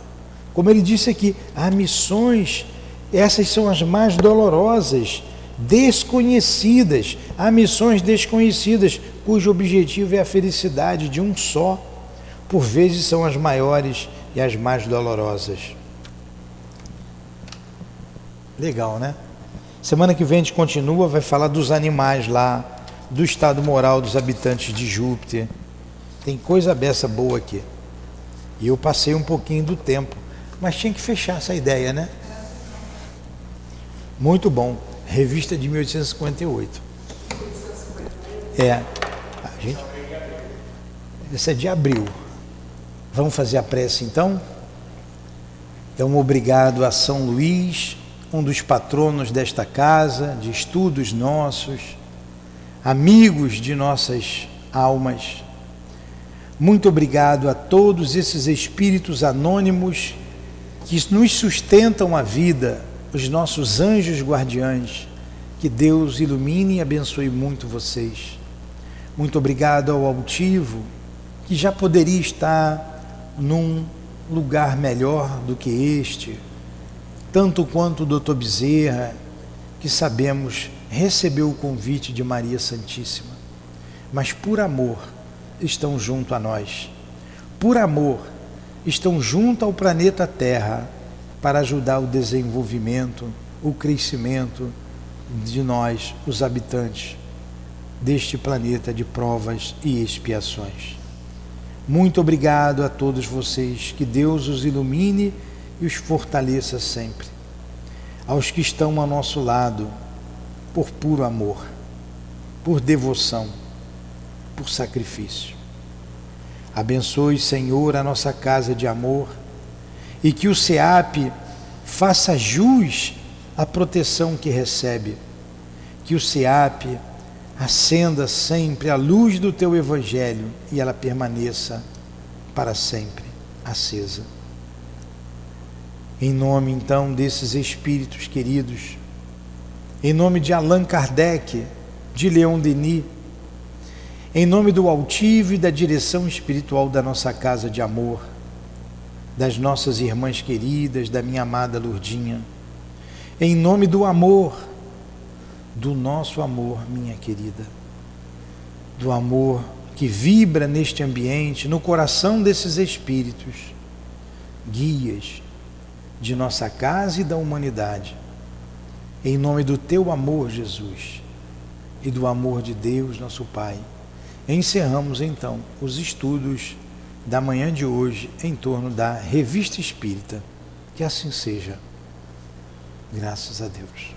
Como 0.54 0.70
ele 0.70 0.82
disse 0.82 1.10
aqui, 1.10 1.36
há 1.54 1.70
missões, 1.70 2.66
essas 3.12 3.50
são 3.50 3.68
as 3.68 3.82
mais 3.82 4.16
dolorosas, 4.16 5.22
desconhecidas. 5.58 7.18
Há 7.38 7.50
missões 7.52 8.02
desconhecidas, 8.02 9.00
cujo 9.26 9.52
objetivo 9.52 10.16
é 10.16 10.20
a 10.20 10.26
felicidade 10.26 11.10
de 11.10 11.22
um 11.22 11.36
só. 11.36 11.84
Por 12.48 12.62
vezes 12.62 13.06
são 13.06 13.26
as 13.26 13.36
maiores 13.36 14.10
e 14.36 14.42
as 14.42 14.56
mais 14.56 14.86
dolorosas. 14.86 15.76
Legal, 18.58 19.00
né? 19.00 19.16
Semana 19.82 20.14
que 20.14 20.24
vem 20.24 20.38
a 20.38 20.44
gente 20.44 20.54
continua, 20.54 21.08
vai 21.08 21.22
falar 21.22 21.48
dos 21.48 21.72
animais 21.72 22.28
lá, 22.28 22.64
do 23.10 23.24
estado 23.24 23.62
moral 23.62 24.02
dos 24.02 24.16
habitantes 24.16 24.74
de 24.74 24.88
Júpiter. 24.88 25.48
Tem 26.24 26.38
coisa 26.38 26.74
beça 26.74 27.08
boa 27.08 27.38
aqui. 27.38 27.62
E 28.60 28.68
eu 28.68 28.78
passei 28.78 29.14
um 29.14 29.22
pouquinho 29.22 29.64
do 29.64 29.76
tempo, 29.76 30.16
mas 30.62 30.76
tinha 30.76 30.94
que 30.94 31.02
fechar 31.02 31.38
essa 31.38 31.54
ideia, 31.54 31.94
né? 31.94 32.10
Muito 34.20 34.50
bom. 34.50 34.78
Revista 35.06 35.58
de 35.58 35.68
1858. 35.68 36.82
É. 38.58 38.72
A 38.72 39.62
gente. 39.62 39.84
Esse 41.34 41.52
é 41.52 41.54
de 41.54 41.68
abril. 41.68 42.06
Vamos 43.14 43.36
fazer 43.36 43.58
a 43.58 43.64
prece 43.64 44.04
então? 44.04 44.42
Então, 45.94 46.18
obrigado 46.18 46.84
a 46.84 46.92
São 46.92 47.26
Luís 47.26 47.98
um 48.36 48.44
dos 48.44 48.62
patronos 48.62 49.32
desta 49.32 49.64
casa, 49.64 50.38
de 50.42 50.52
estudos 50.52 51.14
nossos, 51.14 51.80
amigos 52.84 53.54
de 53.54 53.74
nossas 53.74 54.48
almas. 54.74 55.44
Muito 56.60 56.90
obrigado 56.90 57.50
a 57.50 57.54
todos 57.54 58.16
esses 58.16 58.48
espíritos 58.48 59.24
anônimos 59.24 60.16
que 60.86 61.02
nos 61.12 61.32
sustentam 61.32 62.16
a 62.16 62.22
vida, 62.22 62.84
os 63.16 63.30
nossos 63.30 63.80
anjos 63.80 64.22
guardiães. 64.22 65.08
Que 65.60 65.70
Deus 65.70 66.20
ilumine 66.20 66.76
e 66.76 66.82
abençoe 66.82 67.30
muito 67.30 67.68
vocês. 67.68 68.38
Muito 69.18 69.38
obrigado 69.38 69.92
ao 69.92 70.06
altivo, 70.06 70.84
que 71.48 71.56
já 71.56 71.72
poderia 71.72 72.20
estar 72.20 73.34
num 73.40 73.86
lugar 74.30 74.76
melhor 74.76 75.40
do 75.48 75.56
que 75.56 75.70
este 75.70 76.38
tanto 77.32 77.66
quanto 77.66 78.04
o 78.04 78.06
doutor 78.06 78.34
Bezerra, 78.34 79.14
que 79.82 79.90
sabemos 79.90 80.70
recebeu 80.90 81.50
o 81.50 81.54
convite 81.54 82.14
de 82.14 82.24
Maria 82.24 82.58
Santíssima, 82.58 83.34
mas 84.14 84.32
por 84.32 84.62
amor 84.62 84.98
estão 85.60 86.00
junto 86.00 86.34
a 86.34 86.40
nós. 86.40 86.90
Por 87.60 87.76
amor 87.76 88.20
estão 88.86 89.22
junto 89.22 89.66
ao 89.66 89.74
planeta 89.74 90.26
Terra 90.26 90.90
para 91.46 91.60
ajudar 91.60 92.00
o 92.00 92.08
desenvolvimento, 92.08 93.32
o 93.62 93.72
crescimento 93.72 94.72
de 95.46 95.62
nós, 95.62 96.16
os 96.26 96.42
habitantes 96.42 97.16
deste 98.02 98.36
planeta 98.36 98.92
de 98.92 99.06
provas 99.06 99.76
e 99.84 100.02
expiações. 100.02 100.98
Muito 101.88 102.20
obrigado 102.20 102.84
a 102.84 102.90
todos 102.90 103.28
vocês, 103.28 103.94
que 103.96 104.04
Deus 104.04 104.48
os 104.48 104.66
ilumine 104.66 105.32
e 105.80 105.86
os 105.86 105.94
fortaleça 105.94 106.80
sempre. 106.80 107.28
Aos 108.26 108.50
que 108.50 108.62
estão 108.62 109.00
ao 109.00 109.06
nosso 109.06 109.40
lado, 109.40 109.88
por 110.74 110.90
puro 110.90 111.24
amor, 111.24 111.64
por 112.64 112.82
devoção, 112.82 113.48
por 114.56 114.68
sacrifício. 114.68 115.56
Abençoe, 116.74 117.38
Senhor, 117.38 117.96
a 117.96 118.04
nossa 118.04 118.34
casa 118.34 118.74
de 118.74 118.88
amor 118.88 119.45
e 120.26 120.34
que 120.34 120.48
o 120.48 120.56
SEAP 120.56 121.32
faça 121.86 122.36
jus 122.36 123.14
à 123.56 123.64
proteção 123.64 124.36
que 124.36 124.50
recebe. 124.50 125.16
Que 126.04 126.16
o 126.16 126.20
SEAP 126.20 126.98
acenda 127.60 128.28
sempre 128.28 128.90
a 128.90 128.96
luz 128.96 129.38
do 129.38 129.54
teu 129.54 129.76
Evangelho 129.76 130.48
e 130.72 130.82
ela 130.82 130.96
permaneça 130.96 131.84
para 132.56 132.74
sempre 132.74 133.24
acesa. 133.64 134.24
Em 136.20 136.34
nome 136.34 136.72
então 136.72 137.14
desses 137.14 137.54
espíritos 137.54 138.28
queridos, 138.28 138.98
em 140.02 140.12
nome 140.12 140.40
de 140.40 140.54
Allan 140.54 140.86
Kardec, 140.86 141.64
de 142.16 142.30
Leon 142.30 142.58
Denis, 142.58 143.04
em 144.34 144.48
nome 144.48 144.72
do 144.72 144.90
altivo 144.90 145.54
e 145.54 145.58
da 145.60 145.70
direção 145.70 146.28
espiritual 146.28 146.90
da 146.90 147.04
nossa 147.04 147.32
casa 147.32 147.70
de 147.70 147.80
amor, 147.80 148.34
das 149.38 149.58
nossas 149.58 150.00
irmãs 150.00 150.42
queridas, 150.42 151.10
da 151.10 151.22
minha 151.22 151.42
amada 151.42 151.80
Lurdinha, 151.80 152.42
em 153.40 153.56
nome 153.56 153.86
do 153.86 154.06
amor, 154.06 154.58
do 155.76 155.94
nosso 155.94 156.42
amor, 156.42 156.80
minha 156.90 157.16
querida, 157.16 157.66
do 158.98 159.12
amor 159.12 159.62
que 159.96 160.08
vibra 160.08 160.68
neste 160.68 161.04
ambiente, 161.04 161.68
no 161.68 161.80
coração 161.80 162.42
desses 162.42 162.78
espíritos, 162.78 163.74
guias 164.70 165.42
de 166.22 166.36
nossa 166.36 166.70
casa 166.70 167.22
e 167.22 167.24
da 167.24 167.36
humanidade. 167.36 168.16
Em 169.24 169.38
nome 169.38 169.64
do 169.64 169.78
teu 169.78 170.12
amor, 170.12 170.50
Jesus, 170.50 171.22
e 172.04 172.12
do 172.12 172.28
amor 172.28 172.62
de 172.62 172.74
Deus, 172.74 173.20
nosso 173.20 173.44
Pai, 173.46 173.78
encerramos 174.48 175.20
então 175.20 175.60
os 175.82 175.98
estudos 175.98 176.76
da 177.26 177.42
manhã 177.42 177.74
de 177.74 177.86
hoje 177.86 178.30
em 178.44 178.56
torno 178.56 178.90
da 178.90 179.14
Revista 179.14 179.82
Espírita. 179.82 180.44
Que 180.96 181.04
assim 181.04 181.32
seja. 181.32 181.80
Graças 183.12 183.62
a 183.62 183.68
Deus. 183.68 184.14